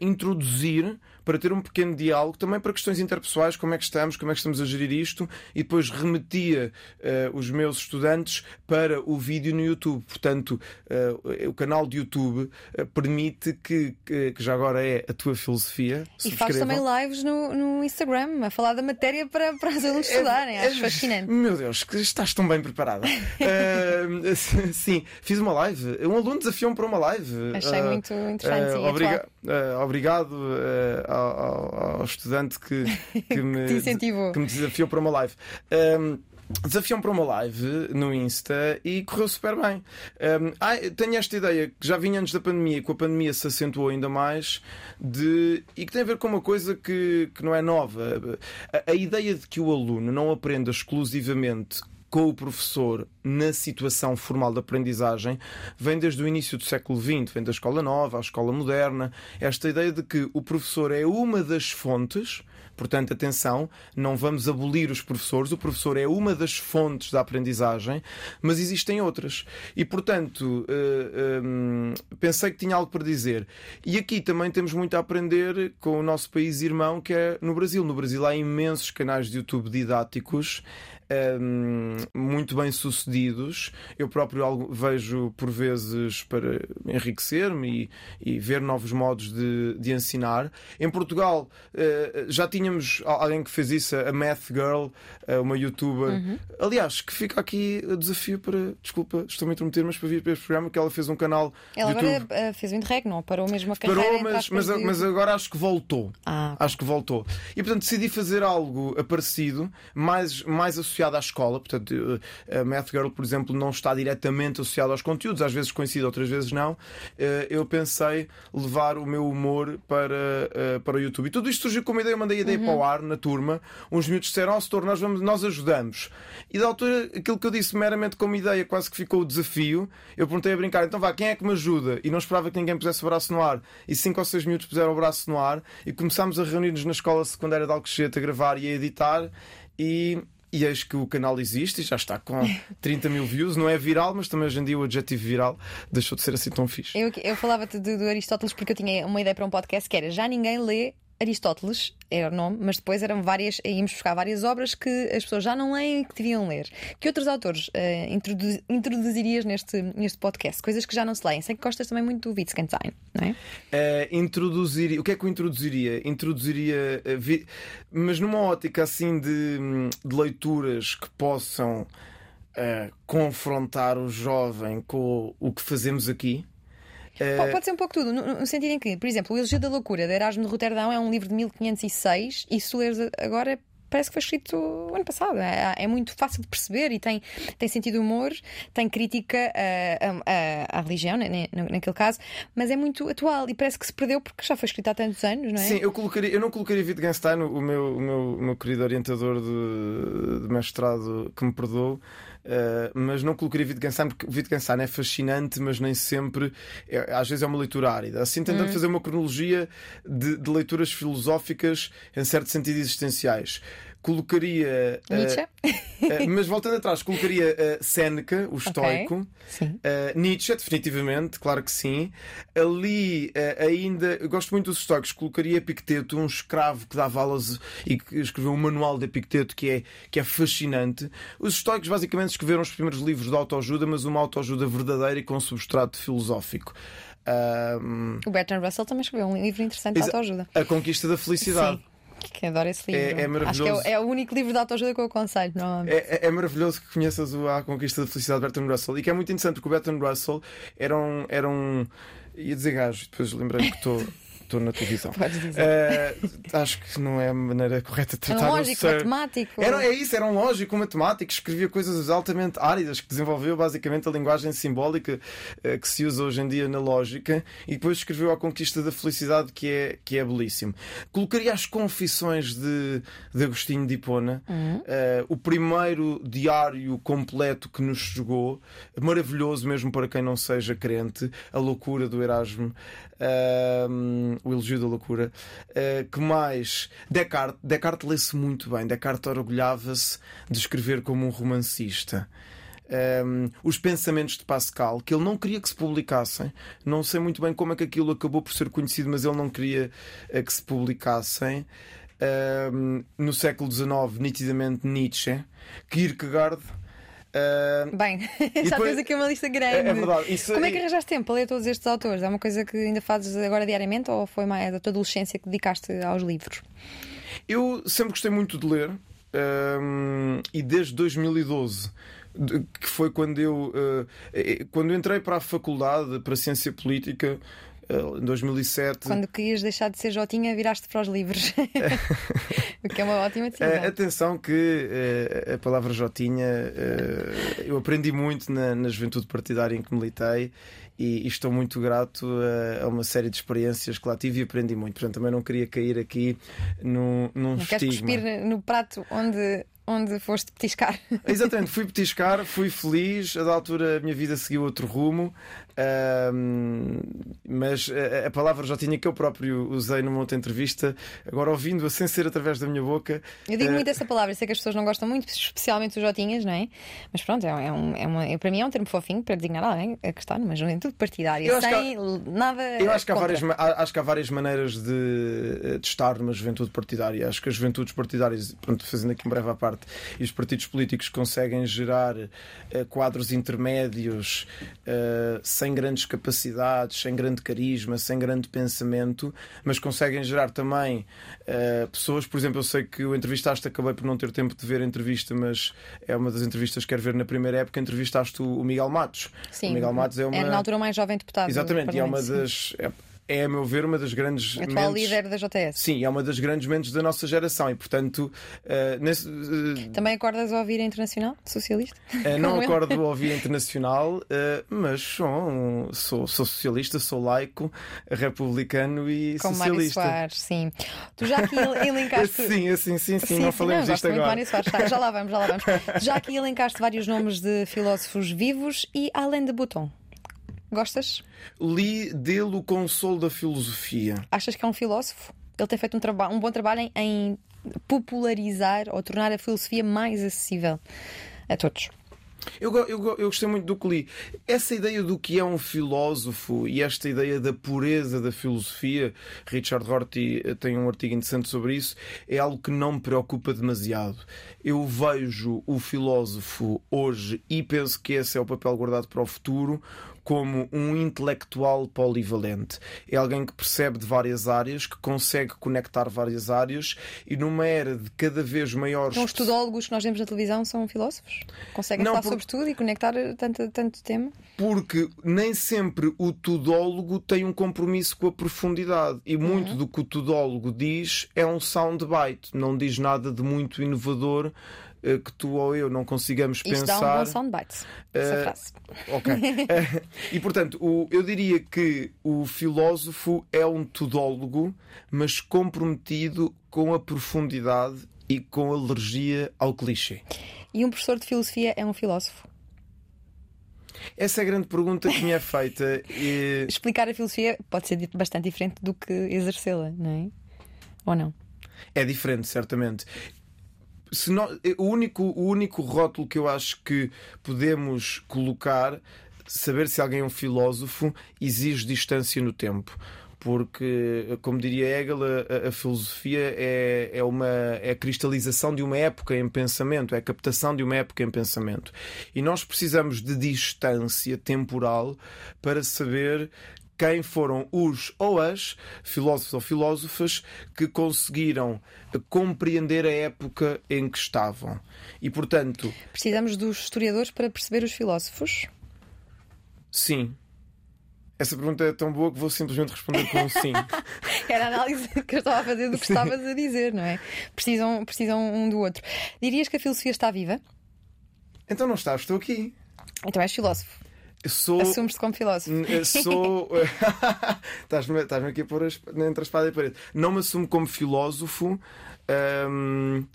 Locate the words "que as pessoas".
154.74-155.42, 364.46-364.74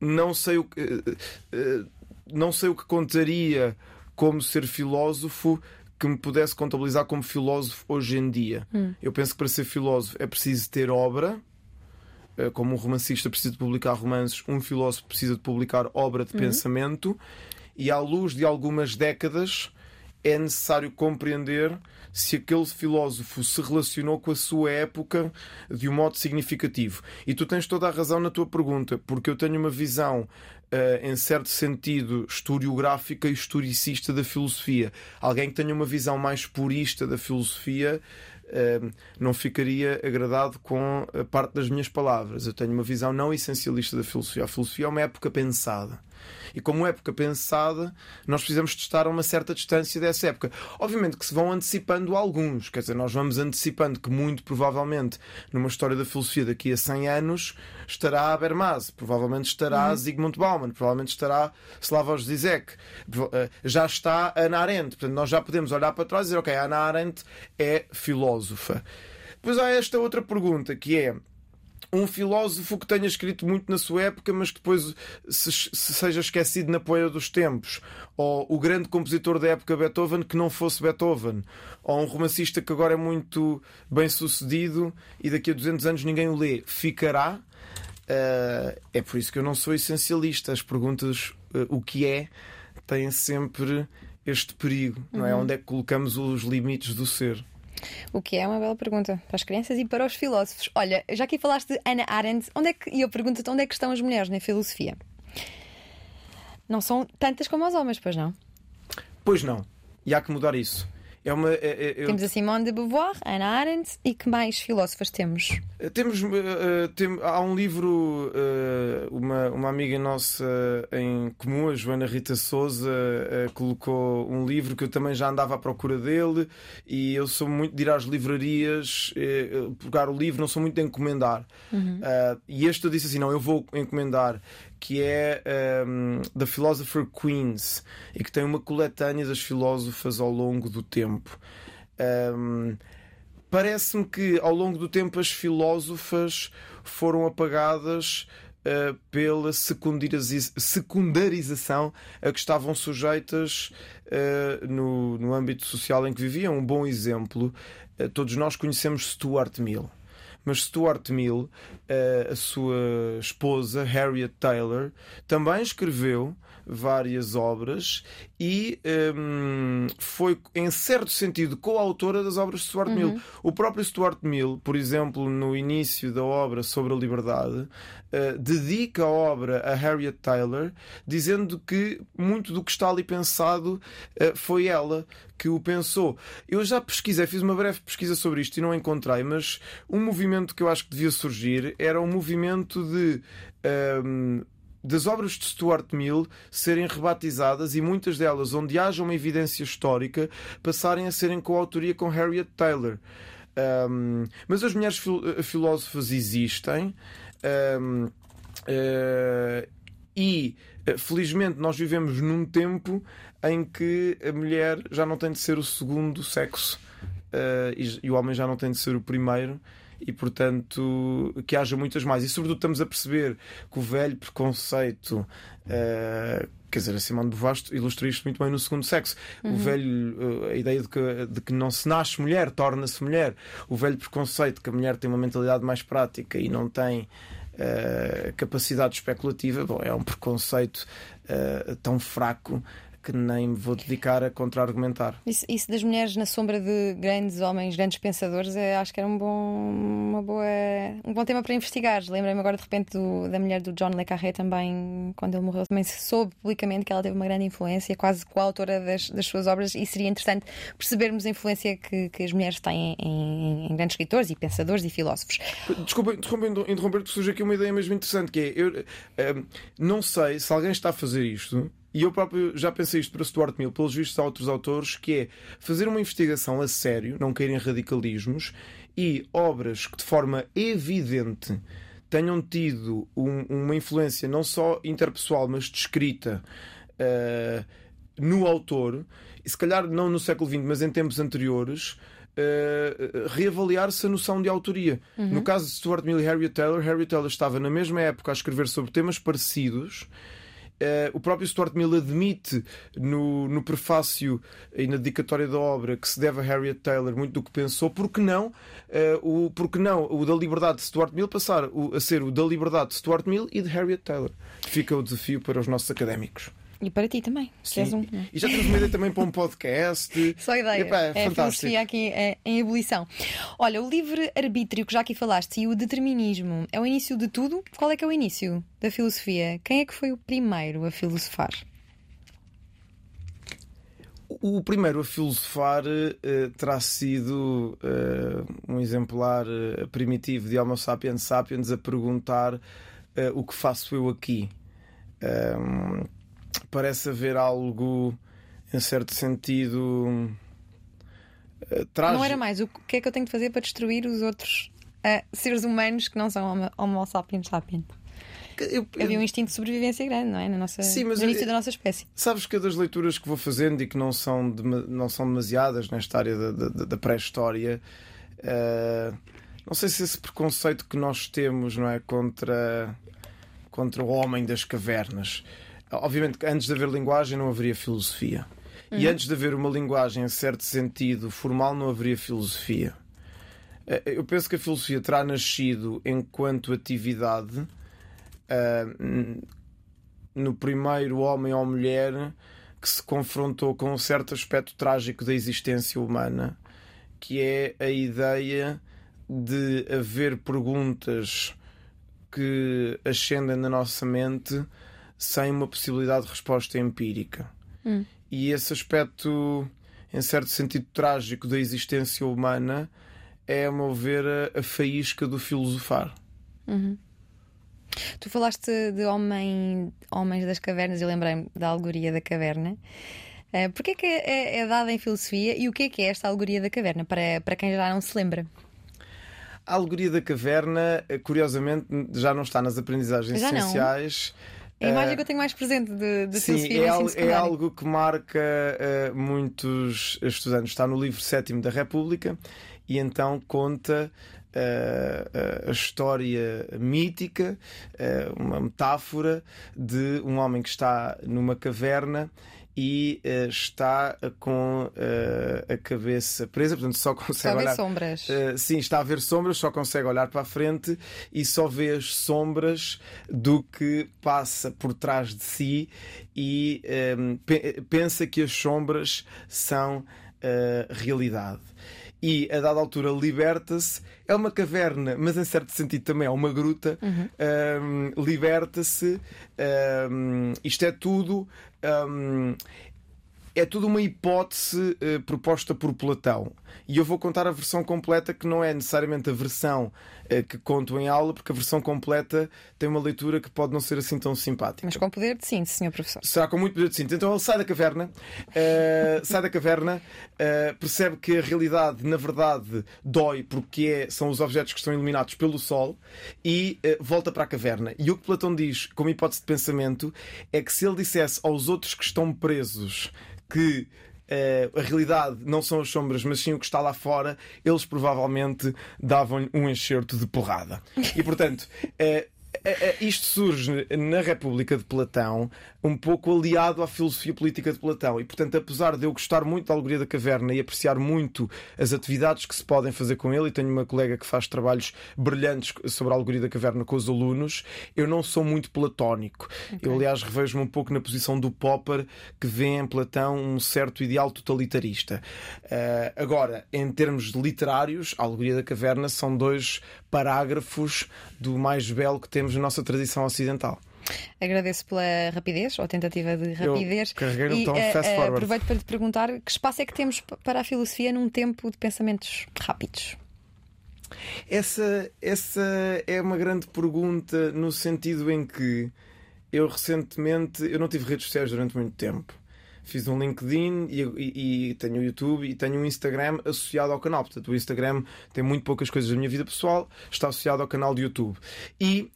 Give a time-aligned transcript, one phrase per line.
[0.00, 0.80] não sei o que.
[0.80, 1.86] Uh,
[2.32, 3.76] não sei o que contaria
[4.14, 5.60] como ser filósofo
[5.98, 8.66] que me pudesse contabilizar como filósofo hoje em dia.
[8.72, 8.94] Hum.
[9.02, 11.38] Eu penso que para ser filósofo é preciso ter obra.
[12.54, 16.38] Como um romancista precisa de publicar romances, um filósofo precisa de publicar obra de hum.
[16.38, 17.18] pensamento.
[17.76, 19.70] E à luz de algumas décadas,
[20.22, 21.78] é necessário compreender
[22.12, 25.32] se aquele filósofo se relacionou com a sua época
[25.70, 27.02] de um modo significativo.
[27.26, 31.06] E tu tens toda a razão na tua pergunta, porque eu tenho uma visão, uh,
[31.06, 34.92] em certo sentido, historiográfica e historicista da filosofia.
[35.20, 38.00] Alguém que tenha uma visão mais purista da filosofia.
[38.52, 38.90] Uh,
[39.20, 42.48] não ficaria agradado com a parte das minhas palavras.
[42.48, 44.42] Eu tenho uma visão não essencialista da filosofia.
[44.42, 46.00] A filosofia é uma época pensada
[46.54, 47.94] E como época pensada,
[48.26, 50.50] nós precisamos de estar a uma certa distância dessa época.
[50.78, 55.18] Obviamente que se vão antecipando alguns, quer dizer, nós vamos antecipando que muito provavelmente
[55.52, 57.54] numa história da filosofia daqui a 100 anos
[57.86, 59.96] estará Habermas, provavelmente estará uhum.
[59.96, 62.74] Zygmunt Bauman, provavelmente estará Slavoj Zizek,
[63.32, 64.96] eh, já está Ana Arendt.
[64.96, 67.24] Portanto, nós já podemos olhar para trás e dizer, ok, Ana Arendt
[67.58, 68.82] é filósofa.
[69.34, 71.14] Depois há esta outra pergunta que é
[71.92, 74.94] um filósofo que tenha escrito muito na sua época, mas que depois
[75.28, 77.80] se, se, seja esquecido na poeira dos tempos,
[78.16, 81.42] ou o grande compositor da época Beethoven que não fosse Beethoven,
[81.82, 86.28] ou um romancista que agora é muito bem sucedido e daqui a 200 anos ninguém
[86.28, 87.40] o lê, ficará?
[88.10, 90.52] Uh, é por isso que eu não sou essencialista.
[90.52, 92.28] As perguntas, uh, o que é,
[92.86, 93.86] têm sempre
[94.26, 95.34] este perigo, não é?
[95.34, 95.42] Uhum.
[95.42, 97.44] Onde é que colocamos os limites do ser?
[98.12, 100.70] O que é uma bela pergunta para as crianças e para os filósofos.
[100.74, 103.66] Olha, já aqui falaste de Anna Arendt, onde é que, e eu pergunto-te onde é
[103.66, 104.96] que estão as mulheres na filosofia?
[106.68, 108.32] Não são tantas como os homens, pois não?
[109.24, 109.64] Pois não.
[110.06, 110.88] E há que mudar isso.
[111.22, 112.06] É uma, é, é.
[112.06, 115.60] Temos a Simone de Beauvoir, Anna Arendt e que mais filósofas temos?
[115.92, 120.44] Temos, uh, tem, há um livro, uh, uma, uma amiga nossa
[120.90, 125.56] em comum, a Joana Rita Souza, uh, colocou um livro que eu também já andava
[125.56, 126.48] à procura dele
[126.86, 129.12] e eu sou muito de ir às livrarias,
[129.78, 131.46] pegar o livro, não sou muito de encomendar.
[131.72, 132.00] Uhum.
[132.48, 134.40] e este eu disse assim: não, eu vou encomendar
[134.80, 135.42] que é
[135.86, 141.38] um, The Philosopher Queens e que tem uma coletânea das filósofas ao longo do tempo.
[142.34, 142.76] Um,
[143.50, 146.52] Parece-me que ao longo do tempo as filósofas
[146.84, 148.28] foram apagadas
[148.60, 153.72] uh, pela secundarização a que estavam sujeitas
[154.06, 156.58] uh, no, no âmbito social em que viviam.
[156.58, 157.52] Um bom exemplo,
[157.98, 159.90] uh, todos nós conhecemos Stuart Mill
[160.50, 161.48] mas Stuart Mill,
[162.28, 162.76] a sua
[163.20, 164.90] esposa Harriet Taylor,
[165.28, 166.36] também escreveu
[166.70, 168.04] várias obras
[168.38, 168.78] e
[169.14, 172.94] um, foi, em certo sentido, coautora das obras de Stuart uhum.
[172.94, 173.20] Mill.
[173.42, 179.02] O próprio Stuart Mill, por exemplo, no início da obra sobre a liberdade, uh, dedica
[179.02, 180.72] a obra a Harriet Taylor,
[181.06, 183.80] dizendo que muito do que está ali pensado
[184.20, 185.06] uh, foi ela
[185.36, 186.16] que o pensou.
[186.48, 189.58] Eu já pesquisei, fiz uma breve pesquisa sobre isto e não encontrei, mas
[189.88, 193.22] um movimento que eu acho que devia surgir era um movimento de.
[194.04, 194.42] Um,
[194.82, 200.28] das obras de Stuart Mill serem rebatizadas e muitas delas, onde haja uma evidência histórica,
[200.62, 202.98] passarem a serem coautoria com Harriet Taylor.
[203.88, 206.94] Um, mas as mulheres fil eh, filósofas existem
[207.80, 208.12] um, uh,
[208.68, 209.68] eh,
[210.16, 210.56] e
[210.86, 213.02] eh, felizmente nós vivemos num tempo
[213.42, 216.78] em que a mulher já não tem de ser o segundo sexo
[217.32, 219.60] uh, e, e o homem já não tem de ser o primeiro
[220.00, 222.24] e, portanto, que haja muitas mais.
[222.24, 223.36] E, sobretudo, estamos a perceber
[223.70, 225.26] que o velho preconceito.
[225.66, 229.16] Uh, quer dizer, a Simone de Beauvoir ilustra isto muito bem no segundo sexo.
[229.42, 229.54] Uhum.
[229.54, 233.34] O velho, eh, a ideia de que, de que não se nasce mulher, torna-se mulher.
[233.68, 237.08] O velho preconceito que a mulher tem uma mentalidade mais prática e não tem
[237.54, 240.86] uh, capacidade especulativa, bom, é um preconceito
[241.24, 242.62] uh, tão fraco
[243.02, 245.20] que nem me vou dedicar a contra-argumentar.
[245.26, 249.08] Isso, isso, das mulheres na sombra de grandes homens, grandes pensadores, é, acho que era
[249.08, 250.44] um bom, uma boa,
[251.04, 252.02] um bom tema para investigar.
[252.08, 255.66] Lembrei-me agora de repente do, da mulher do John Le Carré também, quando ele morreu,
[255.66, 259.46] também se soube publicamente que ela teve uma grande influência, quase coautora das, das suas
[259.46, 260.44] obras, e seria interessante
[260.76, 264.90] percebermos a influência que, que as mulheres têm em, em, grandes escritores e pensadores e
[264.90, 265.38] filósofos.
[265.84, 268.84] Desculpa interromper, surge aqui uma ideia mesmo interessante, que é, eu um,
[269.16, 269.42] eh,
[269.78, 273.24] não sei se alguém está a fazer isto e eu próprio já pensei isto para
[273.24, 275.28] Stuart Mill, pelos vistos a outros autores, que é
[275.58, 278.52] fazer uma investigação a sério, não cair em radicalismos,
[278.96, 281.58] e obras que de forma evidente
[282.08, 286.42] tenham tido um, uma influência não só interpessoal, mas de escrita
[287.00, 287.64] uh,
[288.18, 289.04] no autor,
[289.44, 291.98] e se calhar não no século XX, mas em tempos anteriores,
[292.30, 295.00] Uh, reavaliar-se a noção de autoria.
[295.18, 295.26] Uhum.
[295.26, 298.32] No caso de Stuart Mill e Harriet Taylor, Harriet Taylor estava na mesma época a
[298.32, 300.08] escrever sobre temas parecidos
[300.80, 302.64] Uh, o próprio Stuart Mill admite
[302.96, 304.40] no, no prefácio
[304.74, 307.90] e na dedicatória da obra que se deve a Harriet Taylor muito do que pensou,
[307.90, 308.54] porque não, uh,
[309.46, 312.42] o, porque não o da liberdade de Stuart Mill passar o, a ser o da
[312.44, 314.30] liberdade de Stuart Mill e de Harriet Taylor.
[314.62, 316.50] Fica o desafio para os nossos académicos.
[316.82, 317.80] E para ti também, Sim.
[317.80, 318.02] és um.
[318.32, 320.34] E já temos uma ideia também para um podcast.
[320.38, 320.80] Só ideia.
[320.80, 323.06] Epá, é, é filosofia aqui é, em ebulição.
[323.58, 327.62] Olha, o livre-arbítrio que já aqui falaste e o determinismo é o início de tudo?
[327.76, 329.60] Qual é que é o início da filosofia?
[329.62, 331.50] Quem é que foi o primeiro a filosofar?
[334.28, 341.22] O primeiro a filosofar uh, terá sido uh, um exemplar uh, primitivo de Homo sapiens
[341.22, 342.58] sapiens a perguntar
[343.34, 344.48] o que faço eu aqui
[345.22, 346.04] Um,
[346.70, 348.16] parece haver algo,
[348.72, 350.30] em certo sentido,
[351.62, 352.18] uh, trágico.
[352.18, 354.70] Não era mais o que é que eu tenho de fazer para destruir os outros
[355.04, 357.84] uh, seres humanos que não são homo, homo sapiens sapiens.
[358.58, 359.04] Eu, eu...
[359.04, 360.48] Havia um instinto de sobrevivência grande, não é?
[360.48, 362.06] Na nossa, Sim, no início eu, da nossa espécie.
[362.14, 365.88] Sabes que das leituras que vou fazendo e que não são, de, não são demasiadas
[365.88, 367.80] nesta área da, da, da pré-história,
[368.38, 369.16] uh,
[369.66, 372.94] não sei se esse preconceito que nós temos não é, contra,
[373.70, 375.42] contra o homem das cavernas.
[375.90, 378.46] Obviamente que antes de haver linguagem não haveria filosofia.
[378.90, 378.98] Uhum.
[378.98, 382.94] E antes de haver uma linguagem em certo sentido formal não haveria filosofia.
[383.86, 389.46] Eh, eu penso que a filosofia terá nascido enquanto atividade uh,
[390.34, 392.32] no primeiro homem ou mulher
[392.80, 396.56] que se confrontou com um certo aspecto trágico da existência humana,
[397.18, 398.80] que é a ideia
[399.28, 401.54] de haver perguntas
[402.32, 404.64] que ascendem na nossa mente
[405.20, 407.50] sem uma possibilidade de resposta empírica.
[407.84, 408.06] Hum.
[408.30, 409.68] E esse aspecto,
[410.12, 412.90] em certo sentido trágico da existência humana,
[413.46, 414.24] é, a meu ver,
[414.56, 416.14] a, faísca do filosofar.
[416.66, 416.96] Uhum.
[418.18, 422.78] Tu falaste de homem, homens das cavernas e lembrei-me da alegoria da caverna.
[423.52, 426.06] Uh, Porquê é que é, é, dada em filosofia e o que é que é
[426.06, 428.46] esta alegoria da caverna, para, para quem já não se lembra?
[429.66, 434.34] A alegoria da caverna, eh, curiosamente, já não está nas aprendizagens já essenciais.
[434.34, 434.59] Não.
[434.80, 437.10] É a imagem uh, que eu tenho mais presente de, de sim, filosofia é, algo,
[437.16, 440.70] é algo que marca uh, muitos estudantes.
[440.70, 442.38] Está no livro sétimo da República
[442.88, 444.10] e então conta
[444.54, 447.56] a, a, história mítica,
[448.36, 449.44] uma metáfora
[449.76, 452.28] de um homem que está numa caverna
[452.76, 458.28] e uh, está com uh, a cabeça presa, portanto só consegue está a ver sombras.
[458.28, 460.98] Uh, sim, está a ver sombras, só consegue olhar para a frente
[461.32, 465.88] e só vê as sombras do que passa por trás de si
[466.34, 466.82] e
[467.18, 470.04] um, pe pensa que as sombras são
[470.88, 471.60] realidade
[472.22, 474.02] e a dada altura liberta-se.
[474.26, 476.98] É uma caverna, mas em certo sentido também é uma gruta.
[477.02, 477.28] Uhum.
[478.16, 479.20] Um, liberta-se.
[480.10, 481.48] Um, isto é tudo.
[482.08, 482.54] Um,
[483.54, 486.52] é tudo uma hipótese uh, proposta por Platão.
[486.86, 489.92] E eu vou contar a versão completa, que não é necessariamente a versão
[490.24, 493.80] uh, que conto em aula, porque a versão completa tem uma leitura que pode não
[493.80, 494.86] ser assim tão simpática.
[494.86, 496.24] Mas com poder de síntese, senhor professor.
[496.24, 497.16] Será com muito poder de síntese.
[497.16, 498.10] Então ele sai da caverna,
[498.48, 500.02] uh, sai da caverna,
[500.78, 505.34] percebe que a realidade, na verdade, dói porque é, são os objetos que estão iluminados
[505.34, 505.98] pelo Sol
[506.44, 507.94] e volta para a caverna.
[507.98, 510.12] E o que Platão diz, como hipótese de pensamento,
[510.52, 513.12] é que se ele dissesse aos outros que estão presos
[513.50, 513.86] que
[514.30, 517.84] Uh, a realidade não são as sombras, mas sim o que está lá fora, eles
[517.84, 518.72] provavelmente
[519.02, 520.80] davam um enxerto de porrada.
[521.16, 521.68] E portanto,
[522.00, 522.40] uh,
[523.00, 525.50] isto surge na República de Platão,
[525.82, 528.20] um pouco aliado à filosofia política de Platão.
[528.20, 531.92] E, portanto, apesar de eu gostar muito da Alegoria da Caverna e apreciar muito as
[531.92, 535.72] atividades que se podem fazer com ele, e tenho uma colega que faz trabalhos brilhantes
[535.86, 537.64] sobre a Alegoria da Caverna com os alunos,
[537.96, 539.48] eu não sou muito platónico.
[539.72, 539.78] Okay.
[539.82, 542.06] Eu, aliás, revejo-me um pouco na posição do Popper,
[542.38, 545.22] que vê em Platão um certo ideal totalitarista.
[545.64, 551.08] Uh, agora, em termos literários, a Alegoria da Caverna são dois parágrafos
[551.38, 553.78] do mais belo que temos temos na nossa tradição ocidental.
[554.40, 557.14] Agradeço pela rapidez, ou tentativa de rapidez.
[557.18, 558.34] Eu um tom uh, fast forward.
[558.34, 561.76] Aproveito para te perguntar que espaço é que temos para a filosofia num tempo de
[561.76, 563.16] pensamentos rápidos?
[564.48, 565.62] Essa, essa
[566.06, 568.90] é uma grande pergunta no sentido em que
[569.52, 572.34] eu recentemente eu não tive redes sociais durante muito tempo.
[572.82, 576.98] Fiz um LinkedIn e, e, e tenho o YouTube e tenho um Instagram associado ao
[576.98, 577.22] canal.
[577.22, 580.94] Portanto, o Instagram tem muito poucas coisas da minha vida pessoal, está associado ao canal
[580.94, 581.38] de YouTube.
[581.80, 582.10] E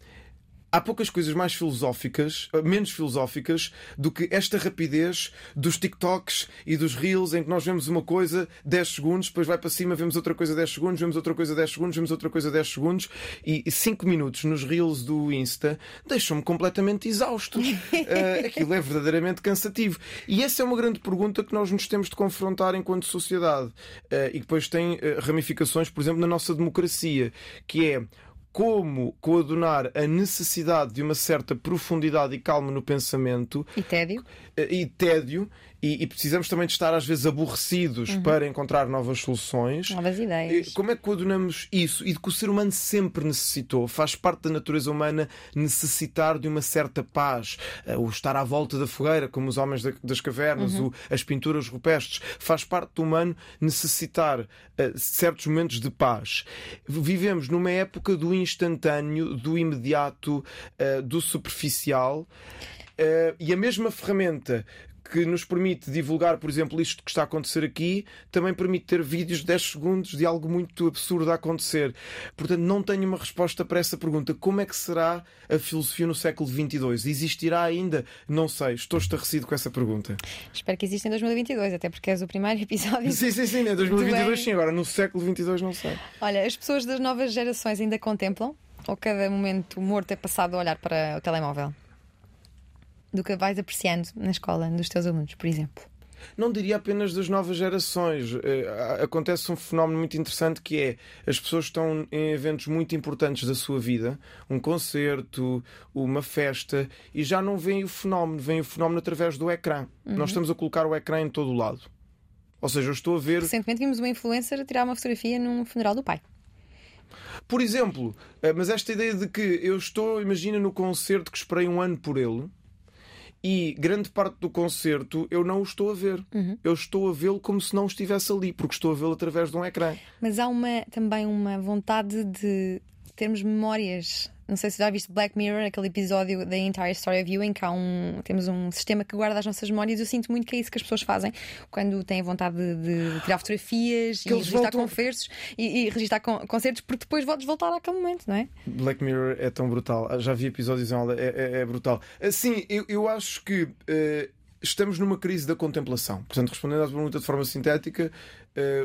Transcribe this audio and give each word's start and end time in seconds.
há 0.74 0.80
poucas 0.80 1.08
coisas 1.08 1.32
mais 1.34 1.54
filosóficas, 1.54 2.48
eh, 2.52 2.60
menos 2.60 2.90
filosóficas, 2.90 3.72
do 3.96 4.10
que 4.10 4.28
esta 4.32 4.58
rapidez 4.58 5.32
dos 5.54 5.78
TikToks 5.78 6.48
e 6.66 6.76
dos 6.76 6.96
Reels 6.96 7.32
em 7.32 7.44
que 7.44 7.48
nós 7.48 7.64
vemos 7.64 7.86
uma 7.86 8.02
coisa 8.02 8.48
10 8.64 8.88
segundos, 8.88 9.28
depois 9.28 9.46
vai 9.46 9.56
para 9.56 9.70
cima, 9.70 9.94
vemos 9.94 10.16
outra 10.16 10.34
coisa 10.34 10.52
10 10.52 10.74
segundos, 10.74 10.98
vemos 10.98 11.14
outra 11.14 11.32
coisa 11.32 11.54
10 11.54 11.70
segundos, 11.70 11.94
vemos 11.94 12.10
outra 12.10 12.28
coisa 12.28 12.50
10 12.50 12.68
segundos 12.68 13.08
e 13.46 13.70
5 13.70 14.04
minutos 14.04 14.42
nos 14.42 14.64
Reels 14.64 15.04
do 15.04 15.32
Insta 15.32 15.78
deixam-me 16.04 16.42
completamente 16.42 17.08
exausto. 17.08 17.60
uh, 17.60 17.62
aquilo 18.44 18.74
é 18.74 18.80
verdadeiramente 18.80 19.40
cansativo. 19.40 20.00
E 20.26 20.42
essa 20.42 20.62
é 20.62 20.64
uma 20.64 20.76
grande 20.76 20.98
pergunta 20.98 21.44
que 21.44 21.54
nós 21.54 21.70
nos 21.70 21.86
temos 21.86 22.08
de 22.08 22.16
confrontar 22.16 22.74
enquanto 22.74 23.06
sociedade 23.06 23.68
uh, 23.68 24.26
e 24.28 24.32
que 24.32 24.40
depois 24.40 24.68
tem 24.68 24.94
uh, 24.94 25.20
ramificações, 25.20 25.88
por 25.88 26.00
exemplo, 26.00 26.20
na 26.20 26.26
nossa 26.26 26.52
democracia, 26.52 27.32
que 27.64 27.86
é 27.86 28.02
como 28.54 29.16
coadunar 29.20 29.90
a 29.96 30.06
necessidade 30.06 30.94
de 30.94 31.02
uma 31.02 31.16
certa 31.16 31.56
profundidade 31.56 32.36
e 32.36 32.38
calma 32.38 32.70
no 32.70 32.80
pensamento 32.80 33.66
e 33.76 33.82
tédio. 33.82 34.24
e 34.56 34.86
tédio 34.86 35.50
e, 35.84 36.02
e, 36.02 36.06
precisamos 36.06 36.48
também 36.48 36.66
de 36.66 36.72
estar 36.72 36.94
às 36.94 37.04
vezes 37.04 37.26
aborrecidos 37.26 38.08
uhum. 38.08 38.22
para 38.22 38.46
encontrar 38.46 38.88
novas 38.88 39.20
soluções. 39.20 39.90
Novas 39.90 40.18
ideias. 40.18 40.72
Como 40.72 40.90
é 40.90 40.96
que 40.96 41.02
coadunamos 41.02 41.68
isso? 41.70 42.08
E 42.08 42.14
de 42.14 42.18
que 42.18 42.26
o 42.26 42.32
ser 42.32 42.48
humano 42.48 42.72
sempre 42.72 43.22
necessitou. 43.22 43.86
Faz 43.86 44.16
parte 44.16 44.44
da 44.44 44.50
natureza 44.50 44.90
humana 44.90 45.28
necessitar 45.54 46.38
de 46.38 46.48
uma 46.48 46.62
certa 46.62 47.04
paz. 47.04 47.58
Eh, 47.84 47.98
o 47.98 48.08
estar 48.08 48.34
à 48.34 48.42
volta 48.42 48.78
da 48.78 48.86
fogueira, 48.86 49.28
como 49.28 49.46
os 49.46 49.58
homens 49.58 49.82
das 50.02 50.22
cavernas, 50.22 50.72
uhum. 50.72 50.90
as 51.10 51.22
pinturas 51.22 51.68
rupestres. 51.68 52.22
Faz 52.38 52.64
parte 52.64 52.92
do 52.94 53.02
humano 53.02 53.36
necessitar 53.60 54.40
uh, 54.40 54.46
certos 54.96 55.46
momentos 55.46 55.80
de 55.80 55.90
paz. 55.90 56.46
Vivemos 56.88 57.50
numa 57.50 57.70
época 57.70 58.16
do 58.16 58.32
instantâneo, 58.32 59.36
do 59.36 59.58
imediato, 59.58 60.38
uh, 60.38 61.02
do 61.02 61.20
superficial. 61.20 62.26
Uh, 62.98 63.36
e 63.38 63.52
a 63.52 63.56
mesma 63.56 63.90
ferramenta 63.90 64.64
que 65.10 65.26
nos 65.26 65.44
permite 65.44 65.90
divulgar, 65.90 66.38
por 66.38 66.48
exemplo, 66.48 66.80
isto 66.80 67.02
que 67.02 67.10
está 67.10 67.22
a 67.22 67.24
acontecer 67.24 67.62
aqui, 67.62 68.04
também 68.32 68.54
permite 68.54 68.86
ter 68.86 69.02
vídeos 69.02 69.40
de 69.40 69.46
10 69.46 69.62
segundos 69.62 70.10
de 70.12 70.24
algo 70.24 70.48
muito 70.48 70.86
absurdo 70.86 71.30
a 71.30 71.34
acontecer. 71.34 71.94
Portanto, 72.36 72.60
não 72.60 72.82
tenho 72.82 73.06
uma 73.06 73.18
resposta 73.18 73.64
para 73.64 73.78
essa 73.78 73.96
pergunta. 73.96 74.34
Como 74.34 74.60
é 74.60 74.66
que 74.66 74.74
será 74.74 75.22
a 75.48 75.58
filosofia 75.58 76.06
no 76.06 76.14
século 76.14 76.48
XXII? 76.48 77.10
Existirá 77.10 77.62
ainda? 77.62 78.04
Não 78.28 78.48
sei. 78.48 78.74
Estou 78.74 78.98
estarrecido 78.98 79.46
com 79.46 79.54
essa 79.54 79.70
pergunta. 79.70 80.16
Espero 80.52 80.78
que 80.78 80.86
exista 80.86 81.08
em 81.08 81.10
2022, 81.10 81.74
até 81.74 81.90
porque 81.90 82.10
és 82.10 82.22
o 82.22 82.26
primeiro 82.26 82.60
episódio. 82.62 83.12
Sim, 83.12 83.30
sim, 83.30 83.46
sim. 83.46 83.68
Em 83.68 83.76
2022, 83.76 84.42
sim. 84.42 84.52
Agora, 84.52 84.72
no 84.72 84.84
século 84.84 85.24
XXII, 85.24 85.62
não 85.62 85.72
sei. 85.72 85.96
Olha, 86.20 86.46
as 86.46 86.56
pessoas 86.56 86.84
das 86.84 86.98
novas 86.98 87.32
gerações 87.32 87.80
ainda 87.80 87.98
contemplam? 87.98 88.54
Ou 88.86 88.96
cada 88.96 89.30
momento 89.30 89.80
morto 89.80 90.10
é 90.10 90.16
passado 90.16 90.54
a 90.54 90.58
olhar 90.58 90.76
para 90.76 91.16
o 91.16 91.20
telemóvel? 91.20 91.72
Do 93.14 93.22
que 93.22 93.36
vais 93.36 93.58
apreciando 93.58 94.08
na 94.16 94.30
escola, 94.30 94.68
dos 94.68 94.88
teus 94.88 95.06
alunos, 95.06 95.34
por 95.34 95.46
exemplo? 95.46 95.84
Não 96.36 96.50
diria 96.50 96.76
apenas 96.76 97.12
das 97.12 97.28
novas 97.28 97.56
gerações. 97.56 98.34
Eh, 98.42 99.02
acontece 99.02 99.52
um 99.52 99.56
fenómeno 99.56 99.98
muito 99.98 100.16
interessante 100.16 100.60
que 100.60 100.80
é 100.80 100.96
as 101.26 101.38
pessoas 101.38 101.66
estão 101.66 102.06
em 102.10 102.32
eventos 102.32 102.66
muito 102.66 102.94
importantes 102.96 103.46
da 103.46 103.54
sua 103.54 103.78
vida, 103.78 104.18
um 104.48 104.58
concerto, 104.58 105.62
uma 105.94 106.22
festa, 106.22 106.88
e 107.12 107.22
já 107.22 107.40
não 107.42 107.56
veem 107.56 107.84
o 107.84 107.88
fenómeno, 107.88 108.38
veem 108.38 108.60
o 108.60 108.64
fenómeno 108.64 108.98
através 108.98 109.38
do 109.38 109.50
ecrã. 109.50 109.86
Uhum. 110.04 110.16
Nós 110.16 110.30
estamos 110.30 110.50
a 110.50 110.54
colocar 110.54 110.86
o 110.86 110.94
ecrã 110.94 111.20
em 111.20 111.28
todo 111.28 111.50
o 111.50 111.54
lado. 111.54 111.82
Ou 112.60 112.68
seja, 112.68 112.88
eu 112.88 112.92
estou 112.92 113.16
a 113.16 113.20
ver. 113.20 113.42
Recentemente 113.42 113.78
vimos 113.78 113.98
uma 113.98 114.08
influencer 114.08 114.58
a 114.58 114.64
tirar 114.64 114.84
uma 114.84 114.96
fotografia 114.96 115.38
num 115.38 115.64
funeral 115.64 115.94
do 115.94 116.02
pai. 116.02 116.20
Por 117.46 117.60
exemplo, 117.60 118.16
eh, 118.42 118.52
mas 118.52 118.70
esta 118.70 118.92
ideia 118.92 119.14
de 119.14 119.28
que 119.28 119.60
eu 119.62 119.76
estou, 119.76 120.20
imagina, 120.20 120.58
no 120.58 120.72
concerto 120.72 121.30
que 121.30 121.36
esperei 121.36 121.68
um 121.68 121.80
ano 121.80 121.96
por 121.96 122.16
ele 122.16 122.48
e 123.44 123.74
grande 123.78 124.08
parte 124.08 124.38
do 124.40 124.48
concerto 124.48 125.28
eu 125.30 125.44
não 125.44 125.60
o 125.60 125.62
estou 125.62 125.90
a 125.90 125.94
ver. 125.94 126.24
Uhum. 126.34 126.56
Eu 126.64 126.72
estou 126.72 127.10
a 127.10 127.12
vê-lo 127.12 127.38
como 127.38 127.60
se 127.60 127.74
não 127.74 127.84
estivesse 127.84 128.32
ali, 128.32 128.54
porque 128.54 128.74
estou 128.74 128.90
a 128.90 128.94
vê-lo 128.94 129.12
através 129.12 129.50
de 129.50 129.56
um 129.58 129.64
ecrã. 129.64 129.94
Mas 130.18 130.38
há 130.38 130.48
uma, 130.48 130.82
também 130.90 131.26
uma 131.26 131.58
vontade 131.58 132.24
de 132.24 132.80
termos 133.14 133.42
memórias 133.42 134.32
não 134.46 134.56
sei 134.56 134.70
se 134.70 134.78
já 134.78 134.90
viste 134.90 135.10
Black 135.10 135.36
Mirror, 135.36 135.66
aquele 135.66 135.86
episódio 135.86 136.44
da 136.44 136.56
Entire 136.56 136.90
Story 136.92 137.22
of 137.22 137.32
You, 137.32 137.42
em 137.42 137.52
que 137.52 137.64
há 137.64 137.70
um, 137.70 138.20
temos 138.24 138.48
um 138.48 138.70
sistema 138.70 139.04
que 139.04 139.16
guarda 139.16 139.38
as 139.38 139.46
nossas 139.46 139.70
memórias. 139.70 140.00
Eu 140.00 140.06
sinto 140.06 140.30
muito 140.30 140.46
que 140.46 140.56
é 140.56 140.60
isso 140.60 140.70
que 140.70 140.78
as 140.78 140.82
pessoas 140.82 141.02
fazem 141.02 141.32
quando 141.70 142.02
têm 142.04 142.22
vontade 142.22 142.56
de, 142.56 142.74
de 143.14 143.20
tirar 143.20 143.38
fotografias 143.38 144.22
que 144.22 144.30
e 144.30 144.34
registrar 144.34 144.60
voltam... 144.60 144.80
concertos 144.82 145.28
e, 145.56 145.86
e 145.86 145.90
registrar 145.90 146.20
concertos, 146.20 146.80
porque 146.80 147.04
depois 147.04 147.24
voltas 147.24 147.44
voltar 147.44 147.74
àquele 147.74 147.96
momento, 147.98 148.24
não 148.26 148.36
é? 148.36 148.48
Black 148.66 149.02
Mirror 149.02 149.36
é 149.38 149.50
tão 149.50 149.68
brutal. 149.68 150.08
Já 150.20 150.34
vi 150.34 150.46
episódios 150.46 150.90
em 150.90 150.94
aula, 150.94 151.14
é, 151.14 151.34
é, 151.36 151.60
é 151.60 151.66
brutal. 151.66 152.00
Sim, 152.30 152.64
eu, 152.68 152.84
eu 152.88 153.08
acho 153.08 153.42
que. 153.44 153.64
Uh 153.64 154.44
estamos 154.64 154.98
numa 154.98 155.18
crise 155.18 155.46
da 155.46 155.54
contemplação. 155.54 156.22
Portanto, 156.24 156.48
respondendo 156.48 156.82
à 156.82 156.86
pergunta 156.86 157.18
de 157.20 157.24
forma 157.24 157.44
sintética, 157.44 158.10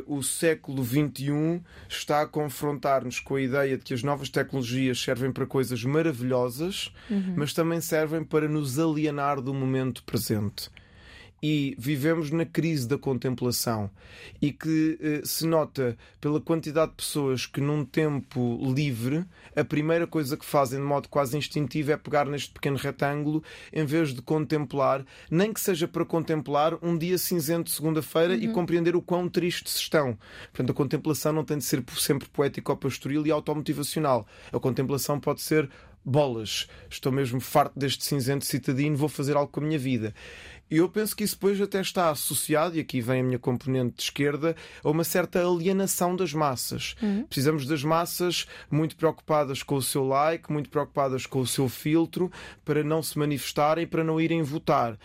o 0.07 0.23
século 0.23 0.83
XXI 0.83 1.61
está 1.87 2.21
a 2.21 2.27
confrontar-nos 2.27 3.19
com 3.19 3.35
a 3.35 3.41
ideia 3.41 3.77
de 3.77 3.83
que 3.83 3.93
as 3.93 4.03
novas 4.03 4.29
tecnologias 4.29 4.99
servem 4.99 5.31
para 5.31 5.45
coisas 5.45 5.83
maravilhosas, 5.83 6.91
uhum. 7.09 7.35
mas 7.37 7.53
também 7.53 7.79
servem 7.79 8.23
para 8.23 8.47
nos 8.47 8.79
alienar 8.79 9.41
do 9.41 9.53
momento 9.53 10.03
presente 10.03 10.69
e 11.41 11.75
vivemos 11.77 12.31
na 12.31 12.45
crise 12.45 12.87
da 12.87 12.97
contemplação 12.97 13.89
e 14.41 14.51
que 14.51 14.97
eh, 15.01 15.21
se 15.23 15.45
nota 15.45 15.97
pela 16.19 16.41
quantidade 16.41 16.91
de 16.91 16.97
pessoas 16.97 17.45
que 17.45 17.61
num 17.61 17.85
tempo 17.85 18.59
livre 18.73 19.25
a 19.55 19.63
primeira 19.63 20.05
coisa 20.05 20.37
que 20.37 20.45
fazem 20.45 20.79
de 20.79 20.85
modo 20.85 21.07
quase 21.09 21.37
instintivo 21.37 21.91
é 21.91 21.97
pegar 21.97 22.25
neste 22.25 22.51
pequeno 22.51 22.77
retângulo 22.77 23.43
em 23.71 23.85
vez 23.85 24.13
de 24.13 24.21
contemplar, 24.21 25.05
nem 25.29 25.53
que 25.53 25.59
seja 25.59 25.87
para 25.87 26.05
contemplar 26.05 26.77
um 26.83 26.97
dia 26.97 27.17
cinzento 27.17 27.65
de 27.65 27.71
segunda-feira 27.71 28.33
uhum. 28.33 28.39
e 28.39 28.47
compreender 28.49 28.95
o 28.95 29.01
quão 29.01 29.27
tristes 29.29 29.75
estão. 29.75 30.17
Portanto, 30.51 30.71
a 30.71 30.73
contemplação 30.73 31.33
não 31.33 31.43
tem 31.43 31.57
de 31.57 31.63
ser 31.63 31.83
sempre 31.97 32.27
poética 32.29 32.71
ou 32.71 32.77
pastoril 32.77 33.25
e 33.25 33.31
automotivacional. 33.31 34.27
A 34.51 34.59
contemplação 34.59 35.19
pode 35.19 35.41
ser 35.41 35.69
bolas, 36.03 36.67
estou 36.89 37.11
mesmo 37.11 37.39
farto 37.39 37.77
deste 37.77 38.03
cinzento 38.03 38.45
citadino, 38.45 38.95
vou 38.95 39.09
fazer 39.09 39.35
algo 39.35 39.51
com 39.51 39.59
a 39.59 39.63
minha 39.63 39.79
vida. 39.79 40.13
E 40.69 40.77
eu 40.77 40.89
penso 40.89 41.15
que 41.15 41.23
isso 41.23 41.35
depois 41.35 41.59
até 41.59 41.81
está 41.81 42.09
associado, 42.09 42.77
e 42.77 42.79
aqui 42.79 43.01
vem 43.01 43.21
a 43.21 43.23
minha 43.23 43.39
componente 43.39 43.95
de 43.97 44.03
esquerda, 44.03 44.55
a 44.83 44.89
uma 44.89 45.03
certa 45.03 45.45
alienação 45.45 46.15
das 46.15 46.33
massas. 46.33 46.95
Uhum. 47.01 47.23
Precisamos 47.23 47.65
das 47.65 47.83
massas 47.83 48.47
muito 48.69 48.95
preocupadas 48.95 49.63
com 49.63 49.75
o 49.75 49.81
seu 49.81 50.05
like, 50.07 50.51
muito 50.51 50.69
preocupadas 50.69 51.25
com 51.25 51.39
o 51.39 51.47
seu 51.47 51.67
filtro, 51.67 52.31
para 52.63 52.83
não 52.83 53.01
se 53.01 53.17
manifestarem, 53.17 53.87
para 53.87 54.03
não 54.03 54.21
irem 54.21 54.43
votar. 54.43 54.93
Uh, 54.93 54.97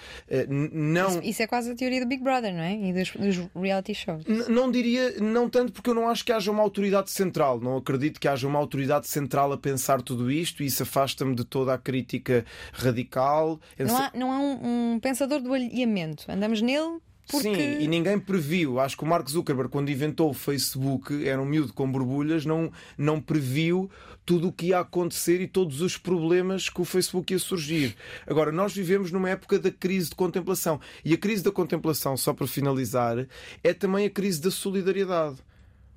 não... 0.48 1.08
Isso, 1.08 1.20
isso, 1.22 1.42
é 1.42 1.46
quase 1.46 1.70
a 1.70 1.74
teoria 1.74 2.00
do 2.00 2.06
Big 2.06 2.22
Brother, 2.22 2.52
não 2.52 2.62
é? 2.62 2.74
E 2.74 2.92
dos, 2.92 3.10
dos 3.12 3.48
reality 3.54 3.94
shows. 3.94 4.24
N 4.26 4.44
não 4.48 4.70
diria, 4.70 5.18
não 5.20 5.48
tanto 5.48 5.72
porque 5.72 5.90
eu 5.90 5.94
não 5.94 6.08
acho 6.08 6.24
que 6.24 6.32
haja 6.32 6.50
uma 6.50 6.62
autoridade 6.62 7.10
central. 7.10 7.60
Não 7.60 7.76
acredito 7.76 8.20
que 8.20 8.28
haja 8.28 8.46
uma 8.46 8.58
autoridade 8.58 9.08
central 9.08 9.52
a 9.52 9.58
pensar 9.58 10.02
tudo 10.02 10.30
isto 10.30 10.62
e 10.62 10.66
isso 10.66 10.82
afasta-me 10.82 11.34
de 11.34 11.44
toda 11.44 11.72
a 11.72 11.78
crítica 11.78 12.44
radical. 12.72 13.60
Não 13.78 13.96
há, 13.96 14.10
não 14.14 14.32
há 14.32 14.38
um, 14.38 14.94
um 14.94 15.00
pensador 15.00 15.40
do 15.40 15.53
alinhamento. 15.54 16.24
Andamos 16.30 16.60
nele 16.60 17.00
porque... 17.30 17.54
Sim, 17.54 17.80
e 17.80 17.88
ninguém 17.88 18.18
previu. 18.18 18.78
Acho 18.78 18.96
que 18.96 19.04
o 19.04 19.06
Mark 19.06 19.28
Zuckerberg, 19.28 19.70
quando 19.70 19.90
inventou 19.90 20.30
o 20.30 20.34
Facebook, 20.34 21.26
era 21.26 21.40
um 21.40 21.46
miúdo 21.46 21.72
com 21.72 21.90
borbulhas, 21.90 22.44
não, 22.44 22.70
não 22.98 23.20
previu 23.20 23.90
tudo 24.26 24.48
o 24.48 24.52
que 24.52 24.66
ia 24.66 24.80
acontecer 24.80 25.40
e 25.40 25.48
todos 25.48 25.80
os 25.80 25.96
problemas 25.96 26.68
que 26.68 26.80
o 26.80 26.84
Facebook 26.84 27.32
ia 27.32 27.38
surgir. 27.38 27.96
Agora, 28.26 28.52
nós 28.52 28.74
vivemos 28.74 29.10
numa 29.10 29.30
época 29.30 29.58
da 29.58 29.70
crise 29.70 30.10
de 30.10 30.16
contemplação. 30.16 30.80
E 31.04 31.14
a 31.14 31.18
crise 31.18 31.42
da 31.42 31.50
contemplação, 31.50 32.16
só 32.16 32.32
para 32.32 32.46
finalizar, 32.46 33.26
é 33.62 33.72
também 33.72 34.06
a 34.06 34.10
crise 34.10 34.40
da 34.40 34.50
solidariedade. 34.50 35.36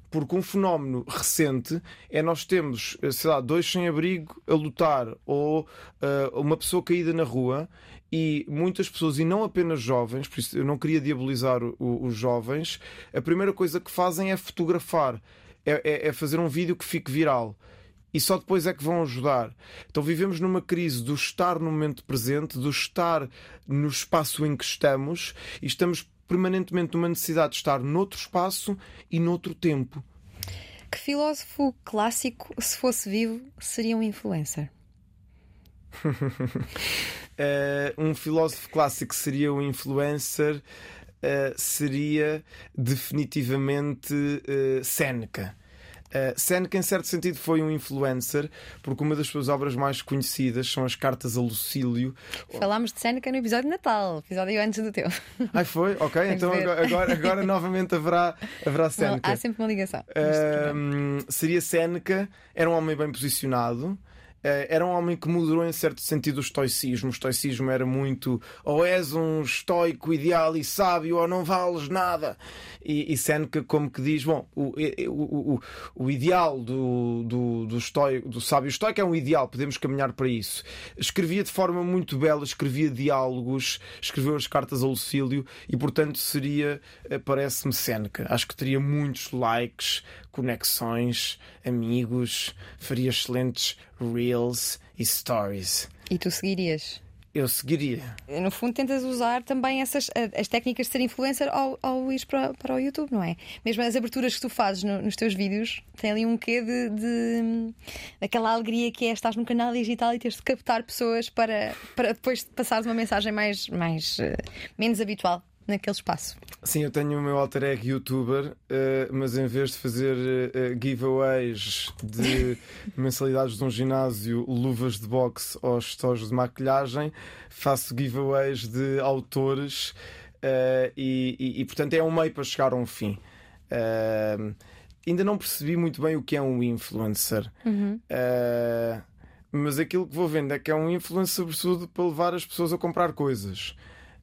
Porque 0.09 0.35
um 0.37 0.41
fenómeno 0.41 1.03
recente 1.05 1.81
é 2.09 2.21
nós 2.21 2.45
temos, 2.45 2.97
sei 3.11 3.29
lá, 3.29 3.41
dois 3.41 3.69
sem-abrigo 3.69 4.41
a 4.47 4.53
lutar 4.53 5.13
ou 5.25 5.67
uh, 6.01 6.39
uma 6.39 6.55
pessoa 6.55 6.81
caída 6.81 7.11
na 7.11 7.23
rua 7.23 7.67
e 8.11 8.45
muitas 8.47 8.89
pessoas, 8.89 9.19
e 9.19 9.25
não 9.25 9.43
apenas 9.43 9.81
jovens, 9.81 10.27
por 10.27 10.39
isso 10.39 10.57
eu 10.57 10.63
não 10.63 10.77
queria 10.77 11.01
diabolizar 11.01 11.61
o, 11.63 12.05
os 12.05 12.15
jovens, 12.15 12.79
a 13.13 13.21
primeira 13.21 13.51
coisa 13.51 13.79
que 13.79 13.91
fazem 13.91 14.31
é 14.31 14.37
fotografar, 14.37 15.21
é, 15.65 15.81
é, 15.83 16.07
é 16.07 16.13
fazer 16.13 16.39
um 16.39 16.47
vídeo 16.47 16.75
que 16.75 16.85
fique 16.85 17.11
viral 17.11 17.55
e 18.13 18.19
só 18.19 18.37
depois 18.37 18.65
é 18.65 18.73
que 18.73 18.83
vão 18.83 19.01
ajudar. 19.01 19.53
Então 19.89 20.01
vivemos 20.01 20.39
numa 20.39 20.61
crise 20.61 21.03
do 21.03 21.13
estar 21.13 21.59
no 21.59 21.71
momento 21.71 22.03
presente, 22.03 22.57
do 22.57 22.69
estar 22.69 23.29
no 23.67 23.87
espaço 23.87 24.45
em 24.45 24.55
que 24.55 24.63
estamos 24.63 25.35
e 25.61 25.67
estamos 25.67 26.09
permanentemente 26.27 26.95
numa 26.95 27.09
necessidade 27.09 27.51
de 27.51 27.57
estar 27.57 27.79
noutro 27.79 28.19
espaço 28.19 28.77
e 29.11 29.19
noutro 29.19 29.53
tempo. 29.53 30.03
Que 30.91 30.97
filósofo 30.97 31.75
clássico, 31.83 32.53
se 32.61 32.77
fosse 32.77 33.09
vivo, 33.09 33.41
seria 33.59 33.95
um 33.97 34.01
influencer? 34.01 34.71
Uh, 36.05 37.93
um 37.97 38.13
filósofo 38.13 38.69
clássico 38.69 39.13
seria 39.15 39.53
um 39.53 39.61
influencer, 39.61 40.55
uh, 40.57 41.53
seria 41.55 42.43
definitivamente 42.75 44.13
uh, 44.13 44.83
Seneca. 44.83 45.55
Uh, 46.07 46.39
Seneca, 46.39 46.77
em 46.77 46.81
certo 46.81 47.05
sentido, 47.05 47.35
foi 47.35 47.61
um 47.61 47.69
influencer, 47.69 48.49
porque 48.81 49.03
uma 49.03 49.13
das 49.13 49.27
suas 49.27 49.49
obras 49.49 49.75
mais 49.75 50.01
conhecidas 50.01 50.71
são 50.71 50.85
as 50.85 50.95
Cartas 50.95 51.35
a 51.35 51.41
Lucílio. 51.41 52.15
Falámos 52.57 52.93
de 52.93 53.01
Seneca 53.01 53.29
no 53.29 53.37
episódio 53.37 53.65
de 53.65 53.71
Natal, 53.71 54.19
episódio 54.19 54.61
antes 54.61 54.81
do 54.81 54.91
teu. 54.91 55.09
Ai, 55.53 55.65
foi? 55.65 55.97
Ok, 55.99 56.21
então 56.31 56.53
agora, 56.53 56.85
agora, 56.85 57.13
agora, 57.13 57.43
novamente 57.45 57.93
haverá, 57.93 58.35
haverá 58.65 58.89
Seneca. 58.89 59.31
Há 59.31 59.35
sempre 59.35 59.61
uma 59.61 59.67
ligação. 59.67 59.99
Uh, 59.99 61.25
seria 61.29 61.59
Seneca, 61.59 62.29
era 62.55 62.69
um 62.69 62.73
homem 62.73 62.95
bem 62.95 63.11
posicionado. 63.11 63.97
Eh, 64.47 64.67
era 64.69 64.85
um 64.85 64.91
homem 64.91 65.17
que 65.17 65.27
moderou 65.27 65.65
em 65.65 65.73
certo 65.73 65.99
sentido 65.99 66.37
o 66.37 66.39
estoicismo. 66.39 67.09
O 67.09 67.11
estoicismo 67.11 67.69
era 67.69 67.85
muito 67.85 68.41
ou 68.63 68.85
és 68.85 69.11
um 69.13 69.41
estoico 69.41 70.13
ideal 70.13 70.55
e 70.55 70.63
sábio 70.63 71.17
ou 71.17 71.27
não 71.27 71.43
vales 71.43 71.89
nada. 71.89 72.37
E, 72.81 73.11
e 73.11 73.17
Seneca, 73.17 73.61
como 73.61 73.91
que 73.91 74.01
diz, 74.01 74.23
bom, 74.23 74.47
o, 74.55 74.73
o, 75.09 75.55
o, 75.55 75.61
o 75.95 76.09
ideal 76.09 76.61
do, 76.61 77.23
do, 77.25 77.65
do, 77.65 77.77
estoico, 77.77 78.29
do 78.29 78.39
sábio 78.39 78.69
estoico 78.69 79.01
é 79.01 79.03
um 79.03 79.13
ideal, 79.13 79.49
podemos 79.49 79.77
caminhar 79.77 80.13
para 80.13 80.29
isso. 80.29 80.63
Escrevia 80.97 81.43
de 81.43 81.51
forma 81.51 81.83
muito 81.83 82.17
bela, 82.17 82.45
escrevia 82.45 82.89
diálogos, 82.89 83.81
escreveu 84.01 84.37
as 84.37 84.47
cartas 84.47 84.81
ao 84.81 84.91
Lucílio 84.91 85.45
e, 85.67 85.75
portanto, 85.75 86.17
seria, 86.17 86.79
eh, 87.09 87.19
parece-me, 87.19 87.73
Seneca. 87.73 88.25
Acho 88.29 88.47
que 88.47 88.55
teria 88.55 88.79
muitos 88.79 89.29
likes, 89.33 90.05
conexões, 90.37 91.39
amigos, 91.65 92.53
faria 92.77 93.09
excelentes 93.09 93.75
reels 93.99 94.79
e 94.97 95.03
stories. 95.03 95.89
E 96.11 96.17
tu 96.19 96.29
seguirias? 96.29 97.01
eu 97.37 97.47
seguiria. 97.47 98.01
No 98.27 98.49
fundo, 98.49 98.73
tentas 98.73 99.03
usar 99.03 99.43
também 99.43 99.81
essas 99.81 100.09
as 100.35 100.47
técnicas 100.47 100.87
de 100.87 100.91
ser 100.91 101.01
influencer 101.01 101.47
ao, 101.49 101.77
ao 101.83 102.11
ir 102.11 102.25
para, 102.25 102.53
para 102.55 102.73
o 102.73 102.79
YouTube, 102.79 103.11
não 103.11 103.23
é? 103.23 103.35
Mesmo 103.63 103.83
as 103.83 103.95
aberturas 103.95 104.33
que 104.33 104.41
tu 104.41 104.49
fazes 104.49 104.83
no, 104.83 105.01
nos 105.03 105.15
teus 105.15 105.35
vídeos 105.35 105.83
têm 105.95 106.11
ali 106.11 106.25
um 106.25 106.35
quê 106.35 106.61
de, 106.61 106.89
de 106.89 107.73
daquela 108.19 108.53
alegria 108.53 108.91
que 108.91 109.05
é 109.05 109.11
estás 109.11 109.35
no 109.35 109.45
canal 109.45 109.71
digital 109.71 110.15
e 110.15 110.19
teres 110.19 110.37
de 110.37 110.41
captar 110.41 110.81
pessoas 110.81 111.29
para, 111.29 111.75
para 111.95 112.13
depois 112.13 112.43
passares 112.43 112.87
uma 112.87 112.95
mensagem 112.95 113.31
mais, 113.31 113.69
mais 113.69 114.17
uh, 114.17 114.23
menos 114.75 114.99
habitual 114.99 115.43
naquele 115.67 115.93
espaço. 115.93 116.37
Sim, 116.63 116.83
eu 116.83 116.91
tenho 116.91 117.19
o 117.19 117.21
meu 117.21 117.37
alter 117.37 117.63
ego 117.63 117.85
youtuber, 117.85 118.51
uh, 118.51 118.55
mas 119.11 119.37
em 119.37 119.45
vez 119.45 119.71
de 119.71 119.77
fazer 119.77 120.15
uh, 120.15 120.79
giveaways 120.81 121.93
de 122.01 122.57
mensalidades 122.95 123.57
de 123.57 123.63
um 123.63 123.69
ginásio, 123.69 124.45
luvas 124.47 124.99
de 124.99 125.07
boxe 125.07 125.57
ou 125.61 125.77
estojos 125.77 126.29
de 126.29 126.33
maquilhagem, 126.33 127.11
faço 127.49 127.95
giveaways 127.97 128.67
de 128.67 128.99
autores 128.99 129.91
uh, 130.41 130.91
e, 130.95 131.35
e, 131.39 131.61
e, 131.61 131.65
portanto, 131.65 131.93
é 131.93 132.01
um 132.01 132.11
meio 132.11 132.31
para 132.31 132.43
chegar 132.43 132.73
a 132.73 132.75
um 132.75 132.85
fim. 132.85 133.19
ainda 135.05 135.23
não 135.23 135.37
percebi 135.37 135.75
muito 135.75 136.01
bem 136.01 136.15
o 136.15 136.23
que 136.23 136.35
é 136.35 136.41
um 136.41 136.63
influencer. 136.63 137.51
Uhum. 137.65 137.99
mas 139.51 139.79
aquilo 139.79 140.07
que 140.07 140.15
vou 140.15 140.27
vendo 140.27 140.53
é 140.53 140.59
que 140.59 140.71
é 140.71 140.75
um 140.75 140.89
influencer, 140.89 141.45
sobretudo, 141.45 141.87
para 141.87 142.05
levar 142.05 142.33
as 142.33 142.45
pessoas 142.45 142.71
a 142.71 142.77
comprar 142.77 143.13
coisas. 143.13 143.75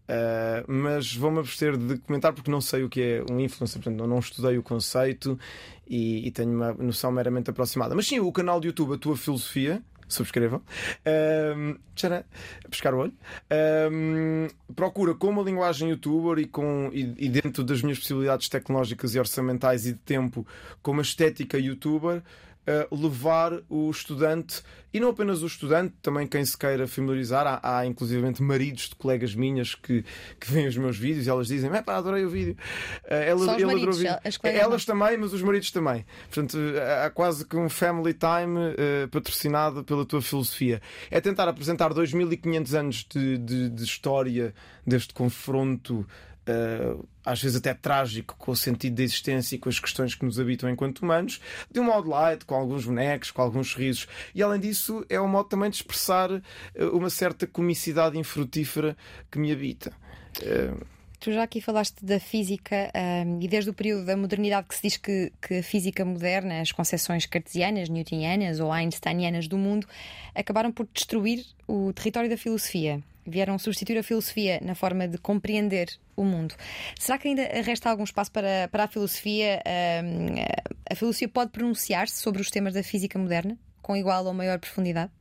Uh, 0.04 0.70
mas 0.70 1.14
vou-me 1.14 1.38
abster 1.38 1.78
de 1.78 1.96
comentar 1.98 2.32
porque 2.34 2.50
não 2.50 2.60
sei 2.60 2.82
o 2.82 2.90
que 2.90 3.00
é 3.00 3.24
um 3.32 3.40
influencer, 3.40 3.80
portanto, 3.80 3.98
não, 3.98 4.06
não 4.06 4.18
estudei 4.18 4.58
o 4.58 4.62
conceito 4.62 5.38
e, 5.86 6.26
e, 6.26 6.30
tenho 6.30 6.50
uma 6.50 6.74
noção 6.74 7.10
meramente 7.10 7.50
aproximada. 7.50 7.94
Mas 7.94 8.06
sim, 8.06 8.20
o 8.20 8.30
canal 8.30 8.60
de 8.60 8.68
YouTube, 8.68 8.94
a 8.94 8.98
tua 8.98 9.16
filosofia. 9.16 9.82
Subscrevam. 10.06 10.58
Uh, 10.58 11.78
tcharam, 11.94 12.22
pescar 12.70 12.94
o 12.94 12.98
olho. 12.98 13.14
Uh, 13.50 14.52
procura 14.74 15.14
com 15.14 15.28
uma 15.28 15.42
linguagem 15.42 15.88
youtuber 15.88 16.38
e, 16.38 16.46
com, 16.46 16.90
e, 16.92 17.14
e 17.16 17.28
dentro 17.30 17.64
das 17.64 17.80
minhas 17.80 17.98
possibilidades 17.98 18.50
tecnológicas 18.50 19.14
e 19.14 19.18
orçamentais 19.18 19.86
e 19.86 19.94
de 19.94 19.98
tempo, 20.00 20.46
com 20.82 20.92
uma 20.92 21.02
estética 21.02 21.58
youtuber, 21.58 22.22
uh, 22.66 22.94
levar 22.94 23.60
o 23.68 23.90
estudante, 23.90 24.62
e 24.92 25.00
não 25.00 25.08
apenas 25.08 25.42
o 25.42 25.46
estudante, 25.46 25.94
também 26.00 26.26
quem 26.26 26.44
se 26.44 26.56
queira 26.56 26.86
familiarizar. 26.86 27.46
Há, 27.46 27.78
há 27.78 27.86
inclusivamente 27.86 28.42
maridos 28.42 28.88
de 28.88 28.94
colegas 28.94 29.34
minhas 29.34 29.74
que, 29.74 30.04
que 30.40 30.50
veem 30.50 30.66
os 30.66 30.76
meus 30.76 30.96
vídeos 30.96 31.26
e 31.26 31.30
elas 31.30 31.48
dizem: 31.48 31.70
é 31.70 31.82
pá, 31.82 31.96
adorei 31.96 32.24
o 32.24 32.28
vídeo. 32.28 32.56
Uh, 33.04 33.14
ela, 33.14 33.44
Só 33.44 33.56
os 33.56 33.62
maridos, 33.62 33.98
vídeo. 33.98 34.16
Elas 34.42 34.86
não. 34.86 34.94
também, 34.94 35.16
mas 35.18 35.32
os 35.32 35.42
maridos 35.42 35.70
também. 35.70 36.04
Portanto, 36.32 36.58
há 37.04 37.10
quase 37.10 37.44
que 37.46 37.56
um 37.56 37.68
family 37.68 38.14
time 38.14 38.58
uh, 38.58 39.08
patrocinado 39.10 39.84
pela 39.84 40.04
tua 40.04 40.22
filosofia. 40.22 40.80
É 41.10 41.20
tentar 41.20 41.48
apresentar 41.48 41.92
2500 41.92 42.74
anos 42.74 43.06
de, 43.08 43.38
de, 43.38 43.68
de 43.70 43.84
história 43.84 44.54
deste 44.86 45.12
confronto 45.14 46.06
uh, 46.48 47.06
às 47.24 47.42
vezes 47.42 47.56
até 47.56 47.74
trágico, 47.74 48.36
com 48.38 48.52
o 48.52 48.56
sentido 48.56 48.96
da 48.96 49.02
existência 49.02 49.56
e 49.56 49.58
com 49.58 49.68
as 49.68 49.78
questões 49.78 50.14
que 50.14 50.24
nos 50.24 50.38
habitam 50.38 50.68
enquanto 50.68 51.00
humanos, 51.00 51.40
de 51.70 51.80
um 51.80 51.84
modo 51.84 52.08
light, 52.10 52.44
com 52.44 52.54
alguns 52.54 52.84
bonecos, 52.84 53.30
com 53.30 53.42
alguns 53.42 53.70
sorrisos. 53.70 54.06
E 54.34 54.42
além 54.42 54.60
disso, 54.60 55.04
é 55.08 55.20
um 55.20 55.28
modo 55.28 55.48
também 55.48 55.70
de 55.70 55.76
expressar 55.76 56.30
uh, 56.30 56.42
uma 56.92 57.10
certa 57.10 57.46
comicidade 57.46 58.18
infrutífera 58.18 58.96
que 59.30 59.38
me 59.38 59.52
habita. 59.52 59.92
Uh, 60.40 60.94
Tu 61.24 61.32
já 61.32 61.42
aqui 61.42 61.58
falaste 61.58 62.04
da 62.04 62.20
física 62.20 62.92
um, 63.26 63.40
e 63.40 63.48
desde 63.48 63.70
o 63.70 63.72
período 63.72 64.04
da 64.04 64.14
modernidade 64.14 64.68
que 64.68 64.74
se 64.74 64.82
diz 64.82 64.98
que, 64.98 65.32
que 65.40 65.54
a 65.60 65.62
física 65.62 66.04
moderna, 66.04 66.60
as 66.60 66.70
concepções 66.70 67.24
cartesianas, 67.24 67.88
newtonianas 67.88 68.60
ou 68.60 68.70
einsteinianas 68.70 69.48
do 69.48 69.56
mundo, 69.56 69.86
acabaram 70.34 70.70
por 70.70 70.86
destruir 70.92 71.46
o 71.66 71.94
território 71.94 72.28
da 72.28 72.36
filosofia 72.36 73.02
vieram 73.26 73.58
substituir 73.58 73.98
a 73.98 74.02
filosofia 74.02 74.60
na 74.62 74.74
forma 74.74 75.08
de 75.08 75.18
compreender 75.18 75.88
o 76.16 76.24
mundo. 76.24 76.54
Será 76.98 77.18
que 77.18 77.28
ainda 77.28 77.42
resta 77.62 77.90
algum 77.90 78.04
espaço 78.04 78.30
para, 78.30 78.68
para 78.70 78.84
a 78.84 78.88
filosofia? 78.88 79.62
a 80.90 80.94
filosofia 80.94 81.28
pode 81.28 81.50
pronunciar-se 81.50 82.20
sobre 82.20 82.40
os 82.40 82.50
temas 82.50 82.74
da 82.74 82.82
física 82.82 83.18
moderna 83.18 83.58
com 83.82 83.94
igual 83.96 84.24
ou 84.24 84.32
maior 84.32 84.58
profundidade? 84.58 85.12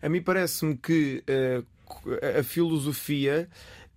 A 0.00 0.08
mim 0.08 0.20
parece-me 0.20 0.76
que 0.76 1.22
uh, 1.28 2.38
a 2.38 2.42
filosofia 2.42 3.48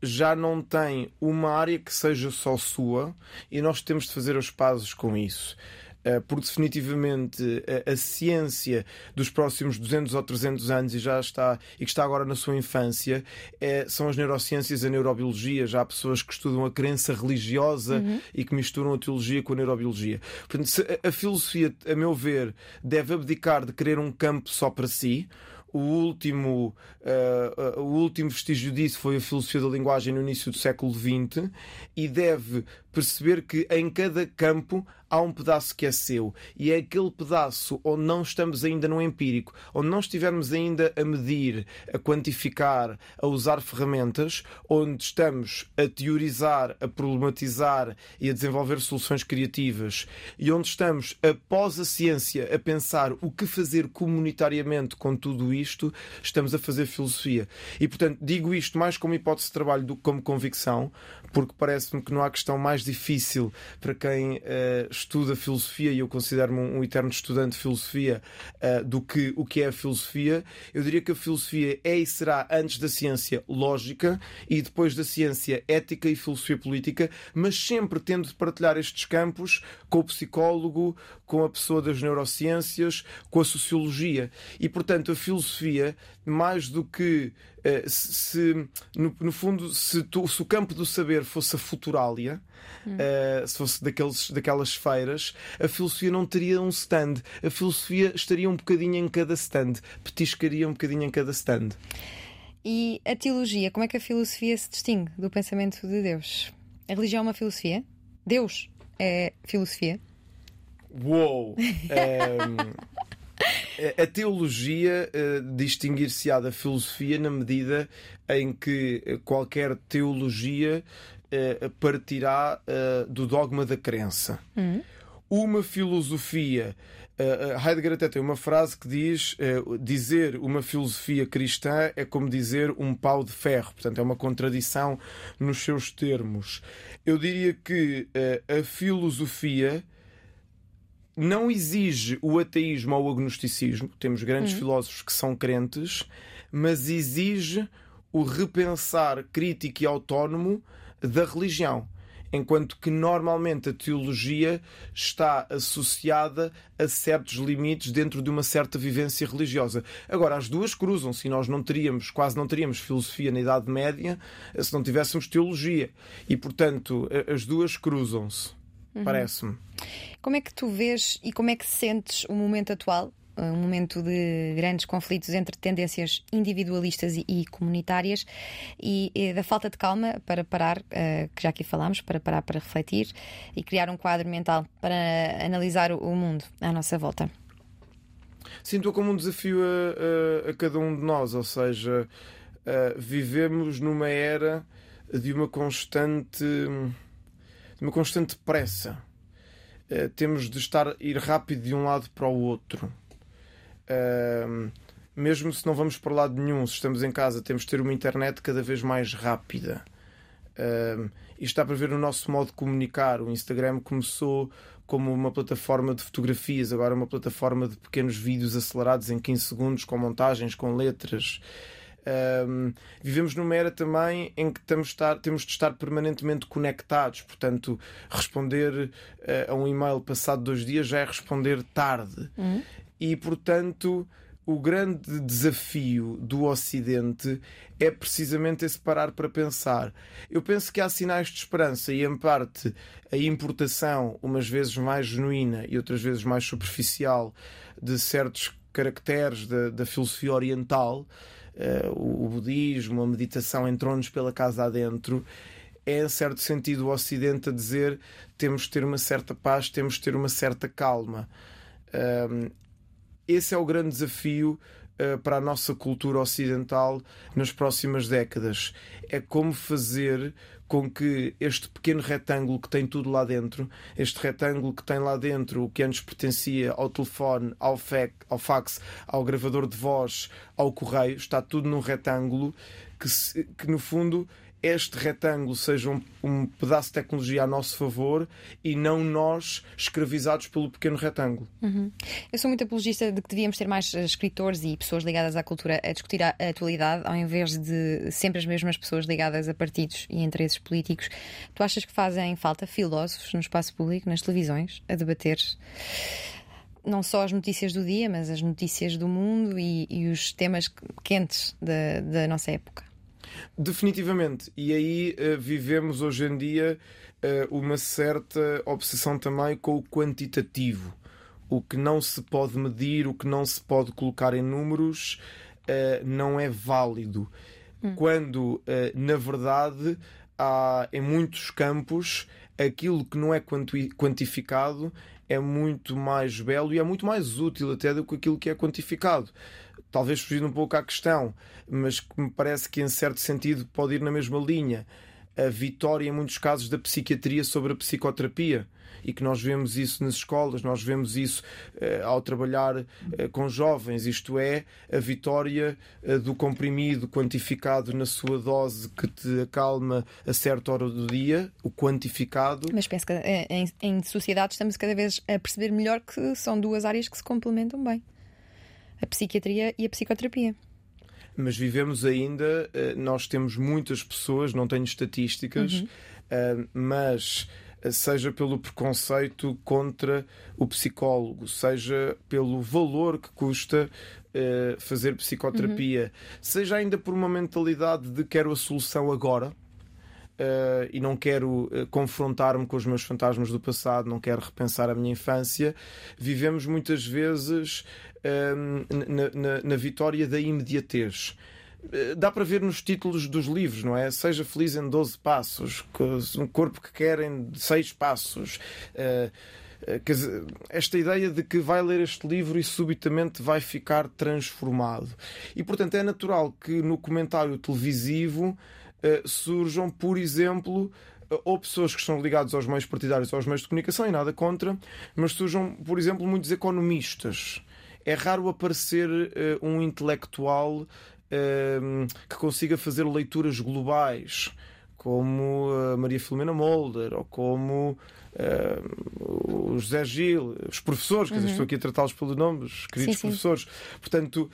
já 0.01 0.35
não 0.35 0.61
tem 0.61 1.11
uma 1.19 1.51
área 1.51 1.79
que 1.79 1.93
seja 1.93 2.29
só 2.29 2.57
sua 2.57 3.15
e 3.51 3.61
nós 3.61 3.81
temos 3.81 4.05
de 4.05 4.13
fazer 4.13 4.37
os 4.37 4.51
pazes 4.51 4.93
com 4.93 5.17
isso. 5.17 5.57
Eh, 6.05 6.19
porque 6.19 6.45
definitivamente 6.45 7.63
a, 7.87 7.93
a, 7.93 7.97
ciência 7.97 8.85
dos 9.15 9.31
próximos 9.31 9.79
200 9.79 10.13
ou 10.13 10.21
300 10.21 10.69
anos 10.69 10.93
e 10.93 10.99
já 10.99 11.19
está 11.19 11.57
e 11.79 11.83
que 11.83 11.89
está 11.89 12.03
agora 12.03 12.23
na 12.23 12.35
sua 12.35 12.55
infância 12.55 13.23
é, 13.59 13.85
são 13.89 14.07
as 14.07 14.15
neurociências 14.15 14.83
e 14.83 14.87
a 14.87 14.89
neurobiologia. 14.91 15.65
Já 15.65 15.81
há 15.81 15.85
pessoas 15.85 16.21
que 16.21 16.31
estudam 16.31 16.63
a 16.63 16.69
crença 16.69 17.11
religiosa 17.11 17.95
uhum. 17.95 18.21
e 18.35 18.45
que 18.45 18.53
misturam 18.53 18.93
a 18.93 18.99
teologia 18.99 19.41
com 19.41 19.53
a 19.53 19.55
neurobiologia. 19.55 20.21
Portanto, 20.47 20.69
a, 21.03 21.07
a 21.07 21.11
filosofia, 21.11 21.73
a 21.87 21.95
meu 21.95 22.13
ver, 22.13 22.53
deve 22.83 23.15
abdicar 23.15 23.65
de 23.65 23.73
querer 23.73 23.97
um 23.97 24.11
campo 24.11 24.51
só 24.51 24.69
para 24.69 24.87
si 24.87 25.27
o 25.75 25.79
último, 25.79 26.73
uh, 27.01 27.79
uh, 27.79 27.81
o 27.81 27.95
último 27.95 28.29
vestígio 28.29 28.71
disso 28.71 28.97
foi 28.97 29.17
a 29.17 29.19
filosofia 29.19 29.59
da 29.59 29.67
linguagem 29.67 30.13
no 30.13 30.21
início 30.21 30.49
do 30.49 30.57
século 30.57 30.93
XX 30.93 31.49
e 31.97 32.07
deve 32.07 32.63
perceber 32.93 33.41
que 33.41 33.67
em 33.69 33.89
cada 33.89 34.25
campo 34.25 34.87
há 35.09 35.21
um 35.21 35.31
pedaço 35.31 35.75
que 35.75 35.85
é 35.85 35.91
seu 35.91 36.33
e 36.57 36.71
é 36.71 36.77
aquele 36.77 37.11
pedaço 37.11 37.79
onde 37.83 38.03
não 38.03 38.21
estamos 38.21 38.63
ainda 38.63 38.87
no 38.87 39.01
empírico, 39.01 39.53
onde 39.73 39.89
não 39.89 39.99
estivermos 39.99 40.51
ainda 40.53 40.93
a 40.95 41.03
medir, 41.03 41.65
a 41.93 41.99
quantificar, 41.99 42.97
a 43.17 43.27
usar 43.27 43.61
ferramentas, 43.61 44.43
onde 44.69 45.03
estamos 45.03 45.69
a 45.77 45.87
teorizar, 45.87 46.75
a 46.79 46.87
problematizar 46.87 47.95
e 48.19 48.29
a 48.29 48.33
desenvolver 48.33 48.79
soluções 48.79 49.23
criativas 49.23 50.07
e 50.37 50.51
onde 50.51 50.67
estamos, 50.67 51.17
após 51.21 51.79
a 51.79 51.85
ciência, 51.85 52.53
a 52.53 52.59
pensar 52.59 53.13
o 53.21 53.31
que 53.31 53.45
fazer 53.45 53.89
comunitariamente 53.89 54.95
com 54.95 55.15
tudo 55.15 55.53
isto, 55.53 55.93
estamos 56.21 56.53
a 56.53 56.59
fazer 56.59 56.85
filosofia. 56.85 57.47
E 57.79 57.87
portanto, 57.87 58.17
digo 58.21 58.53
isto 58.53 58.77
mais 58.77 58.97
como 58.97 59.13
hipótese 59.13 59.47
de 59.47 59.53
trabalho 59.53 59.83
do 59.83 59.95
que 59.95 60.01
como 60.01 60.21
convicção, 60.21 60.91
porque 61.35 61.53
parece-me 61.57 62.01
que 62.01 62.13
não 62.13 62.23
há 62.23 62.31
questão 62.31 62.57
mais 62.57 62.81
difícil 62.81 63.51
para 63.81 63.93
quem 63.93 64.37
uh, 64.37 64.41
estuda 64.89 65.35
filosofia, 65.35 65.91
e 65.91 65.99
eu 65.99 66.07
considero-me 66.07 66.61
um, 66.61 66.77
um, 66.77 66.83
eterno 66.83 67.09
estudante 67.09 67.51
de 67.51 67.57
filosofia, 67.57 68.21
uh, 68.55 68.85
do 68.85 69.01
que 69.01 69.33
o 69.35 69.45
que 69.45 69.61
é 69.61 69.65
a 69.65 69.71
filosofia. 69.73 70.45
Eu 70.73 70.81
diria 70.81 71.01
que 71.01 71.11
a 71.11 71.15
filosofia 71.15 71.77
é 71.83 71.97
e 71.97 72.05
será, 72.05 72.47
antes 72.49 72.79
da 72.79 72.87
ciência, 72.87 73.43
lógica, 73.49 74.17
e 74.49 74.61
depois 74.61 74.95
da 74.95 75.03
ciência, 75.03 75.61
ética 75.67 76.07
e 76.07 76.15
filosofia 76.15 76.57
política, 76.57 77.09
mas 77.33 77.59
sempre 77.59 77.99
tendo 77.99 78.29
de 78.29 78.33
partilhar 78.33 78.77
estes 78.77 79.03
campos 79.03 79.61
com 79.89 79.99
o 79.99 80.03
psicólogo, 80.05 80.95
com 81.25 81.43
a 81.43 81.49
pessoa 81.49 81.81
das 81.81 82.01
neurociências, 82.01 83.03
com 83.29 83.41
a 83.41 83.45
sociologia. 83.45 84.31
E, 84.57 84.69
portanto, 84.69 85.11
a 85.11 85.15
filosofia, 85.17 85.97
mais 86.25 86.69
do 86.69 86.85
que 86.85 87.33
se, 87.87 88.67
no, 88.95 89.15
no, 89.19 89.31
fundo, 89.31 89.73
se, 89.73 90.03
tu, 90.03 90.27
se, 90.27 90.41
o 90.41 90.45
campo 90.45 90.73
do 90.73 90.85
saber 90.85 91.23
fosse 91.23 91.55
a 91.55 91.59
futuralia, 91.59 92.39
hum. 92.85 92.95
uh, 92.95 93.47
se 93.47 93.57
fosse 93.57 93.83
daqueles, 93.83 94.29
daquelas 94.29 94.75
feiras, 94.75 95.33
a 95.59 95.67
filosofia 95.67 96.11
não 96.11 96.25
teria 96.25 96.61
um 96.61 96.69
stand. 96.69 97.15
A 97.43 97.49
filosofia 97.49 98.11
estaria 98.15 98.49
um 98.49 98.55
bocadinho 98.55 98.95
em 98.95 99.07
cada 99.07 99.33
stand, 99.33 99.73
petiscaria 100.03 100.67
um 100.67 100.73
bocadinho 100.73 101.03
em 101.03 101.09
cada 101.09 101.31
stand. 101.31 101.69
E 102.63 103.01
a 103.05 103.15
teologia, 103.15 103.69
como 103.71 103.83
é 103.83 103.87
que 103.87 103.97
a 103.97 104.01
filosofia 104.01 104.57
se 104.57 104.69
distingue 104.69 105.11
do 105.17 105.29
pensamento 105.29 105.87
de 105.87 106.01
Deus? 106.01 106.51
A 106.87 106.93
religião 106.93 107.19
é 107.19 107.21
uma 107.23 107.33
filosofia? 107.33 107.83
Deus 108.25 108.69
é 108.99 109.33
filosofia? 109.43 109.99
Uou! 111.03 111.55
É, 111.89 112.27
a 113.97 114.07
teologia 114.07 115.09
uh, 115.13 115.55
distinguir-se-á 115.55 116.39
da 116.39 116.51
filosofia 116.51 117.19
na 117.19 117.29
medida 117.29 117.89
em 118.29 118.53
que 118.53 119.19
qualquer 119.23 119.75
teologia 119.89 120.83
uh, 120.83 121.69
partirá 121.71 122.59
uh, 122.61 123.11
do 123.11 123.25
dogma 123.27 123.65
da 123.65 123.77
crença. 123.77 124.39
Uhum. 124.55 124.81
Uma 125.29 125.63
filosofia. 125.63 126.75
Heidegger 127.65 127.93
até 127.93 128.09
tem 128.09 128.21
uma 128.21 128.35
frase 128.35 128.77
que 128.77 128.89
diz: 128.89 129.37
dizer 129.79 130.35
uma 130.35 130.61
filosofia 130.61 131.25
cristã 131.25 131.89
é 131.95 132.03
como 132.03 132.29
dizer 132.29 132.75
um 132.77 132.93
pau 132.93 133.23
de 133.23 133.31
ferro. 133.31 133.73
Portanto, 133.73 133.97
é 133.99 134.03
uma 134.03 134.17
contradição 134.17 134.99
nos 135.39 135.63
seus 135.63 135.89
termos. 135.89 136.61
Eu 137.05 137.17
diria 137.17 137.53
que 137.53 138.07
a 138.49 138.63
filosofia 138.63 139.81
não 141.15 141.49
exige 141.49 142.19
o 142.21 142.39
ateísmo 142.39 142.95
ou 142.95 143.05
o 143.05 143.11
agnosticismo. 143.11 143.89
Temos 143.99 144.23
grandes 144.23 144.53
uhum. 144.53 144.59
filósofos 144.59 145.01
que 145.01 145.13
são 145.13 145.35
crentes, 145.35 146.03
mas 146.51 146.89
exige 146.89 147.67
o 148.11 148.23
repensar 148.23 149.23
crítico 149.31 149.83
e 149.83 149.85
autónomo 149.85 150.61
da 151.01 151.25
religião. 151.25 151.87
enquanto 152.35 152.77
que 152.77 152.89
normalmente 152.89 153.69
a 153.69 153.73
teologia 153.73 154.61
está 154.93 155.45
associada 155.49 156.51
a 156.77 156.87
certos 156.87 157.35
limites 157.35 157.91
dentro 157.91 158.21
de 158.21 158.29
uma 158.29 158.43
certa 158.43 158.77
vivência 158.77 159.27
religiosa. 159.27 159.83
Agora, 160.07 160.35
as 160.35 160.49
duas 160.49 160.75
cruzam-se 160.75 161.27
e 161.27 161.29
nós 161.29 161.47
não 161.47 161.63
teríamos, 161.63 162.11
quase 162.11 162.35
não 162.35 162.47
teríamos 162.47 162.79
filosofia 162.79 163.31
na 163.31 163.39
Idade 163.39 163.71
Média 163.71 164.19
se 164.59 164.73
não 164.73 164.83
tivéssemos 164.83 165.27
teologia. 165.27 165.89
E, 166.27 166.35
portanto, 166.35 167.09
as 167.27 167.45
duas 167.45 167.77
cruzam-se, 167.77 168.51
uhum. 168.95 169.03
parece-me. 169.03 169.57
Como 170.21 170.35
é 170.35 170.41
que 170.41 170.53
tu 170.53 170.67
vês 170.69 171.19
e 171.23 171.31
como 171.31 171.49
é 171.49 171.55
que 171.55 171.65
sentes 171.65 172.25
o 172.25 172.33
momento 172.33 172.73
atual? 172.73 173.11
um 173.37 173.55
momento 173.55 174.01
de 174.01 174.53
grandes 174.55 174.85
conflitos 174.85 175.29
entre 175.29 175.57
tendências 175.57 176.23
individualistas 176.31 177.15
e, 177.17 177.25
e 177.27 177.45
comunitárias 177.45 178.25
e, 178.81 179.11
e, 179.13 179.33
da 179.33 179.43
falta 179.43 179.69
de 179.69 179.77
calma 179.77 180.21
para 180.25 180.43
parar, 180.43 180.79
uh, 180.79 181.29
que 181.35 181.43
já 181.43 181.49
aqui 181.49 181.63
falámos, 181.63 182.01
para 182.01 182.19
parar 182.19 182.41
para 182.41 182.59
refletir 182.59 183.11
e 183.55 183.63
criar 183.63 183.89
um 183.89 183.97
quadro 183.97 184.27
mental 184.27 184.65
para 184.79 184.95
analisar 185.43 185.91
o, 185.91 185.97
o 185.97 186.15
mundo 186.15 186.45
à 186.61 186.71
nossa 186.71 186.97
volta. 186.97 187.29
Sinto 188.63 188.91
como 188.93 189.11
um 189.11 189.15
desafio 189.15 189.59
a, 189.61 190.47
a, 190.47 190.51
a, 190.51 190.53
cada 190.53 190.79
um 190.79 190.95
de 190.95 191.01
nós, 191.01 191.33
ou 191.33 191.43
seja, 191.43 192.07
uh, 192.65 192.99
vivemos 192.99 193.79
numa 193.79 194.09
era 194.09 194.65
de 195.13 195.33
uma 195.33 195.47
constante, 195.47 196.45
de 197.77 197.83
uma 197.83 197.91
constante 197.91 198.35
pressa. 198.37 198.97
Uh, 199.89 200.09
temos 200.09 200.49
de 200.49 200.57
estar 200.57 200.95
ir 200.99 201.17
rápido 201.17 201.61
de 201.61 201.75
um 201.75 201.83
lado 201.83 202.09
para 202.11 202.27
o 202.27 202.41
outro. 202.41 202.91
Uh, 203.89 204.71
mesmo 205.15 205.53
se 205.53 205.65
não 205.65 205.73
vamos 205.73 205.97
para 205.97 206.13
lado 206.13 206.41
nenhum, 206.41 206.65
se 206.67 206.73
estamos 206.73 207.03
em 207.03 207.11
casa, 207.11 207.41
temos 207.41 207.61
de 207.61 207.69
ter 207.69 207.79
uma 207.79 207.93
internet 207.93 208.41
cada 208.41 208.61
vez 208.61 208.81
mais 208.81 209.13
rápida. 209.13 209.83
Uh, 210.57 211.09
isto 211.33 211.43
está 211.43 211.65
para 211.65 211.75
ver 211.75 211.89
no 211.89 211.97
nosso 211.97 212.31
modo 212.31 212.47
de 212.47 212.53
comunicar. 212.53 213.21
O 213.21 213.29
Instagram 213.29 213.79
começou 213.79 214.49
como 214.85 215.11
uma 215.11 215.31
plataforma 215.31 215.95
de 215.95 216.03
fotografias, 216.03 216.71
agora 216.71 216.93
é 216.93 216.97
uma 216.97 217.07
plataforma 217.07 217.67
de 217.67 217.75
pequenos 217.75 218.15
vídeos 218.15 218.55
acelerados 218.55 219.09
em 219.09 219.19
15 219.19 219.41
segundos, 219.41 219.85
com 219.85 219.97
montagens, 219.97 220.53
com 220.53 220.75
letras. 220.75 221.41
Um, 222.47 222.73
vivemos 223.01 223.33
numa 223.35 223.55
era 223.55 223.71
também 223.71 224.31
em 224.37 224.51
que 224.51 224.61
temos, 224.61 224.89
estar, 224.89 225.17
temos 225.19 225.41
de 225.43 225.51
estar 225.51 225.73
permanentemente 225.73 226.45
conectados, 226.45 227.21
portanto, 227.21 227.79
responder 228.09 228.91
uh, 229.19 229.51
a 229.51 229.53
um 229.55 229.67
e-mail 229.67 229.99
passado 229.99 230.43
dois 230.43 230.65
dias 230.65 230.87
já 230.87 230.99
é 230.99 231.05
responder 231.05 231.63
tarde. 231.63 232.29
Uhum 232.37 232.61
e, 232.99 233.15
portanto, 233.15 234.07
o 234.45 234.59
grande 234.59 235.19
desafio 235.19 236.17
do 236.21 236.43
Ocidente 236.43 237.41
é 237.79 237.91
precisamente 237.91 238.63
esse 238.63 238.79
parar 238.79 239.11
para 239.11 239.29
pensar. 239.29 239.93
Eu 240.29 240.41
penso 240.41 240.71
que 240.71 240.79
há 240.79 240.87
sinais 240.87 241.27
de 241.27 241.39
esperança 241.39 241.93
e, 241.93 242.03
em 242.03 242.17
parte, 242.17 242.73
a 243.11 243.17
importação, 243.17 244.17
umas 244.21 244.47
vezes 244.47 244.77
mais 244.77 245.07
genuína 245.07 245.65
e 245.67 245.77
outras 245.77 246.01
vezes 246.01 246.23
mais 246.23 246.45
superficial, 246.45 247.33
de 247.81 247.99
certos 247.99 248.57
caracteres 248.71 249.47
da, 249.47 249.69
da 249.69 249.85
filosofia 249.85 250.33
oriental, 250.33 251.05
uh, 251.55 251.91
o, 252.25 252.29
budismo, 252.29 253.01
a 253.01 253.07
meditação 253.07 253.67
entrou-nos 253.67 254.09
pela 254.09 254.31
casa 254.31 254.65
adentro. 254.65 255.25
É, 255.85 256.03
em 256.03 256.09
certo 256.09 256.41
sentido, 256.41 256.87
o 256.87 256.91
Ocidente 256.91 257.49
a 257.49 257.51
dizer 257.51 257.99
temos 258.37 258.63
de 258.63 258.71
ter 258.71 258.83
uma 258.83 258.97
certa 258.97 259.35
paz, 259.35 259.69
temos 259.69 259.95
de 259.95 260.01
ter 260.01 260.15
uma 260.15 260.29
certa 260.29 260.67
calma. 260.67 261.29
Um, 261.93 262.49
esse 263.27 263.53
é 263.53 263.57
o 263.57 263.65
grande 263.65 263.89
desafio 263.89 264.59
uh, 264.99 265.17
para 265.19 265.37
a 265.37 265.41
nossa 265.41 265.73
cultura 265.75 266.19
ocidental 266.19 267.01
nas 267.35 267.51
próximas 267.51 268.07
décadas. 268.07 268.73
É 269.09 269.19
como 269.19 269.53
fazer 269.53 270.33
com 270.67 270.89
que 270.89 271.35
este 271.39 271.69
pequeno 271.69 272.01
retângulo 272.01 272.59
que 272.59 272.69
tem 272.69 272.87
tudo 272.87 273.09
lá 273.09 273.23
dentro, 273.23 273.69
este 273.97 274.19
retângulo 274.19 274.73
que 274.73 274.83
tem 274.83 274.99
lá 274.99 275.15
dentro 275.15 275.63
o 275.63 275.69
que 275.69 275.83
antes 275.83 276.01
pertencia 276.01 276.71
ao 276.71 276.89
telefone, 276.89 277.53
ao, 277.59 277.79
ao 278.29 278.39
fax, 278.39 278.81
ao 279.07 279.23
gravador 279.23 279.67
de 279.67 279.77
voz, 279.77 280.29
ao 280.57 280.71
correio, 280.71 281.17
está 281.17 281.41
tudo 281.41 281.69
num 281.69 281.79
retângulo 281.79 282.53
que, 282.99 283.07
se, 283.07 283.43
que 283.57 283.69
no 283.69 283.77
fundo 283.77 284.27
este 284.61 284.97
retângulo 284.97 285.55
seja 285.55 285.91
um, 285.91 286.01
um, 286.23 286.45
pedaço 286.45 286.89
de 286.89 286.93
tecnologia 286.93 287.43
a 287.43 287.47
nosso 287.47 287.77
favor 287.77 288.27
e 288.63 288.75
não 288.75 289.03
nós 289.03 289.63
escravizados 289.77 290.47
pelo 290.47 290.71
pequeno 290.71 290.95
retângulo. 290.95 291.47
Uhum. 291.61 291.91
Eu 292.31 292.39
sou 292.39 292.49
muito 292.49 292.63
apologista 292.63 293.11
de 293.11 293.21
que 293.21 293.29
devíamos 293.29 293.57
ter 293.57 293.67
mais 293.67 293.93
eh, 293.93 294.03
escritores 294.03 294.63
e 294.63 294.75
pessoas 294.75 295.03
ligadas 295.03 295.35
à 295.35 295.43
cultura 295.43 295.79
a 295.83 295.93
discutir 295.93 296.23
a, 296.23 296.35
atualidade, 296.49 297.03
ao 297.05 297.15
invés 297.15 297.57
de 297.57 298.11
sempre 298.11 298.39
as 298.39 298.45
mesmas 298.45 298.75
pessoas 298.75 299.05
ligadas 299.05 299.47
a 299.47 299.53
partidos 299.53 300.07
e 300.09 300.23
interesses 300.23 300.57
políticos. 300.57 301.09
Tu 301.53 301.61
achas 301.61 301.85
que 301.85 301.91
fazem 301.91 302.35
falta 302.35 302.65
filósofos 302.65 303.33
no 303.33 303.39
espaço 303.39 303.73
público, 303.75 304.09
nas 304.09 304.21
televisões, 304.21 304.81
a 304.89 304.95
debater? 304.95 305.37
não 306.85 307.01
só 307.01 307.23
as 307.23 307.31
notícias 307.31 307.73
do 307.73 307.83
dia, 307.83 308.07
mas 308.07 308.29
as 308.29 308.41
notícias 308.41 308.95
do 308.95 309.07
mundo 309.07 309.57
e, 309.57 309.87
e 309.89 310.07
os 310.07 310.31
temas 310.31 310.71
quentes 311.03 311.55
da 311.59 312.27
nossa 312.27 312.51
época. 312.51 312.83
Definitivamente. 313.57 314.51
E 314.55 314.73
aí 314.73 315.15
uh, 315.17 315.39
vivemos 315.39 316.01
hoje 316.01 316.25
em 316.25 316.37
dia 316.37 316.77
uh, 317.23 317.55
uma 317.55 317.77
certa 317.77 318.61
obsessão 318.65 319.17
também 319.17 319.55
com 319.57 319.77
o 319.77 319.83
quantitativo. 319.83 320.93
O 321.49 321.61
que 321.61 321.77
não 321.77 322.01
se 322.01 322.21
pode 322.21 322.57
medir, 322.57 323.07
o 323.07 323.13
que 323.13 323.27
não 323.27 323.45
se 323.45 323.61
pode 323.61 323.91
colocar 323.91 324.33
em 324.33 324.41
números, 324.41 325.21
uh, 325.63 326.05
não 326.05 326.39
é 326.39 326.49
válido. 326.49 327.29
Hum. 327.83 327.93
Quando, 327.95 328.61
na 328.95 329.15
verdade, 329.15 329.97
há 330.39 330.89
em 330.91 331.01
muitos 331.01 331.51
campos 331.51 332.27
aquilo 332.57 333.05
que 333.05 333.17
não 333.17 333.33
é 333.33 333.39
quantificado 333.95 334.91
é 335.27 335.39
muito 335.39 335.95
mais 335.95 336.39
belo 336.39 336.73
e 336.73 336.79
é 336.79 336.83
muito 336.83 337.05
mais 337.05 337.39
útil 337.39 337.71
até 337.71 337.93
do 337.93 338.03
que 338.03 338.15
aquilo 338.15 338.37
que 338.37 338.49
é 338.49 338.55
quantificado 338.55 339.29
talvez 339.95 340.19
fugindo 340.19 340.47
um 340.47 340.51
pouco 340.51 340.75
à 340.75 340.83
questão, 340.83 341.33
mas 341.69 342.01
que 342.01 342.19
me 342.19 342.29
parece 342.29 342.67
que 342.67 342.81
em 342.81 342.89
certo 342.89 343.17
sentido 343.17 343.65
pode 343.71 343.95
ir 343.95 344.01
na 344.01 344.11
mesma 344.11 344.37
linha. 344.37 344.85
A 345.37 345.47
vitória, 345.47 346.05
em 346.05 346.11
muitos 346.11 346.37
casos, 346.37 346.67
da 346.67 346.77
psiquiatria 346.77 347.45
sobre 347.45 347.71
a 347.71 347.75
psicoterapia 347.77 348.67
e 349.05 349.13
que 349.13 349.23
nós 349.23 349.41
vemos 349.41 349.77
isso 349.77 350.03
nas 350.03 350.15
escolas, 350.15 350.61
nós 350.63 350.83
vemos 350.83 351.15
isso 351.15 351.41
uh, 351.75 352.05
ao 352.05 352.21
trabalhar 352.21 352.75
uh, 352.75 352.85
com 353.31 353.47
jovens, 353.47 354.05
isto 354.05 354.37
é, 354.37 354.65
a 354.91 354.99
vitória 354.99 355.77
uh, 356.03 356.19
do 356.19 356.35
comprimido 356.35 357.07
quantificado 357.07 357.95
na 357.95 358.05
sua 358.05 358.37
dose 358.37 358.89
que 358.89 359.07
te 359.07 359.39
acalma 359.43 360.05
a 360.27 360.33
certa 360.33 360.73
hora 360.73 360.89
do 360.89 361.07
dia, 361.07 361.49
o 361.63 361.71
quantificado. 361.71 362.67
Mas 362.73 362.85
penso 362.85 363.05
que 363.05 363.13
em, 363.13 363.71
em 363.81 364.03
sociedade 364.03 364.55
estamos 364.55 364.75
cada 364.75 364.93
vez 364.93 365.21
a 365.25 365.39
perceber 365.39 365.71
melhor 365.71 366.01
que 366.01 366.35
são 366.35 366.59
duas 366.59 366.83
áreas 366.83 367.07
que 367.07 367.15
se 367.15 367.23
complementam 367.23 367.81
bem 367.81 368.03
a 369.01 369.05
psiquiatria 369.05 369.73
e 369.77 369.85
a 369.85 369.89
psicoterapia. 369.89 370.55
Mas 371.37 371.57
vivemos 371.57 372.05
ainda, 372.05 372.69
eh, 372.73 372.95
nós 372.95 373.27
temos 373.27 373.57
muitas 373.57 374.01
pessoas, 374.01 374.53
não 374.53 374.67
tenho 374.67 374.83
estatísticas, 374.83 375.81
uhum. 375.81 375.87
Eh, 376.27 376.65
mas 376.73 377.47
eh, 377.83 377.91
seja 377.91 378.31
pelo 378.31 378.57
preconceito 378.57 379.59
contra 379.63 380.25
o 380.57 380.65
psicólogo, 380.65 381.47
seja 381.47 382.17
pelo 382.27 382.61
valor 382.61 383.19
que 383.19 383.29
custa 383.29 383.89
fazer 384.79 385.15
psicoterapia, 385.15 386.11
uhum. 386.13 386.37
seja 386.41 386.75
ainda 386.75 386.97
por 386.97 387.13
uma 387.13 387.29
mentalidade 387.29 388.09
de 388.09 388.25
quero 388.25 388.51
a 388.51 388.55
solução 388.57 389.09
agora. 389.09 389.53
Uh, 390.37 390.91
e 390.91 390.99
não 390.99 391.15
quero 391.15 391.69
uh, 391.71 391.87
confrontar-me 391.89 392.65
com 392.65 392.75
os 392.75 392.85
meus 392.85 393.03
fantasmas 393.03 393.49
do 393.49 393.57
passado, 393.57 394.09
não 394.09 394.19
quero 394.19 394.41
repensar 394.41 394.89
a 394.89 394.93
minha 394.93 395.13
infância, 395.13 395.73
vivemos 396.17 396.65
muitas 396.65 397.07
vezes 397.07 397.85
na, 398.89 399.29
na, 399.33 399.61
na, 399.63 399.75
vitória 399.75 400.27
da 400.27 400.39
imediatez. 400.39 401.37
Dá 402.17 402.31
para 402.31 402.43
ver 402.43 402.61
nos 402.61 402.81
títulos 402.81 403.27
dos 403.27 403.45
livros, 403.45 403.83
não 403.83 403.95
é? 403.95 404.09
Seja 404.09 404.43
feliz 404.43 404.75
em 404.75 404.89
12 404.89 405.17
passos, 405.19 405.85
um 406.37 406.47
corpo 406.47 406.81
que 406.81 406.91
quer 406.91 407.19
em 407.19 407.51
6 407.53 407.93
passos. 407.93 408.59
esta 410.69 410.97
ideia 410.97 411.29
de 411.29 411.43
que 411.43 411.59
vai 411.59 411.83
ler 411.83 412.01
este 412.01 412.25
livro 412.27 412.57
e 412.57 412.63
subitamente 412.63 413.41
vai 413.41 413.61
ficar 413.61 414.07
transformado. 414.09 415.09
E 415.55 415.63
portanto 415.63 415.93
é 415.95 416.01
natural 416.01 416.51
que 416.59 416.81
no 416.81 416.97
comentário 416.97 417.57
televisivo 417.59 418.57
eh, 419.05 419.21
surjam, 419.23 419.87
por 419.87 420.17
exemplo, 420.17 420.91
eh, 421.29 421.39
ou 421.45 421.59
pessoas 421.59 421.93
que 421.93 422.01
estão 422.01 422.19
ligadas 422.19 422.55
aos 422.55 422.65
meios 422.65 422.87
partidários 422.87 423.31
ou 423.31 423.37
aos 423.37 423.45
meios 423.45 423.61
de 423.61 423.67
comunicação, 423.67 424.07
e 424.07 424.11
nada 424.11 424.33
contra, 424.33 424.75
mas 425.15 425.33
surjam, 425.33 425.75
por 425.75 425.99
exemplo, 425.99 426.25
muitos 426.25 426.51
economistas. 426.51 427.63
É 428.05 428.13
raro 428.13 428.47
aparecer 428.47 429.09
uh, 429.09 429.65
um 429.65 429.81
intelectual 429.81 430.81
uh, 430.81 432.07
que 432.29 432.35
consiga 432.35 432.77
fazer 432.77 433.03
leituras 433.03 433.59
globais, 433.59 434.51
como 434.95 435.71
a 435.93 435.97
Maria 435.97 436.19
Filomena 436.19 436.53
Molder 436.53 437.13
ou 437.13 437.25
como 437.25 437.97
uh, 438.33 439.73
o 439.73 439.79
José 439.79 440.05
Gil, 440.05 440.55
os 440.69 440.79
professores, 440.79 441.31
uhum. 441.31 441.39
que 441.39 441.45
estou 441.45 441.63
aqui 441.63 441.75
a 441.75 441.79
tratá-los 441.79 442.13
pelo 442.13 442.35
nome, 442.35 442.65
os 442.65 442.87
queridos 442.87 443.15
sim, 443.15 443.21
professores. 443.21 443.63
Sim. 443.63 443.99
Portanto, 443.99 444.49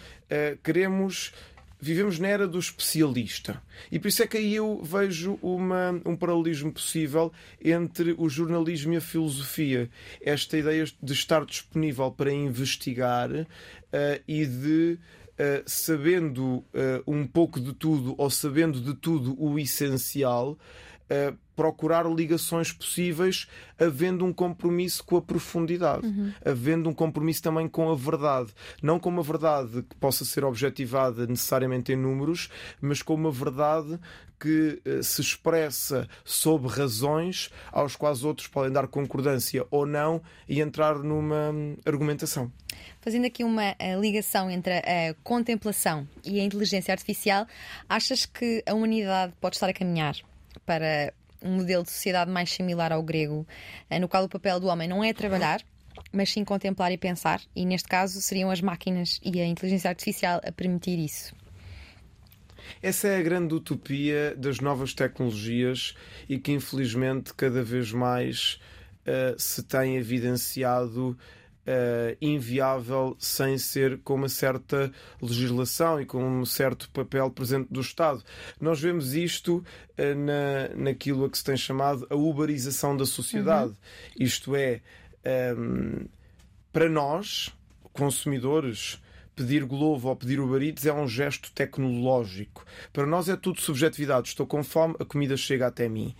queremos 0.64 1.34
vivemos 1.82 2.20
na 2.20 2.28
era 2.28 2.48
do 2.48 2.60
especialista. 2.60 3.62
E 3.92 3.98
por 3.98 4.08
isso 4.08 4.22
é 4.22 4.28
que 4.28 4.38
aí 4.38 4.56
eu 4.56 4.82
vejo 4.84 5.40
uma, 5.42 6.00
um 6.06 6.16
paralelismo 6.16 6.72
possível 6.72 7.34
entre 7.62 8.14
o 8.18 8.30
jornalismo 8.30 8.94
e 8.94 8.98
a 8.98 9.02
filosofia. 9.02 9.90
Esta 10.22 10.58
ideia 10.58 10.86
de 11.02 11.14
estar 11.14 11.44
disponível 11.44 12.12
para 12.12 12.32
investigar 12.32 13.32
uh, 13.32 13.48
e 14.28 14.46
de. 14.46 15.00
Uh, 15.32 15.64
sabendo 15.66 16.58
uh, 16.58 16.64
um 17.08 17.26
pouco 17.26 17.60
de 17.60 17.74
tudo 17.74 18.14
ou 18.16 18.30
sabendo 18.30 18.80
de 18.80 18.94
tudo 18.94 19.36
o 19.42 19.58
essencial, 19.58 20.56
procurar 21.56 22.10
ligações 22.12 22.72
possíveis, 22.72 23.48
havendo 23.80 24.26
um 24.26 24.34
compromisso 24.34 25.04
com 25.04 25.18
a 25.18 25.22
profundidade, 25.22 26.08
uhum. 26.08 26.34
havendo 26.44 26.90
um 26.90 26.94
compromisso 26.94 27.44
também 27.44 27.68
com 27.68 27.92
a 27.92 27.96
verdade. 27.96 28.52
Não 28.82 29.00
com 29.00 29.10
uma 29.10 29.22
verdade 29.22 29.84
que 29.84 29.96
possa 29.98 30.26
ser 30.26 30.44
objetivada 30.44 31.28
necessariamente 31.28 31.92
em 31.92 31.96
números, 31.96 32.50
mas 32.82 33.04
com 33.04 33.14
uma 33.14 33.32
verdade 33.32 34.00
que 34.40 34.82
uh, 34.88 35.04
se 35.04 35.22
expressa 35.22 36.08
sob 36.26 36.68
razões 36.68 37.52
aos 37.72 37.96
quais 37.96 38.24
outros 38.24 38.48
podem 38.48 38.72
dar 38.72 38.88
concordância 38.88 39.64
ou 39.70 39.86
não 39.86 40.20
e 40.50 40.60
entrar 40.60 40.98
numa 40.98 41.52
hum, 41.52 41.78
argumentação. 41.86 42.52
Fazendo 43.02 43.28
aqui 43.28 43.44
uma 43.44 43.76
eh, 43.78 43.96
ligação 44.00 44.50
entre 44.50 44.78
a 44.80 45.14
contemplação 45.24 46.08
e 46.26 46.40
a 46.40 46.44
inteligência 46.44 46.92
artificial, 46.92 47.46
achas 47.88 48.26
que 48.26 48.64
a 48.66 48.74
humanidade 48.74 49.34
pode 49.40 49.58
estar 49.58 49.70
a 49.70 49.74
caminhar 49.74 50.16
para 50.66 51.14
um 51.42 51.58
modelo 51.58 51.84
de 51.84 51.92
sociedade 51.92 52.30
mais 52.30 52.52
similar 52.52 52.92
ao 52.92 53.02
grego, 53.02 53.48
eh, 53.90 54.00
no 54.00 54.08
qual 54.08 54.24
o 54.24 54.30
papel 54.30 54.60
do 54.60 54.68
homem 54.68 54.88
não 54.88 55.04
é 55.04 55.14
trabalhar, 55.14 55.62
mas 56.12 56.32
sim 56.32 56.44
contemplar 56.44 56.92
e 56.92 56.98
pensar, 56.98 57.42
e 57.56 57.66
neste 57.66 57.88
caso 57.88 58.22
seriam 58.22 58.52
as 58.52 58.62
máquinas 58.62 59.20
e 59.24 59.40
a 59.40 59.46
inteligência 59.46 59.90
artificial 59.90 60.40
a 60.44 60.52
permitir 60.52 61.00
isso. 61.00 61.34
Essa 62.82 63.10
é 63.10 63.18
a 63.18 63.22
grande 63.22 63.54
utopia 63.54 64.36
das 64.36 64.60
novas 64.60 64.94
tecnologias 64.94 65.96
e 66.30 66.38
que 66.40 66.52
infelizmente 66.52 67.34
cada 67.34 67.64
vez 67.64 67.92
mais 67.92 68.60
uh, 69.02 69.40
se 69.40 69.64
tem 69.64 69.98
evidenciado 69.98 71.18
uh, 71.62 72.18
inviável 72.22 73.16
sem 73.20 73.58
ser 73.58 74.00
com 74.00 74.16
uma 74.16 74.30
certa 74.30 74.92
legislação 75.22 76.02
e 76.02 76.06
com 76.06 76.24
um 76.24 76.46
certo 76.46 76.90
papel 76.92 77.30
presente 77.30 77.68
do 77.72 77.82
Estado. 77.82 78.24
Nós 78.60 78.80
vemos 78.80 79.14
isto 79.14 79.58
uh, 79.58 80.16
na, 80.16 80.76
naquilo 80.76 81.26
a 81.26 81.30
que 81.30 81.38
se 81.38 81.44
tem 81.44 81.58
chamado 81.58 82.08
a 82.10 82.16
uberização 82.16 82.96
da 82.96 83.06
sociedade. 83.06 83.72
Uhum. 83.72 84.26
Isto 84.26 84.56
é, 84.56 84.82
um, 85.26 85.30
ehm, 85.30 86.06
para 86.72 86.90
nós, 86.90 87.52
consumidores, 87.94 89.02
pedir 89.36 89.66
Glovo 89.66 90.10
ou 90.10 90.16
pedir 90.16 90.40
Uber 90.40 90.62
Eats 90.62 90.86
é 90.86 90.94
um 90.94 91.08
gesto 91.08 91.52
tecnológico. 91.52 92.66
Para 92.94 93.06
nós 93.06 93.30
é 93.30 93.36
tudo 93.36 93.62
subjetividade. 93.62 94.30
Estou 94.30 94.46
com 94.46 94.64
fome, 94.64 94.96
a 95.00 95.06
comida 95.06 95.36
chega 95.38 95.68
até 95.68 95.88
mim. 95.90 96.16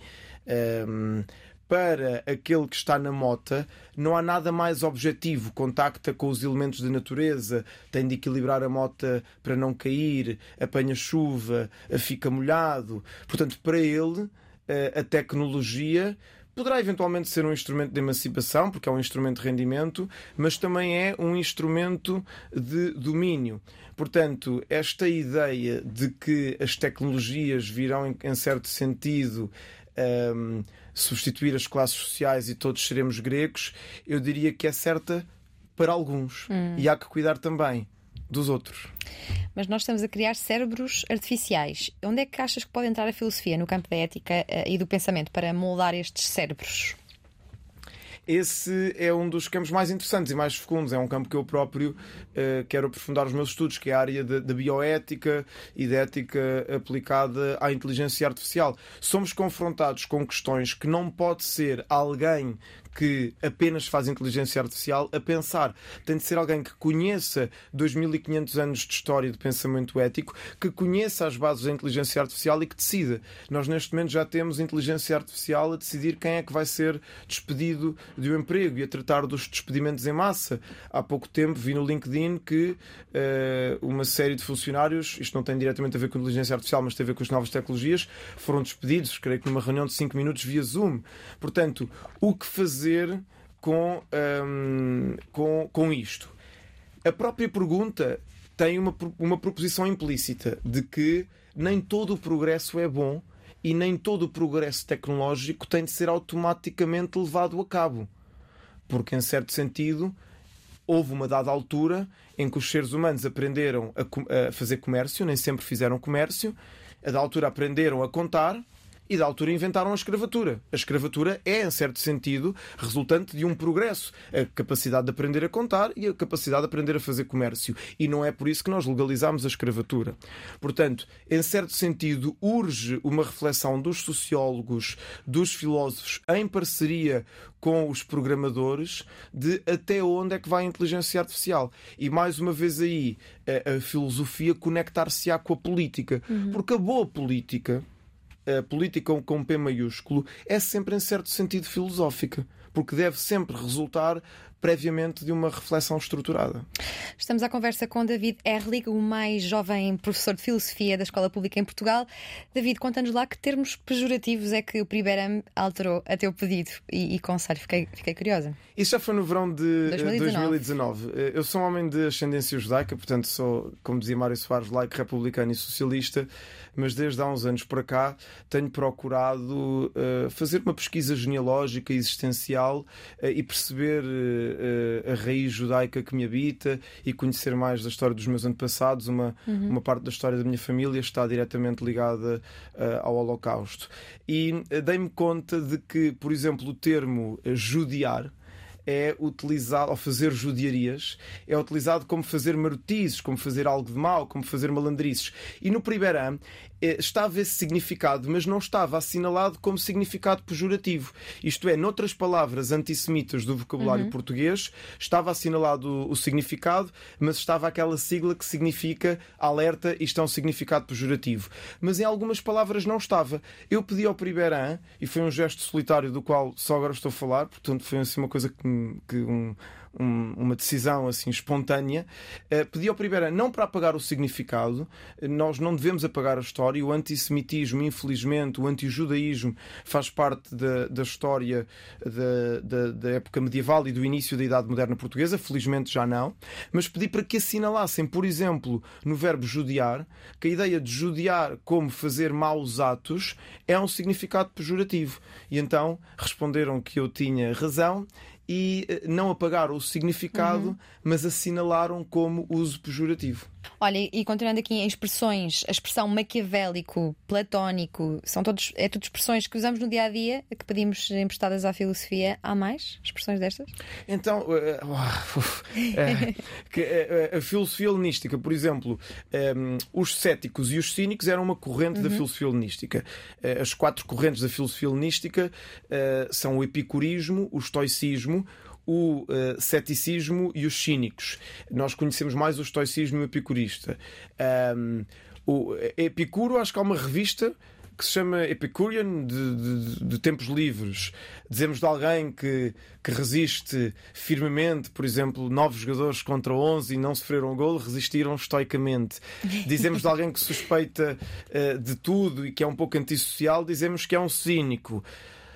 Um, 0.46 1.20
ehm, 1.20 1.24
para 1.72 2.22
aquele 2.26 2.68
que 2.68 2.76
está 2.76 2.98
na 2.98 3.10
mota, 3.10 3.66
não 3.96 4.14
há 4.14 4.20
nada 4.20 4.52
mais 4.52 4.82
objetivo. 4.82 5.50
Contacta 5.54 6.12
com 6.12 6.28
os 6.28 6.44
elementos 6.44 6.82
da 6.82 6.90
natureza, 6.90 7.64
tem 7.90 8.06
de 8.06 8.16
equilibrar 8.16 8.62
a 8.62 8.68
mota 8.68 9.24
para 9.42 9.56
não 9.56 9.72
cair, 9.72 10.38
apanha 10.60 10.94
chuva, 10.94 11.70
fica 11.98 12.28
molhado. 12.28 13.02
Portanto, 13.26 13.58
para 13.62 13.78
ele, 13.78 14.28
eh, 14.68 14.92
a 14.94 15.02
tecnologia 15.02 16.14
poderá 16.54 16.78
eventualmente 16.78 17.30
ser 17.30 17.46
um 17.46 17.52
instrumento 17.54 17.92
de 17.92 18.00
emancipação, 18.00 18.70
porque 18.70 18.90
é 18.90 18.92
um 18.92 19.00
instrumento 19.00 19.40
de 19.40 19.48
rendimento, 19.48 20.06
mas 20.36 20.58
também 20.58 20.94
é 20.98 21.14
um 21.18 21.34
instrumento 21.34 22.22
de 22.54 22.90
domínio. 22.90 23.62
Portanto, 23.96 24.62
esta 24.68 25.08
ideia 25.08 25.80
de 25.80 26.10
que 26.10 26.54
as 26.60 26.76
tecnologias 26.76 27.66
virão, 27.66 28.14
em 28.22 28.34
certo 28.34 28.68
sentido, 28.68 29.50
um, 29.96 30.58
ehm, 30.58 30.64
substituir 30.94 31.54
as 31.54 31.66
classes 31.66 31.96
sociais 31.96 32.48
e 32.48 32.54
todos 32.54 32.86
seremos 32.86 33.20
gregos, 33.20 33.72
eu 34.06 34.20
diria 34.20 34.52
que 34.52 34.66
é 34.66 34.72
certa 34.72 35.26
para 35.76 35.92
alguns. 35.92 36.46
Hum. 36.50 36.76
E 36.76 36.88
há 36.88 36.96
que 36.96 37.06
cuidar 37.06 37.38
também 37.38 37.86
dos 38.30 38.48
outros. 38.48 38.88
Mas 39.54 39.68
nós 39.68 39.82
estamos 39.82 40.02
a 40.02 40.08
criar 40.08 40.34
cérebros 40.34 41.04
artificiais. 41.10 41.90
Onde 42.02 42.22
é 42.22 42.26
que 42.26 42.40
achas 42.40 42.64
que 42.64 42.70
pode 42.70 42.88
entrar 42.88 43.06
a 43.06 43.12
filosofia 43.12 43.58
no 43.58 43.66
campo 43.66 43.88
da 43.90 43.96
ética 43.96 44.44
eh, 44.48 44.64
e 44.66 44.78
do 44.78 44.86
pensamento 44.86 45.30
para 45.30 45.52
moldar 45.52 45.94
estes 45.94 46.24
cérebros? 46.24 46.96
Esse 48.26 48.94
é 48.96 49.12
um 49.12 49.28
dos 49.28 49.48
campos 49.48 49.70
mais 49.70 49.90
interessantes 49.90 50.32
e 50.32 50.34
mais 50.34 50.54
fecundos. 50.54 50.92
É 50.92 50.98
um 50.98 51.08
campo 51.08 51.28
que 51.28 51.36
eu 51.36 51.44
próprio 51.44 51.90
uh, 51.90 52.64
quero 52.68 52.86
aprofundar 52.86 53.26
os 53.26 53.32
meus 53.32 53.50
estudos, 53.50 53.78
que 53.78 53.90
é 53.90 53.94
a 53.94 54.00
área 54.00 54.24
da 54.24 54.54
bioética 54.54 55.44
e 55.74 55.86
da 55.88 55.96
ética 55.96 56.66
aplicada 56.74 57.58
à 57.60 57.72
inteligência 57.72 58.26
artificial. 58.26 58.76
Somos 59.00 59.32
confrontados 59.32 60.04
com 60.04 60.26
questões 60.26 60.74
que 60.74 60.86
não 60.86 61.10
pode 61.10 61.44
ser 61.44 61.84
alguém 61.88 62.56
que 62.94 63.34
apenas 63.42 63.86
faz 63.86 64.08
inteligência 64.08 64.60
artificial 64.60 65.08
a 65.12 65.20
pensar. 65.20 65.74
Tem 66.04 66.16
de 66.16 66.22
ser 66.22 66.38
alguém 66.38 66.62
que 66.62 66.74
conheça 66.74 67.50
2500 67.72 68.58
anos 68.58 68.78
de 68.80 68.92
história 68.92 69.30
de 69.30 69.38
pensamento 69.38 69.98
ético, 69.98 70.34
que 70.60 70.70
conheça 70.70 71.26
as 71.26 71.36
bases 71.36 71.64
da 71.64 71.72
inteligência 71.72 72.20
artificial 72.20 72.62
e 72.62 72.66
que 72.66 72.76
decida. 72.76 73.20
Nós, 73.50 73.66
neste 73.66 73.94
momento, 73.94 74.10
já 74.10 74.24
temos 74.24 74.60
inteligência 74.60 75.16
artificial 75.16 75.72
a 75.72 75.76
decidir 75.76 76.16
quem 76.16 76.32
é 76.32 76.42
que 76.42 76.52
vai 76.52 76.66
ser 76.66 77.00
despedido 77.26 77.96
de 78.16 78.30
um 78.30 78.38
emprego 78.38 78.78
e 78.78 78.82
a 78.82 78.88
tratar 78.88 79.26
dos 79.26 79.48
despedimentos 79.48 80.06
em 80.06 80.12
massa. 80.12 80.60
Há 80.90 81.02
pouco 81.02 81.28
tempo 81.28 81.58
vi 81.58 81.74
no 81.74 81.84
LinkedIn 81.84 82.38
que 82.38 82.70
uh, 82.70 83.86
uma 83.86 84.04
série 84.04 84.34
de 84.34 84.44
funcionários, 84.44 85.16
isto 85.20 85.34
não 85.34 85.42
tem 85.42 85.56
diretamente 85.56 85.96
a 85.96 86.00
ver 86.00 86.08
com 86.08 86.18
inteligência 86.18 86.54
artificial, 86.54 86.82
mas 86.82 86.94
tem 86.94 87.04
a 87.04 87.06
ver 87.06 87.14
com 87.14 87.22
as 87.22 87.30
novas 87.30 87.50
tecnologias, 87.50 88.08
foram 88.36 88.62
despedidos, 88.62 89.18
creio 89.18 89.40
que 89.40 89.48
numa 89.48 89.60
reunião 89.60 89.86
de 89.86 89.92
5 89.92 90.16
minutos 90.16 90.44
via 90.44 90.62
Zoom. 90.62 91.00
Portanto, 91.40 91.88
o 92.20 92.34
que 92.34 92.46
fazer 92.46 92.81
fazer 92.82 93.22
com, 93.60 94.02
um, 94.44 95.16
com, 95.30 95.70
com 95.72 95.92
isto? 95.92 96.28
A 97.04 97.12
própria 97.12 97.48
pergunta 97.48 98.20
tem 98.56 98.78
uma, 98.78 98.94
uma 99.18 99.38
proposição 99.38 99.86
implícita 99.86 100.58
de 100.64 100.82
que 100.82 101.26
nem 101.54 101.80
todo 101.80 102.14
o 102.14 102.18
progresso 102.18 102.78
é 102.80 102.88
bom 102.88 103.22
e 103.62 103.72
nem 103.72 103.96
todo 103.96 104.24
o 104.24 104.28
progresso 104.28 104.84
tecnológico 104.86 105.66
tem 105.66 105.84
de 105.84 105.92
ser 105.92 106.08
automaticamente 106.08 107.18
levado 107.18 107.60
a 107.60 107.64
cabo. 107.64 108.08
Porque, 108.88 109.14
em 109.14 109.20
certo 109.20 109.52
sentido, 109.52 110.14
houve 110.86 111.12
uma 111.12 111.28
dada 111.28 111.50
altura 111.50 112.08
em 112.36 112.50
que 112.50 112.58
os 112.58 112.68
seres 112.68 112.92
humanos 112.92 113.24
aprenderam 113.24 113.94
a, 113.94 114.48
a 114.48 114.52
fazer 114.52 114.78
comércio, 114.78 115.24
nem 115.24 115.36
sempre 115.36 115.64
fizeram 115.64 115.98
comércio, 115.98 116.54
a 117.04 117.10
da 117.10 117.18
altura 117.20 117.46
aprenderam 117.46 118.02
a 118.02 118.08
contar 118.08 118.60
e 119.08 119.16
da 119.16 119.24
altura 119.24 119.52
inventaram 119.52 119.92
a 119.92 119.94
escravatura. 119.94 120.60
A 120.72 120.76
escravatura 120.76 121.40
é, 121.44 121.62
em 121.62 121.70
certo 121.70 121.98
sentido, 121.98 122.54
resultante 122.78 123.36
de 123.36 123.44
um 123.44 123.54
progresso. 123.54 124.12
A 124.32 124.44
capacidade 124.54 125.04
de 125.04 125.10
aprender 125.10 125.44
a 125.44 125.48
contar 125.48 125.90
e 125.96 126.06
a 126.06 126.14
capacidade 126.14 126.62
de 126.62 126.66
aprender 126.66 126.96
a 126.96 127.00
fazer 127.00 127.24
comércio. 127.24 127.76
E 127.98 128.08
não 128.08 128.24
é 128.24 128.32
por 128.32 128.48
isso 128.48 128.64
que 128.64 128.70
nós 128.70 128.86
legalizamos 128.86 129.44
a 129.44 129.48
escravatura. 129.48 130.16
Portanto, 130.60 131.06
em 131.30 131.42
certo 131.42 131.72
sentido, 131.72 132.36
urge 132.40 133.00
uma 133.02 133.22
reflexão 133.22 133.80
dos 133.80 134.02
sociólogos, 134.02 134.96
dos 135.26 135.54
filósofos, 135.54 136.20
em 136.28 136.46
parceria 136.46 137.24
com 137.60 137.88
os 137.88 138.02
programadores, 138.02 139.04
de 139.32 139.62
até 139.66 140.02
onde 140.02 140.34
é 140.34 140.38
que 140.38 140.48
vai 140.48 140.64
a 140.64 140.66
inteligência 140.66 141.20
artificial. 141.20 141.70
E 141.96 142.10
mais 142.10 142.40
uma 142.40 142.50
vez 142.50 142.80
aí, 142.80 143.16
a, 143.46 143.76
a 143.76 143.80
filosofia 143.80 144.52
conectar-se-á 144.52 145.38
com 145.38 145.52
a 145.52 145.56
política. 145.56 146.20
Uhum. 146.28 146.50
Porque 146.50 146.74
a 146.74 146.78
boa 146.78 147.06
política 147.06 147.84
a 148.46 148.62
política 148.62 149.12
com 149.22 149.44
P 149.44 149.56
maiúsculo 149.56 150.26
é 150.46 150.58
sempre, 150.58 150.96
em 150.96 151.00
certo 151.00 151.28
sentido, 151.28 151.66
filosófica, 151.66 152.46
porque 152.72 152.96
deve 152.96 153.18
sempre 153.18 153.56
resultar 153.56 154.22
previamente 154.62 155.24
de 155.24 155.32
uma 155.32 155.50
reflexão 155.50 155.98
estruturada. 155.98 156.64
Estamos 157.18 157.42
à 157.42 157.48
conversa 157.48 157.84
com 157.88 158.06
David 158.06 158.38
Erlich, 158.44 158.88
o 158.88 158.94
mais 158.94 159.42
jovem 159.42 159.96
professor 159.96 160.34
de 160.34 160.40
filosofia 160.40 160.96
da 160.96 161.02
Escola 161.02 161.28
Pública 161.28 161.58
em 161.58 161.64
Portugal. 161.64 162.06
David, 162.54 162.78
conta-nos 162.78 163.12
lá 163.12 163.26
que 163.26 163.36
termos 163.36 163.74
pejorativos 163.74 164.52
é 164.52 164.62
que 164.62 164.80
o 164.80 164.86
Priberam 164.86 165.42
alterou 165.56 166.00
a 166.06 166.16
teu 166.16 166.32
pedido 166.32 166.70
e, 166.90 167.16
e 167.16 167.18
conselho. 167.18 167.58
Fiquei, 167.58 167.88
fiquei 167.92 168.14
curiosa. 168.14 168.56
Isso 168.76 168.92
já 168.92 169.00
foi 169.00 169.14
no 169.14 169.24
verão 169.24 169.52
de 169.52 169.90
2019. 169.90 170.48
2019. 170.48 171.12
Eh, 171.14 171.32
eu 171.34 171.42
sou 171.42 171.60
um 171.60 171.64
homem 171.64 171.88
de 171.88 172.06
ascendência 172.06 172.56
judaica, 172.56 172.96
portanto 172.96 173.26
sou, 173.26 173.72
como 173.82 173.98
dizia 173.98 174.16
Mário 174.16 174.36
Soares, 174.36 174.70
laico, 174.70 174.96
republicano 174.96 175.50
e 175.50 175.56
socialista 175.56 176.28
mas 176.74 176.94
desde 176.94 177.20
há 177.20 177.26
uns 177.26 177.44
anos 177.44 177.64
para 177.64 177.82
cá 177.82 178.16
tenho 178.48 178.70
procurado 178.70 179.92
uh, 179.94 180.30
fazer 180.30 180.62
uma 180.62 180.74
pesquisa 180.74 181.14
genealógica 181.14 181.92
existencial 181.92 182.86
uh, 183.22 183.26
e 183.26 183.42
perceber 183.42 184.02
a 185.10 185.14
raiz 185.14 185.52
judaica 185.52 186.02
que 186.02 186.14
me 186.14 186.24
habita 186.24 186.78
e 187.04 187.12
conhecer 187.12 187.54
mais 187.54 187.82
da 187.82 187.88
história 187.88 188.14
dos 188.14 188.26
meus 188.26 188.44
antepassados. 188.44 189.08
Uma, 189.08 189.34
uhum. 189.46 189.70
uma 189.70 189.80
parte 189.80 190.02
da 190.02 190.10
história 190.10 190.38
da 190.38 190.44
minha 190.44 190.58
família 190.58 191.00
está 191.00 191.26
diretamente 191.26 191.84
ligada 191.84 192.40
ao 193.02 193.16
Holocausto. 193.16 193.88
E 194.28 194.62
dei-me 194.84 195.08
conta 195.10 195.60
de 195.60 195.78
que, 195.78 196.12
por 196.12 196.32
exemplo, 196.32 196.68
o 196.68 196.74
termo 196.74 197.38
judiar 197.44 198.32
é 198.86 199.14
utilizado, 199.18 199.90
ao 199.90 199.96
fazer 199.96 200.32
judiarias, 200.32 201.18
é 201.46 201.56
utilizado 201.56 202.06
como 202.06 202.22
fazer 202.22 202.56
marotices, 202.56 203.20
como 203.20 203.36
fazer 203.36 203.66
algo 203.66 203.90
de 203.90 203.96
mal, 203.96 204.26
como 204.26 204.44
fazer 204.44 204.70
malandrices. 204.70 205.32
E 205.60 205.70
no 205.70 205.80
primeiro 205.80 206.18
ano 206.18 206.40
eh, 206.40 206.71
estava 206.98 207.40
esse 207.40 207.54
significado, 207.54 208.28
mas 208.30 208.46
não 208.46 208.58
estava 208.58 208.98
assinalado 208.98 209.58
como 209.60 209.78
significado 209.78 210.42
pejorativo. 210.42 211.12
Isto 211.42 211.68
é, 211.68 211.76
noutras 211.76 212.12
palavras 212.12 212.72
antissemitas 212.72 213.44
do 213.44 213.56
vocabulário 213.56 214.04
uhum. 214.04 214.10
português, 214.10 214.72
estava 214.98 215.30
assinalado 215.30 215.88
o, 215.88 216.10
o 216.10 216.16
significado, 216.16 216.90
mas 217.18 217.36
estava 217.36 217.68
aquela 217.68 217.96
sigla 217.96 218.34
que 218.34 218.44
significa 218.44 219.18
alerta, 219.38 219.96
isto 220.00 220.20
é 220.20 220.24
um 220.24 220.28
significado 220.28 220.86
pejorativo. 220.86 221.48
Mas 221.80 222.00
em 222.00 222.04
algumas 222.04 222.40
palavras 222.40 222.84
não 222.84 222.96
estava. 222.96 223.40
Eu 223.70 223.82
pedi 223.82 224.04
ao 224.04 224.14
Priberan, 224.14 224.78
e 225.00 225.06
foi 225.06 225.22
um 225.22 225.30
gesto 225.30 225.62
solitário 225.62 226.10
do 226.10 226.22
qual 226.22 226.52
só 226.56 226.76
agora 226.76 226.92
estou 226.92 227.08
a 227.08 227.12
falar, 227.12 227.46
portanto 227.46 227.84
foi 227.84 227.98
assim 227.98 228.20
uma 228.20 228.28
coisa 228.28 228.48
que, 228.48 228.96
que 229.08 229.16
um 229.16 229.54
um, 229.98 230.34
uma 230.36 230.56
decisão 230.56 231.06
assim 231.06 231.30
espontânea, 231.30 232.06
uh, 232.50 232.88
ao 232.88 232.94
Primeira 232.94 233.30
não 233.30 233.50
para 233.50 233.64
apagar 233.64 233.94
o 233.94 234.00
significado, 234.00 234.86
nós 235.22 235.58
não 235.58 235.74
devemos 235.74 236.04
apagar 236.04 236.38
a 236.38 236.40
história, 236.40 236.84
o 236.84 236.92
antissemitismo, 236.92 237.82
infelizmente, 237.82 238.60
o 238.60 238.66
antijudaísmo 238.66 239.56
faz 239.84 240.10
parte 240.10 240.54
da, 240.54 240.86
da 240.88 241.02
história 241.02 241.66
da, 242.04 242.60
da, 242.62 242.92
da 242.92 243.10
época 243.10 243.40
medieval 243.40 243.86
e 243.86 243.92
do 243.92 244.04
início 244.04 244.36
da 244.36 244.44
Idade 244.44 244.68
Moderna 244.68 244.96
Portuguesa, 244.96 245.38
felizmente 245.38 245.92
já 245.92 246.06
não, 246.06 246.34
mas 246.72 246.88
pedi 246.88 247.08
para 247.08 247.24
que 247.24 247.36
assinalassem, 247.36 248.06
por 248.06 248.24
exemplo, 248.24 248.82
no 249.04 249.14
verbo 249.14 249.46
judiar, 249.46 250.06
que 250.40 250.48
a 250.48 250.50
ideia 250.50 250.80
de 250.80 250.90
judiar 250.90 251.56
como 251.64 251.90
fazer 251.90 252.32
maus 252.32 252.80
atos 252.80 253.36
é 253.66 253.78
um 253.78 253.88
significado 253.88 254.50
pejorativo. 254.54 255.20
E 255.50 255.58
então 255.58 255.98
responderam 256.16 256.80
que 256.80 256.98
eu 256.98 257.08
tinha 257.08 257.52
razão 257.52 258.06
e 258.48 258.86
eh, 258.88 259.02
não 259.06 259.30
apagaram 259.30 259.74
o 259.74 259.80
significado, 259.80 260.68
uhum. 260.68 260.76
mas 261.02 261.24
assinalaram 261.24 262.04
como 262.04 262.46
uso 262.48 262.80
pejorativo. 262.80 263.46
Olha, 263.80 264.08
e 264.12 264.24
continuando 264.24 264.60
aqui 264.60 264.74
em 264.74 264.86
expressões, 264.86 265.64
a 265.66 265.70
expressão 265.70 266.06
maquiavélico, 266.08 267.16
platónico, 267.26 268.20
são 268.24 268.42
todos, 268.42 268.72
é 268.76 268.88
tudo 268.88 269.02
expressões 269.02 269.46
que 269.46 269.56
usamos 269.56 269.80
no 269.80 269.88
dia 269.88 270.04
a 270.04 270.08
dia, 270.08 270.44
que 270.50 270.64
pedimos 270.64 271.10
emprestadas 271.10 271.64
à 271.64 271.72
filosofia. 271.72 272.38
Há 272.42 272.54
mais 272.54 272.98
expressões 273.02 273.40
destas? 273.40 273.66
Então, 274.06 274.40
uh, 274.46 274.52
uh, 274.52 276.36
a 277.36 277.40
filosofia 277.40 277.88
helenística, 277.88 278.38
por 278.38 278.52
exemplo, 278.52 278.98
um, 279.56 279.78
os 279.92 280.16
céticos 280.16 280.72
e 280.72 280.78
os 280.78 280.94
cínicos 280.94 281.28
eram 281.28 281.42
uma 281.42 281.56
corrente 281.56 281.96
uhum. 281.96 282.04
da 282.04 282.10
filosofia 282.10 282.48
helenística. 282.48 283.04
as 283.60 283.74
quatro 283.74 284.04
correntes 284.04 284.42
da 284.42 284.48
filosofia 284.48 284.88
helenística 284.88 285.50
são 286.30 286.58
o 286.58 286.64
epicurismo, 286.64 287.48
o 287.50 287.58
estoicismo, 287.58 288.46
o 288.86 289.22
uh, 289.22 289.60
ceticismo 289.60 290.50
e 290.54 290.66
os 290.66 290.74
cínicos. 290.74 291.38
Nós 291.70 291.94
conhecemos 291.94 292.34
mais 292.34 292.58
o 292.58 292.62
estoicismo 292.62 293.18
e 293.18 293.20
o 293.22 293.24
epicurista. 293.24 293.98
Um, 294.76 295.04
o 295.44 295.74
Epicuro, 295.96 296.58
acho 296.58 296.72
que 296.72 296.78
há 296.78 296.82
uma 296.82 296.96
revista 296.96 297.54
que 297.96 298.04
se 298.04 298.12
chama 298.12 298.44
Epicurean 298.44 299.26
de, 299.26 299.56
de, 299.56 300.04
de, 300.04 300.18
tempos 300.18 300.46
livres. 300.46 301.12
Dizemos 301.48 301.78
de 301.78 301.84
alguém 301.84 302.32
que, 302.32 302.74
que 303.02 303.10
resiste 303.10 303.94
firmemente, 304.14 304.90
por 304.90 305.04
exemplo, 305.04 305.48
nove 305.50 305.78
jogadores 305.78 306.22
contra 306.22 306.52
onze 306.52 306.94
e 306.94 306.96
não 306.96 307.14
sofreram 307.14 307.52
um 307.52 307.56
gol, 307.56 307.76
resistiram 307.76 308.34
estoicamente. 308.34 309.20
Dizemos 309.66 310.00
de 310.00 310.08
alguém 310.08 310.32
que 310.32 310.40
suspeita 310.40 311.18
uh, 311.50 311.78
de 311.78 311.94
tudo 311.96 312.46
e 312.46 312.52
que 312.52 312.64
é 312.64 312.66
um 312.66 312.74
pouco 312.74 312.96
antissocial, 312.96 313.64
dizemos 313.64 314.06
que 314.06 314.14
é 314.14 314.20
um 314.20 314.28
cínico 314.28 315.04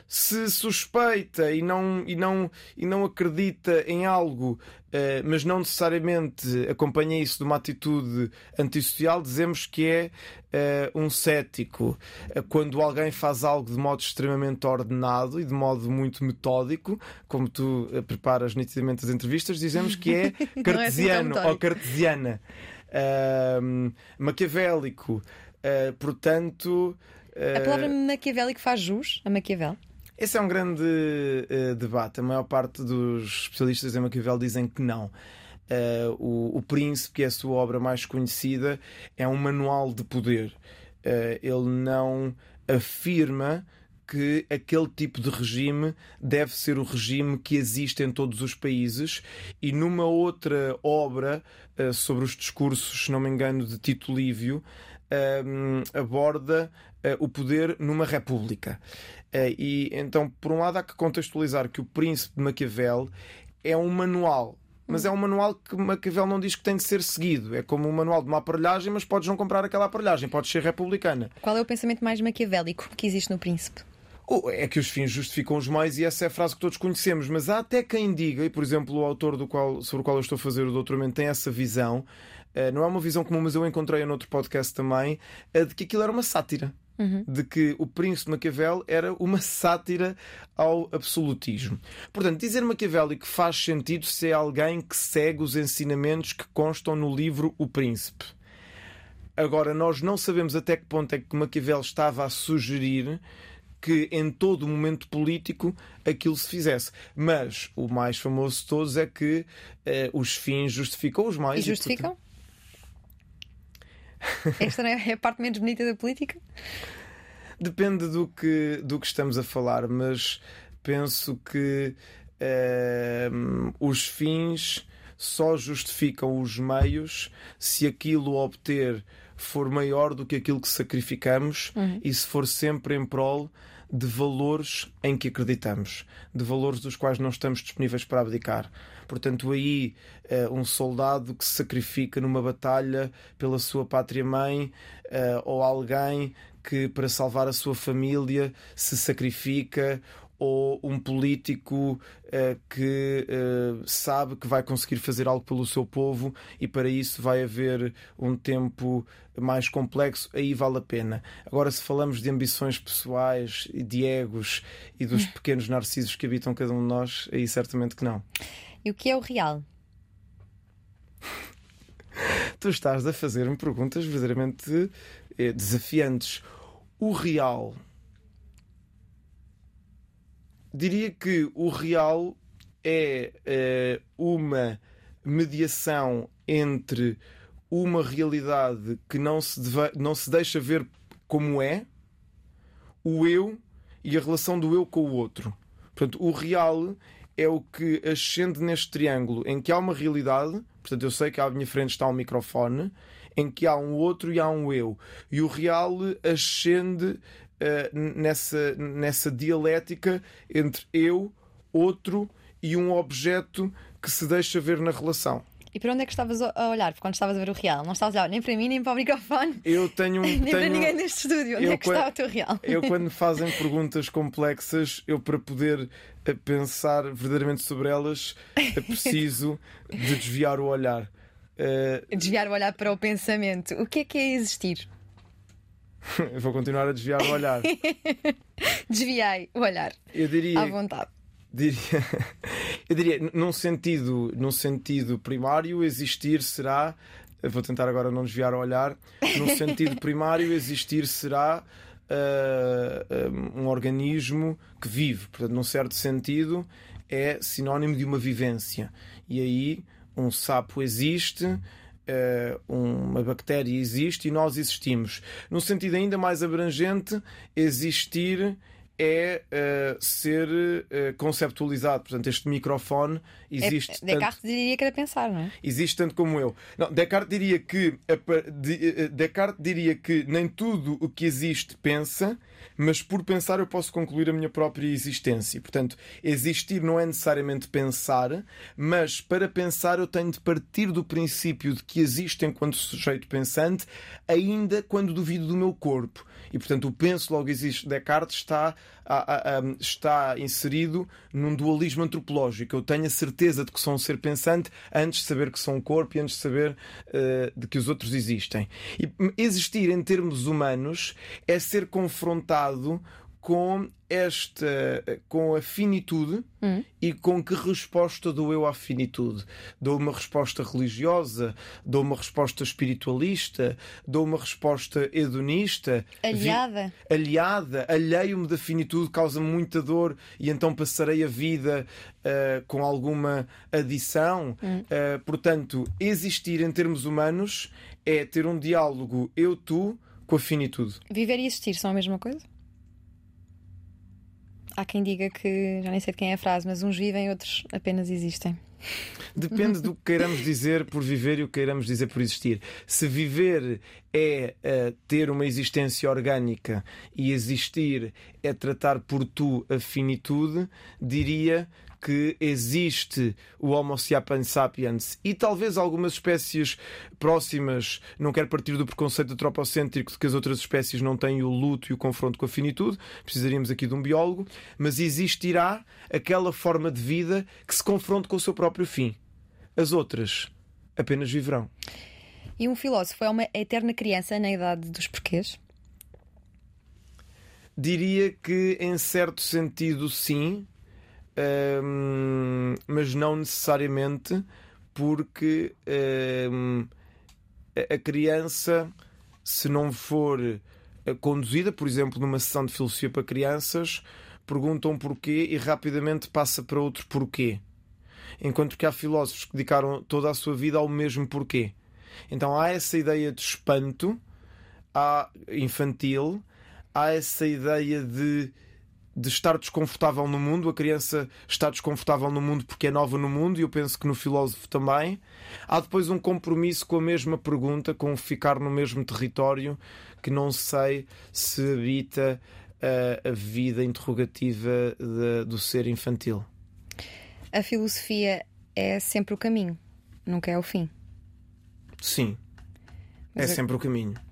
se 0.08 0.48
suspeita 0.50 1.50
e 1.52 1.62
não, 1.62 2.04
e 2.06 2.14
não, 2.14 2.50
e 2.76 2.86
não 2.86 3.04
acredita 3.04 3.84
em 3.88 4.06
algo, 4.06 4.52
uh, 4.52 5.22
mas 5.24 5.44
não 5.44 5.58
necessariamente 5.58 6.68
acompanha 6.68 7.20
isso 7.20 7.38
de 7.38 7.44
uma 7.44 7.56
atitude 7.56 8.30
antissocial, 8.56 9.20
dizemos 9.20 9.66
que 9.66 9.86
é 9.86 10.10
uh, 10.94 10.98
um 11.00 11.10
cético. 11.10 11.98
Uh, 12.34 12.42
quando 12.44 12.80
alguém 12.80 13.10
faz 13.10 13.42
algo 13.42 13.70
de 13.70 13.76
modo 13.76 14.00
extremamente 14.00 14.64
ordenado 14.66 15.40
e 15.40 15.44
de 15.44 15.52
modo 15.52 15.90
muito 15.90 16.22
metódico, 16.22 17.00
como 17.26 17.48
tu 17.48 17.88
preparas 18.06 18.54
nitidamente 18.54 19.04
as 19.04 19.10
entrevistas, 19.10 19.58
dizemos 19.58 19.96
que 19.96 20.14
é 20.14 20.30
cartesiano 20.62 21.34
é 21.34 21.40
assim 21.40 21.48
ou 21.48 21.58
cartesiana. 21.58 22.40
maquiavélico. 24.18 25.20
portanto. 25.98 26.96
A 27.34 27.60
palavra 27.60 27.88
maquiavélico 27.88 28.60
faz 28.60 28.80
jus 28.80 29.20
a 29.24 29.28
Maquiavel? 29.28 29.76
Esse 30.18 30.38
é 30.38 30.40
um 30.40 30.48
grande 30.48 30.82
uh, 30.82 31.74
debate. 31.74 32.20
A 32.20 32.22
maior 32.22 32.44
parte 32.44 32.82
dos 32.82 33.24
especialistas 33.42 33.94
em 33.94 34.00
Maquiavel 34.00 34.38
dizem 34.38 34.66
que 34.66 34.80
não. 34.80 35.10
Uh, 35.68 36.16
o, 36.18 36.56
o 36.56 36.62
Príncipe, 36.62 37.16
que 37.16 37.22
é 37.22 37.26
a 37.26 37.30
sua 37.30 37.56
obra 37.56 37.78
mais 37.78 38.06
conhecida, 38.06 38.80
é 39.14 39.28
um 39.28 39.36
manual 39.36 39.92
de 39.92 40.02
poder. 40.04 40.54
Uh, 41.04 41.38
ele 41.42 41.68
não 41.68 42.34
afirma 42.66 43.66
que 44.08 44.46
aquele 44.48 44.88
tipo 44.88 45.20
de 45.20 45.28
regime 45.28 45.94
deve 46.18 46.54
ser 46.54 46.78
o 46.78 46.82
regime 46.82 47.36
que 47.38 47.56
existe 47.56 48.02
em 48.02 48.10
todos 48.10 48.40
os 48.40 48.54
países 48.54 49.22
e 49.60 49.70
numa 49.70 50.04
outra 50.04 50.78
obra 50.82 51.42
uh, 51.78 51.92
sobre 51.92 52.24
os 52.24 52.34
discursos, 52.34 53.04
se 53.04 53.12
não 53.12 53.20
me 53.20 53.28
engano, 53.28 53.66
de 53.66 53.78
Tito 53.78 54.14
Lívio, 54.14 54.64
aborda 55.94 56.68
o 57.20 57.28
poder 57.28 57.76
numa 57.78 58.04
república. 58.04 58.80
Uh, 59.34 59.54
e 59.58 59.90
então, 59.92 60.30
por 60.40 60.52
um 60.52 60.58
lado, 60.58 60.78
há 60.78 60.82
que 60.82 60.94
contextualizar 60.94 61.68
que 61.68 61.80
o 61.80 61.84
Príncipe 61.84 62.36
de 62.36 62.42
Maquiavel 62.42 63.10
é 63.62 63.76
um 63.76 63.88
manual. 63.88 64.58
Mas 64.86 65.04
é 65.04 65.10
um 65.10 65.16
manual 65.16 65.54
que 65.54 65.74
Maquiavel 65.76 66.26
não 66.26 66.38
diz 66.38 66.54
que 66.54 66.62
tem 66.62 66.76
de 66.76 66.84
ser 66.84 67.02
seguido. 67.02 67.56
É 67.56 67.62
como 67.62 67.88
um 67.88 67.92
manual 67.92 68.22
de 68.22 68.28
uma 68.28 68.38
aparelhagem, 68.38 68.92
mas 68.92 69.04
podes 69.04 69.28
não 69.28 69.36
comprar 69.36 69.64
aquela 69.64 69.86
aparelhagem, 69.86 70.28
podes 70.28 70.50
ser 70.50 70.62
republicana. 70.62 71.28
Qual 71.42 71.56
é 71.56 71.60
o 71.60 71.64
pensamento 71.64 72.04
mais 72.04 72.20
maquiavélico 72.20 72.88
que 72.96 73.06
existe 73.06 73.30
no 73.30 73.38
Príncipe? 73.38 73.82
é 74.52 74.66
que 74.66 74.80
os 74.80 74.88
fins 74.88 75.10
justificam 75.10 75.56
os 75.56 75.68
meios 75.68 75.98
e 75.98 76.04
essa 76.04 76.24
é 76.24 76.26
a 76.26 76.30
frase 76.30 76.54
que 76.54 76.60
todos 76.60 76.76
conhecemos, 76.76 77.28
mas 77.28 77.48
há 77.48 77.60
até 77.60 77.80
quem 77.80 78.12
diga, 78.12 78.44
e 78.44 78.50
por 78.50 78.60
exemplo 78.60 78.96
o 78.96 79.04
autor 79.04 79.36
do 79.36 79.46
qual, 79.46 79.80
sobre 79.82 80.00
o 80.00 80.04
qual 80.04 80.16
eu 80.16 80.20
estou 80.20 80.34
a 80.34 80.38
fazer 80.38 80.64
o 80.64 80.72
doutoramento 80.72 81.14
tem 81.14 81.28
essa 81.28 81.48
visão, 81.48 82.04
eh, 82.52 82.72
não 82.72 82.82
é 82.82 82.86
uma 82.88 82.98
visão 82.98 83.22
comum, 83.22 83.40
mas 83.40 83.54
eu 83.54 83.64
encontrei 83.64 84.02
em 84.02 84.10
outro 84.10 84.28
podcast 84.28 84.74
também, 84.74 85.20
de 85.54 85.72
que 85.76 85.84
aquilo 85.84 86.02
era 86.02 86.10
uma 86.10 86.24
sátira. 86.24 86.74
Uhum. 86.98 87.24
De 87.28 87.44
que 87.44 87.76
o 87.78 87.86
príncipe 87.86 88.30
Maquiavel 88.30 88.82
era 88.86 89.12
uma 89.14 89.40
sátira 89.40 90.16
ao 90.56 90.88
absolutismo. 90.92 91.78
Portanto, 92.12 92.40
dizer 92.40 92.62
Maquiavélico 92.62 93.26
faz 93.26 93.56
sentido 93.56 94.06
se 94.06 94.28
é 94.28 94.32
alguém 94.32 94.80
que 94.80 94.96
segue 94.96 95.42
os 95.42 95.56
ensinamentos 95.56 96.32
que 96.32 96.44
constam 96.54 96.96
no 96.96 97.14
livro 97.14 97.54
O 97.58 97.66
Príncipe. 97.66 98.24
Agora, 99.36 99.74
nós 99.74 100.00
não 100.00 100.16
sabemos 100.16 100.56
até 100.56 100.76
que 100.76 100.86
ponto 100.86 101.14
é 101.14 101.18
que 101.18 101.36
Maquiavel 101.36 101.80
estava 101.80 102.24
a 102.24 102.30
sugerir 102.30 103.20
que 103.80 104.08
em 104.10 104.30
todo 104.30 104.66
momento 104.66 105.06
político 105.08 105.76
aquilo 106.04 106.36
se 106.36 106.48
fizesse. 106.48 106.90
Mas 107.14 107.70
o 107.76 107.86
mais 107.86 108.18
famoso 108.18 108.62
de 108.62 108.66
todos 108.66 108.96
é 108.96 109.06
que 109.06 109.44
eh, 109.84 110.10
os 110.12 110.34
fins 110.34 110.72
justificam 110.72 111.26
os 111.26 111.36
mais. 111.36 111.60
E 111.60 111.68
justificam? 111.68 112.16
E, 112.20 112.25
esta 114.60 114.82
não 114.82 114.90
é 114.90 115.12
a 115.12 115.16
parte 115.16 115.40
menos 115.40 115.58
bonita 115.58 115.84
da 115.84 115.94
política? 115.94 116.38
Depende 117.60 118.08
do 118.08 118.28
que, 118.28 118.80
do 118.84 119.00
que 119.00 119.06
estamos 119.06 119.38
a 119.38 119.42
falar, 119.42 119.88
mas 119.88 120.42
penso 120.82 121.40
que 121.44 121.94
uh, 122.40 123.74
os 123.80 124.06
fins 124.06 124.86
só 125.16 125.56
justificam 125.56 126.38
os 126.40 126.58
meios 126.58 127.32
se 127.58 127.86
aquilo 127.86 128.34
obter 128.34 129.02
for 129.36 129.70
maior 129.70 130.14
do 130.14 130.26
que 130.26 130.36
aquilo 130.36 130.60
que 130.60 130.68
sacrificamos 130.68 131.72
uhum. 131.74 132.00
e 132.02 132.12
se 132.12 132.26
for 132.26 132.46
sempre 132.46 132.94
em 132.94 133.04
prol 133.04 133.50
de 133.92 134.06
valores 134.06 134.92
em 135.02 135.16
que 135.16 135.28
acreditamos, 135.28 136.06
de 136.34 136.44
valores 136.44 136.80
dos 136.80 136.96
quais 136.96 137.18
não 137.18 137.30
estamos 137.30 137.60
disponíveis 137.60 138.04
para 138.04 138.20
abdicar. 138.20 138.70
Portanto, 139.06 139.52
aí 139.52 139.94
uh, 140.30 140.52
um 140.54 140.64
soldado 140.64 141.34
que 141.34 141.44
se 141.44 141.52
sacrifica 141.52 142.20
numa 142.20 142.42
batalha 142.42 143.10
pela 143.38 143.58
sua 143.58 143.84
pátria-mãe 143.84 144.72
uh, 145.06 145.42
ou 145.44 145.62
alguém 145.62 146.34
que, 146.62 146.88
para 146.88 147.08
salvar 147.08 147.46
a 147.46 147.52
sua 147.52 147.74
família, 147.74 148.52
se 148.74 148.96
sacrifica 148.96 150.00
ou 150.38 150.78
um 150.82 150.98
político 150.98 152.00
uh, 152.26 152.60
que 152.68 153.26
uh, 153.28 153.82
sabe 153.86 154.36
que 154.36 154.46
vai 154.46 154.62
conseguir 154.62 154.96
fazer 154.96 155.26
algo 155.26 155.44
pelo 155.44 155.64
seu 155.64 155.86
povo 155.86 156.34
e 156.60 156.68
para 156.68 156.88
isso 156.88 157.22
vai 157.22 157.42
haver 157.42 157.94
um 158.18 158.36
tempo 158.36 159.06
mais 159.38 159.68
complexo, 159.68 160.30
aí 160.32 160.54
vale 160.54 160.78
a 160.78 160.80
pena. 160.80 161.22
Agora, 161.44 161.70
se 161.70 161.82
falamos 161.82 162.22
de 162.22 162.30
ambições 162.30 162.78
pessoais 162.78 163.68
e 163.72 163.82
de 163.82 164.04
egos 164.04 164.62
e 164.98 165.06
dos 165.06 165.26
pequenos 165.28 165.68
narcisos 165.68 166.16
que 166.16 166.26
habitam 166.26 166.54
cada 166.54 166.72
um 166.72 166.80
de 166.80 166.88
nós, 166.88 167.28
aí 167.32 167.46
certamente 167.46 167.94
que 167.94 168.04
não. 168.04 168.22
E 168.86 168.90
o 168.90 168.94
que 168.94 169.10
é 169.10 169.16
o 169.16 169.18
real? 169.18 169.64
tu 172.60 172.68
estás 172.68 173.04
a 173.04 173.12
fazer-me 173.12 173.56
perguntas 173.56 174.04
verdadeiramente 174.04 174.92
eh, 175.36 175.52
desafiantes. 175.52 176.40
O 176.96 177.10
real. 177.10 177.74
Diria 180.72 181.10
que 181.10 181.50
o 181.52 181.68
real 181.68 182.36
é 182.84 183.32
eh, 183.44 184.00
uma 184.16 184.80
mediação 185.24 186.30
entre 186.46 187.18
uma 187.68 188.04
realidade 188.04 189.00
que 189.08 189.18
não 189.18 189.40
se, 189.40 189.58
deve, 189.58 189.98
não 189.98 190.14
se 190.14 190.30
deixa 190.30 190.60
ver 190.60 190.86
como 191.26 191.60
é, 191.60 191.84
o 193.02 193.26
eu 193.26 193.58
e 194.04 194.16
a 194.16 194.20
relação 194.20 194.60
do 194.60 194.72
eu 194.76 194.86
com 194.86 195.00
o 195.00 195.12
outro. 195.12 195.52
Portanto, 195.92 196.22
o 196.22 196.30
real 196.30 196.96
é 197.36 197.48
o 197.48 197.60
que 197.60 198.02
ascende 198.06 198.62
neste 198.62 198.90
triângulo 198.90 199.42
em 199.46 199.60
que 199.60 199.70
há 199.70 199.78
uma 199.78 199.94
realidade, 199.94 200.60
portanto, 200.82 201.02
eu 201.02 201.10
sei 201.10 201.30
que 201.30 201.40
à 201.40 201.50
minha 201.50 201.66
frente 201.66 201.90
está 201.90 202.06
um 202.06 202.12
microfone, 202.12 202.90
em 203.36 203.50
que 203.50 203.66
há 203.66 203.76
um 203.76 203.92
outro 203.92 204.32
e 204.32 204.40
há 204.40 204.48
um 204.48 204.72
eu. 204.72 204.98
E 205.30 205.42
o 205.42 205.46
real 205.46 205.98
ascende 206.22 207.04
uh, 207.04 207.18
nessa, 207.92 208.74
nessa 208.76 209.30
dialética 209.30 210.22
entre 210.52 210.86
eu, 210.92 211.30
outro 211.72 212.28
e 212.62 212.76
um 212.76 212.92
objeto 212.92 213.72
que 214.00 214.10
se 214.10 214.26
deixa 214.26 214.60
ver 214.60 214.80
na 214.80 214.90
relação. 214.90 215.44
E 215.76 215.78
para 215.78 215.92
onde 215.92 216.04
é 216.04 216.06
que 216.06 216.12
estavas 216.12 216.40
a 216.40 216.70
olhar 216.70 216.94
quando 216.98 217.12
estavas 217.12 217.36
a 217.36 217.38
ver 217.38 217.50
o 217.50 217.52
real? 217.52 217.84
Não 217.84 217.92
estavas 217.92 218.16
a 218.16 218.20
olhar 218.20 218.30
nem 218.30 218.40
para 218.40 218.56
mim, 218.56 218.66
nem 218.66 218.82
para 218.82 218.94
o 218.94 218.96
microfone. 218.96 219.60
Eu 219.62 219.90
tenho 219.90 220.22
um. 220.22 220.24
nem 220.24 220.40
tenho, 220.40 220.50
para 220.50 220.68
ninguém 220.70 220.94
neste 220.94 221.28
estúdio. 221.28 221.58
Onde 221.58 221.66
é 221.66 221.76
que 221.76 221.86
está 221.86 222.08
o 222.08 222.12
teu 222.12 222.26
real? 222.26 222.58
Eu, 222.62 222.80
quando 222.88 223.02
me 223.02 223.10
fazem 223.10 223.50
perguntas 223.50 224.08
complexas, 224.08 225.02
eu 225.06 225.20
para 225.20 225.38
poder 225.38 225.86
eh, 226.24 226.32
pensar 226.32 227.02
verdadeiramente 227.12 227.60
sobre 227.60 227.90
elas, 227.90 228.34
é 228.56 228.80
preciso 228.80 229.60
de 229.90 230.16
desviar 230.16 230.60
o 230.60 230.64
olhar. 230.64 231.02
Uh... 231.58 232.16
Desviar 232.16 232.48
o 232.48 232.52
olhar 232.52 232.72
para 232.72 232.90
o 232.90 232.96
pensamento. 232.96 233.74
O 233.74 233.86
que 233.86 233.98
é 233.98 234.04
que 234.06 234.16
é 234.16 234.32
existir? 234.32 234.88
Vou 236.40 236.54
continuar 236.54 236.88
a 236.88 236.92
desviar 236.92 237.20
o 237.20 237.32
olhar. 237.32 237.60
Desviai 238.88 239.50
o 239.52 239.60
olhar. 239.60 239.92
Eu 240.14 240.26
diria. 240.26 240.58
À 240.58 240.64
vontade 240.64 241.15
diria, 241.56 242.04
eu 242.88 242.94
diria, 242.94 243.30
num 243.32 243.52
sentido, 243.52 244.32
num 244.36 244.50
sentido 244.50 245.18
primário, 245.18 245.82
existir 245.82 246.42
será. 246.42 246.94
Vou 247.42 247.62
tentar 247.62 247.88
agora 247.88 248.10
não 248.10 248.24
desviar 248.24 248.52
o 248.54 248.58
olhar. 248.58 248.96
Num 249.38 249.48
sentido 249.56 249.96
primário, 250.00 250.52
existir 250.52 251.06
será 251.06 251.62
uh, 252.10 253.58
um 253.58 253.66
organismo 253.66 254.58
que 254.80 254.88
vive. 254.88 255.26
Portanto, 255.28 255.54
num 255.54 255.62
certo 255.62 255.94
sentido, 255.94 256.66
é 257.08 257.38
sinónimo 257.40 257.96
de 257.96 258.04
uma 258.04 258.18
vivência. 258.18 258.92
E 259.28 259.40
aí, 259.40 259.84
um 260.16 260.30
sapo 260.30 260.82
existe. 260.82 261.46
Uh, 262.08 262.60
uma 262.68 263.20
bactéria 263.20 263.76
existe 263.76 264.28
e 264.28 264.30
nós 264.30 264.56
existimos. 264.56 265.20
Num 265.50 265.58
sentido 265.58 265.96
ainda 265.96 266.16
mais 266.16 266.40
abrangente, 266.42 267.20
existir 267.56 268.56
é 268.98 269.42
uh, 269.52 270.04
ser 270.04 270.48
uh, 270.48 271.14
conceptualizado. 271.16 272.04
Portanto, 272.04 272.26
este 272.28 272.48
microfone 272.48 273.20
existe. 273.50 273.92
É, 274.02 274.06
Descartes 274.06 274.40
tanto, 274.40 274.46
diria 274.46 274.76
que 274.76 274.84
era 274.84 274.94
pensar, 274.94 275.30
não 275.30 275.40
é? 275.40 275.52
Existe 275.62 275.96
tanto 275.96 276.14
como 276.14 276.40
eu. 276.40 276.54
Não, 276.78 276.92
Descartes 276.92 277.28
diria 277.28 277.58
que 277.58 277.98
eh, 278.08 279.08
Descartes 279.10 279.62
diria 279.62 279.94
que 279.94 280.24
nem 280.24 280.48
tudo 280.48 280.96
o 281.00 281.08
que 281.08 281.24
existe 281.24 281.76
pensa, 281.76 282.38
mas 282.76 283.02
por 283.02 283.22
pensar 283.24 283.58
eu 283.58 283.66
posso 283.66 283.92
concluir 283.92 284.28
a 284.30 284.32
minha 284.32 284.48
própria 284.48 284.86
existência. 284.86 285.60
Portanto, 285.60 285.96
existir 286.22 286.82
não 286.82 286.98
é 286.98 287.06
necessariamente 287.06 287.68
pensar, 287.68 288.44
mas 288.76 289.20
para 289.20 289.48
pensar 289.48 289.98
eu 289.98 290.06
tenho 290.06 290.30
de 290.30 290.40
partir 290.40 290.92
do 290.92 291.04
princípio 291.04 291.74
de 291.74 291.82
que 291.82 292.00
existe 292.00 292.44
enquanto 292.44 292.76
sujeito 292.76 293.26
pensante, 293.26 293.86
ainda 294.28 294.82
quando 294.82 295.14
duvido 295.14 295.46
do 295.46 295.56
meu 295.56 295.72
corpo. 295.72 296.24
E, 296.52 296.58
portanto, 296.58 296.88
o 296.88 296.92
penso 296.92 297.32
logo 297.32 297.48
existe 297.48 297.88
Descartes 297.88 298.36
está, 298.36 298.74
a, 299.04 299.34
a, 299.34 299.58
a, 299.58 299.62
está 299.78 300.38
inserido 300.38 301.08
num 301.32 301.54
dualismo 301.54 302.02
antropológico. 302.02 302.76
Eu 302.76 302.82
tenho 302.82 303.04
a 303.04 303.10
certeza 303.10 303.64
de 303.64 303.72
que 303.72 303.80
sou 303.80 303.94
um 303.94 303.98
ser 303.98 304.18
pensante 304.18 304.70
antes 304.94 305.20
de 305.20 305.26
saber 305.26 305.50
que 305.50 305.58
sou 305.58 305.74
um 305.74 305.80
corpo 305.80 306.16
e 306.16 306.20
antes 306.20 306.36
de 306.36 306.40
saber 306.42 306.76
uh, 307.08 307.58
de 307.58 307.66
que 307.66 307.78
os 307.78 307.88
outros 307.88 308.14
existem. 308.14 308.68
E 308.98 309.10
existir 309.36 309.90
em 309.90 310.02
termos 310.02 310.46
humanos 310.46 311.14
é 311.46 311.58
ser 311.58 311.86
confrontado 311.86 313.00
com 313.46 313.88
esta 314.10 315.04
com 315.28 315.54
a 315.54 315.62
finitude 315.62 316.42
hum. 316.60 316.82
e 317.00 317.12
com 317.12 317.40
que 317.40 317.54
resposta 317.54 318.32
dou 318.32 318.52
eu 318.52 318.66
à 318.66 318.74
finitude? 318.74 319.44
Dou 319.80 319.98
uma 319.98 320.10
resposta 320.10 320.64
religiosa, 320.64 321.54
dou 321.84 322.02
uma 322.02 322.16
resposta 322.16 322.64
espiritualista, 322.64 323.78
dou 324.04 324.24
uma 324.24 324.36
resposta 324.36 325.08
hedonista, 325.12 326.04
aliada, 326.24 326.92
vi, 327.08 327.14
aliada, 327.14 327.86
alheio-me 327.88 328.48
da 328.48 328.58
finitude, 328.58 329.10
causa-me 329.10 329.46
muita 329.46 329.80
dor 329.80 330.16
e 330.40 330.50
então 330.50 330.74
passarei 330.74 331.22
a 331.22 331.28
vida 331.28 331.86
uh, 332.24 332.64
com 332.66 332.82
alguma 332.82 333.46
adição. 333.70 334.58
Hum. 334.60 334.80
Uh, 334.80 335.20
portanto, 335.24 335.84
existir 336.00 336.62
em 336.62 336.72
termos 336.72 337.04
humanos 337.04 337.72
é 338.04 338.24
ter 338.24 338.44
um 338.44 338.58
diálogo 338.58 339.30
eu-tu 339.36 339.96
com 340.26 340.34
a 340.34 340.40
finitude. 340.40 340.96
Viver 341.08 341.38
e 341.38 341.46
existir 341.46 341.74
são 341.74 341.92
a 341.92 341.94
mesma 341.94 342.18
coisa? 342.18 342.55
Há 344.76 344.84
quem 344.84 345.02
diga 345.02 345.30
que, 345.30 345.80
já 345.82 345.90
nem 345.90 346.00
sei 346.00 346.12
de 346.12 346.18
quem 346.18 346.30
é 346.30 346.34
a 346.34 346.38
frase, 346.38 346.66
mas 346.66 346.82
uns 346.82 346.96
vivem, 346.96 347.30
outros 347.30 347.64
apenas 347.72 348.10
existem. 348.10 348.56
Depende 349.34 349.80
do 349.80 349.94
que 349.94 350.00
queiramos 350.04 350.38
dizer 350.44 350.84
por 350.84 351.02
viver 351.02 351.38
e 351.38 351.42
o 351.42 351.46
que 351.46 351.54
queiramos 351.54 351.86
dizer 351.86 352.06
por 352.06 352.22
existir. 352.22 352.60
Se 352.86 353.06
viver 353.06 353.80
é 354.12 354.54
uh, 354.64 354.96
ter 355.06 355.30
uma 355.30 355.44
existência 355.44 356.08
orgânica 356.08 356.84
e 357.14 357.32
existir 357.32 358.14
é 358.42 358.52
tratar 358.52 359.00
por 359.00 359.24
tu 359.24 359.66
a 359.68 359.78
finitude, 359.78 360.68
diria 361.00 361.68
que 362.00 362.36
existe 362.40 363.36
o 363.58 363.68
Homo 363.68 363.96
sapiens 363.96 364.48
sapiens 364.48 365.18
e 365.24 365.34
talvez 365.34 365.76
algumas 365.76 366.14
espécies 366.14 366.78
próximas, 367.18 368.00
não 368.18 368.32
quero 368.32 368.48
partir 368.48 368.76
do 368.76 368.86
preconceito 368.86 369.32
antropocêntrico 369.32 370.12
de 370.12 370.18
que 370.18 370.26
as 370.26 370.34
outras 370.34 370.58
espécies 370.58 371.00
não 371.00 371.16
têm 371.16 371.42
o 371.42 371.48
luto 371.48 371.90
e 371.90 371.94
o 371.94 371.98
confronto 371.98 372.38
com 372.38 372.44
a 372.44 372.48
finitude, 372.48 372.98
precisaríamos 373.24 373.70
aqui 373.70 373.86
de 373.86 373.94
um 373.94 374.02
biólogo, 374.02 374.46
mas 374.78 374.98
existirá 374.98 375.84
aquela 376.10 376.52
forma 376.52 376.90
de 376.90 377.00
vida 377.00 377.46
que 377.66 377.74
se 377.74 377.82
confronta 377.82 378.28
com 378.28 378.36
o 378.36 378.40
seu 378.40 378.54
próprio 378.54 378.86
fim. 378.86 379.14
As 379.76 379.92
outras 379.92 380.48
apenas 380.96 381.30
viverão. 381.30 381.68
E 382.58 382.68
um 382.68 382.74
filósofo 382.74 383.22
é 383.22 383.28
uma 383.28 383.46
eterna 383.52 383.92
criança 383.92 384.38
na 384.38 384.50
idade 384.50 384.90
dos 384.90 385.06
porquês? 385.06 385.58
Diria 387.76 388.32
que, 388.32 388.78
em 388.80 388.96
certo 388.96 389.42
sentido, 389.42 390.08
sim, 390.08 390.66
um, 391.82 392.74
mas 392.86 393.14
não 393.14 393.36
necessariamente 393.36 394.42
porque 394.94 395.74
um, 396.50 396.86
a 397.90 397.98
criança, 397.98 398.90
se 399.44 399.68
não 399.68 399.92
for 399.92 400.40
eh, 400.40 401.14
conduzida, 401.20 401.70
por 401.70 401.86
exemplo, 401.86 402.18
numa 402.18 402.38
sessão 402.38 402.64
de 402.64 402.72
filosofia 402.72 403.10
para 403.10 403.22
crianças, 403.22 404.02
pergunta 404.46 404.88
um 404.88 404.96
porquê 404.96 405.46
e 405.50 405.56
rapidamente 405.58 406.28
passa 406.28 406.62
para 406.62 406.80
outro 406.80 407.06
porquê. 407.06 407.60
Enquanto 408.40 408.78
que 408.78 408.86
há 408.86 408.92
filósofos 408.92 409.44
que 409.44 409.52
dedicaram 409.52 410.02
toda 410.02 410.30
a 410.30 410.34
sua 410.34 410.54
vida 410.54 410.78
ao 410.78 410.88
mesmo 410.88 411.26
porquê. 411.26 411.72
Então 412.30 412.58
há 412.58 412.70
essa 412.70 412.96
ideia 412.96 413.30
de 413.30 413.40
espanto, 413.40 414.18
há 414.94 415.28
infantil, 415.48 416.42
há 416.94 417.12
essa 417.12 417.46
ideia 417.46 418.02
de 418.02 418.50
de 419.16 419.28
estar 419.28 419.56
desconfortável 419.56 420.28
no 420.28 420.38
mundo, 420.38 420.68
a 420.68 420.74
criança 420.74 421.26
está 421.48 421.70
desconfortável 421.70 422.30
no 422.30 422.40
mundo 422.40 422.66
porque 422.66 422.88
é 422.88 422.90
nova 422.90 423.16
no 423.16 423.30
mundo, 423.30 423.58
e 423.58 423.62
eu 423.62 423.68
penso 423.68 423.98
que 423.98 424.06
no 424.06 424.14
filósofo 424.14 424.68
também. 424.68 425.18
Há 425.66 425.80
depois 425.80 426.10
um 426.10 426.18
compromisso 426.18 426.86
com 426.86 426.96
a 426.96 427.00
mesma 427.00 427.38
pergunta, 427.38 427.94
com 427.94 428.14
ficar 428.14 428.60
no 428.60 428.68
mesmo 428.68 429.02
território, 429.02 429.78
que 430.22 430.30
não 430.30 430.52
sei 430.52 431.06
se 431.32 431.62
habita 431.72 432.38
a, 432.82 433.30
a 433.30 433.32
vida 433.32 433.82
interrogativa 433.82 434.94
de, 434.98 435.46
do 435.46 435.56
ser 435.56 435.86
infantil. 435.86 436.44
A 437.50 437.62
filosofia 437.62 438.44
é 438.74 439.00
sempre 439.00 439.32
o 439.32 439.38
caminho, 439.38 439.78
nunca 440.26 440.50
é 440.50 440.58
o 440.58 440.62
fim. 440.62 440.90
Sim, 442.02 442.36
Mas 443.34 443.50
é 443.50 443.54
sempre 443.54 443.74
o 443.74 443.78
caminho 443.78 444.25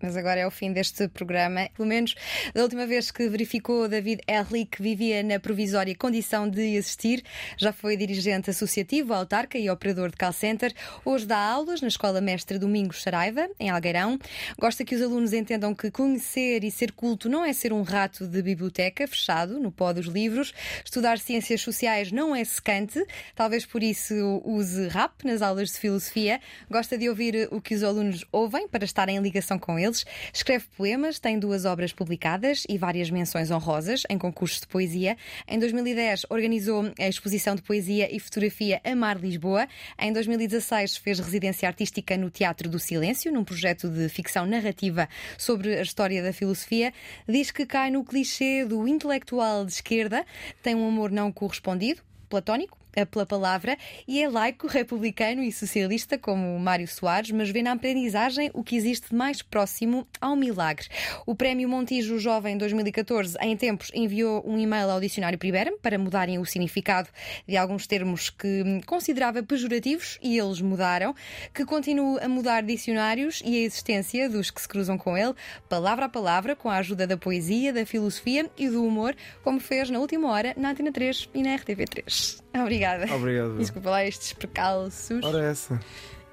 mas 0.00 0.16
agora 0.16 0.40
é 0.40 0.46
o 0.46 0.50
fim 0.50 0.72
deste 0.72 1.08
programa. 1.08 1.68
Pelo 1.74 1.88
menos 1.88 2.14
da 2.54 2.62
última 2.62 2.86
vez 2.86 3.10
que 3.10 3.28
verificou 3.28 3.88
David 3.88 4.22
Erlich 4.26 4.80
vivia 4.80 5.22
na 5.22 5.40
provisória 5.40 5.94
condição 5.94 6.48
de 6.48 6.76
existir, 6.76 7.22
já 7.56 7.72
foi 7.72 7.96
dirigente 7.96 8.50
associativo, 8.50 9.12
autarca 9.12 9.58
e 9.58 9.68
operador 9.70 10.10
de 10.10 10.16
call 10.16 10.32
center. 10.32 10.72
Hoje 11.04 11.26
dá 11.26 11.38
aulas 11.38 11.80
na 11.80 11.88
Escola 11.88 12.20
Mestre 12.20 12.58
Domingos 12.58 13.02
Saraiva, 13.02 13.48
em 13.58 13.70
Algueirão. 13.70 14.18
Gosta 14.58 14.84
que 14.84 14.94
os 14.94 15.02
alunos 15.02 15.32
entendam 15.32 15.74
que 15.74 15.90
conhecer 15.90 16.64
e 16.64 16.70
ser 16.70 16.92
culto 16.92 17.28
não 17.28 17.44
é 17.44 17.52
ser 17.52 17.72
um 17.72 17.82
rato 17.82 18.26
de 18.26 18.42
biblioteca 18.42 19.06
fechado 19.06 19.58
no 19.58 19.72
pó 19.72 19.92
dos 19.92 20.06
livros. 20.06 20.52
Estudar 20.84 21.18
ciências 21.18 21.60
sociais 21.60 22.12
não 22.12 22.34
é 22.34 22.44
secante, 22.44 23.04
talvez 23.34 23.64
por 23.66 23.82
isso 23.82 24.14
use 24.44 24.88
rap 24.88 25.24
nas 25.24 25.42
aulas 25.42 25.72
de 25.72 25.78
filosofia. 25.78 26.40
Gosta 26.70 26.96
de 26.96 27.08
ouvir 27.08 27.48
o 27.50 27.60
que 27.60 27.74
os 27.74 27.82
alunos 27.82 28.24
ouvem 28.30 28.68
para 28.68 28.84
estar 28.84 29.08
em 29.08 29.18
ligação 29.20 29.58
com 29.58 29.78
eles 29.78 29.95
Escreve 30.32 30.64
poemas, 30.76 31.18
tem 31.18 31.38
duas 31.38 31.64
obras 31.64 31.92
publicadas 31.92 32.64
e 32.68 32.76
várias 32.76 33.10
menções 33.10 33.50
honrosas 33.50 34.02
em 34.10 34.18
concursos 34.18 34.60
de 34.60 34.66
poesia. 34.66 35.16
Em 35.48 35.58
2010 35.58 36.26
organizou 36.28 36.92
a 36.98 37.08
exposição 37.08 37.54
de 37.54 37.62
poesia 37.62 38.14
e 38.14 38.18
fotografia 38.18 38.80
Amar 38.84 39.18
Lisboa. 39.18 39.68
Em 39.98 40.12
2016 40.12 40.96
fez 40.96 41.18
residência 41.18 41.68
artística 41.68 42.16
no 42.16 42.30
Teatro 42.30 42.68
do 42.68 42.78
Silêncio, 42.78 43.32
num 43.32 43.44
projeto 43.44 43.88
de 43.88 44.08
ficção 44.08 44.46
narrativa 44.46 45.08
sobre 45.38 45.76
a 45.76 45.82
história 45.82 46.22
da 46.22 46.32
filosofia. 46.32 46.92
Diz 47.28 47.50
que 47.50 47.64
cai 47.66 47.90
no 47.90 48.04
clichê 48.04 48.64
do 48.64 48.86
intelectual 48.86 49.64
de 49.64 49.72
esquerda, 49.72 50.24
tem 50.62 50.74
um 50.74 50.88
amor 50.88 51.10
não 51.10 51.32
correspondido, 51.32 52.02
platónico, 52.28 52.78
pela 53.04 53.26
palavra 53.26 53.76
e 54.06 54.22
é 54.22 54.28
laico, 54.28 54.66
republicano 54.66 55.42
e 55.42 55.52
socialista 55.52 56.16
como 56.16 56.58
Mário 56.58 56.88
Soares, 56.88 57.30
mas 57.30 57.50
vê 57.50 57.62
na 57.62 57.72
aprendizagem 57.72 58.50
o 58.54 58.62
que 58.62 58.76
existe 58.76 59.10
de 59.10 59.14
mais 59.14 59.42
próximo 59.42 60.06
ao 60.20 60.36
milagre. 60.36 60.86
O 61.26 61.34
Prémio 61.34 61.68
Montijo 61.68 62.18
Jovem 62.18 62.56
2014, 62.56 63.36
em 63.40 63.56
tempos, 63.56 63.90
enviou 63.94 64.42
um 64.46 64.56
e-mail 64.58 64.90
ao 64.90 65.00
Dicionário 65.00 65.38
Priberem 65.38 65.76
para 65.78 65.98
mudarem 65.98 66.38
o 66.38 66.44
significado 66.46 67.08
de 67.46 67.56
alguns 67.56 67.86
termos 67.86 68.30
que 68.30 68.80
considerava 68.86 69.42
pejorativos 69.42 70.18
e 70.22 70.38
eles 70.38 70.60
mudaram, 70.60 71.14
que 71.52 71.64
continua 71.64 72.20
a 72.20 72.28
mudar 72.28 72.62
dicionários 72.62 73.42
e 73.44 73.56
a 73.56 73.64
existência 73.64 74.30
dos 74.30 74.50
que 74.50 74.60
se 74.60 74.68
cruzam 74.68 74.96
com 74.96 75.16
ele, 75.16 75.34
palavra 75.68 76.06
a 76.06 76.08
palavra, 76.08 76.54
com 76.54 76.70
a 76.70 76.76
ajuda 76.76 77.06
da 77.06 77.16
poesia, 77.16 77.72
da 77.72 77.84
filosofia 77.84 78.48
e 78.56 78.68
do 78.68 78.84
humor, 78.84 79.14
como 79.42 79.58
fez 79.58 79.90
na 79.90 79.98
última 79.98 80.30
hora 80.30 80.54
na 80.56 80.70
Antena 80.70 80.92
3 80.92 81.28
e 81.34 81.42
na 81.42 81.56
RTV3. 81.56 82.42
Obrigada. 82.54 82.85
Obrigado. 83.14 83.58
Desculpa 83.58 83.90
lá 83.90 84.04
estes 84.04 84.32
precalços. 84.32 85.24
Ora, 85.24 85.44
essa. 85.44 85.80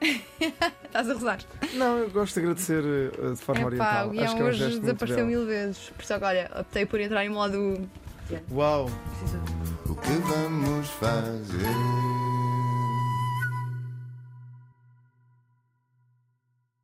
Estás 0.85 1.09
a 1.09 1.13
rezar? 1.13 1.39
Não, 1.73 1.97
eu 1.97 2.09
gosto 2.09 2.33
de 2.35 2.39
agradecer 2.41 2.83
uh, 2.83 3.33
de 3.33 3.41
forma 3.41 3.61
Epá, 3.61 3.67
oriental. 3.67 4.07
o 4.07 4.11
Guião 4.11 4.23
Acho 4.25 4.35
que 4.35 4.41
é 4.41 4.45
um 4.45 4.47
hoje 4.47 4.79
desapareceu 4.79 5.25
mil 5.25 5.45
vezes. 5.45 5.89
Por 5.89 6.03
isso, 6.03 6.13
olha, 6.13 6.51
optei 6.59 6.85
por 6.85 6.99
entrar 6.99 7.25
em 7.25 7.29
modo. 7.29 7.89
Uau! 8.51 8.89
O 9.85 9.95
que 9.95 10.11
vamos 10.11 10.89
fazer? 10.89 12.32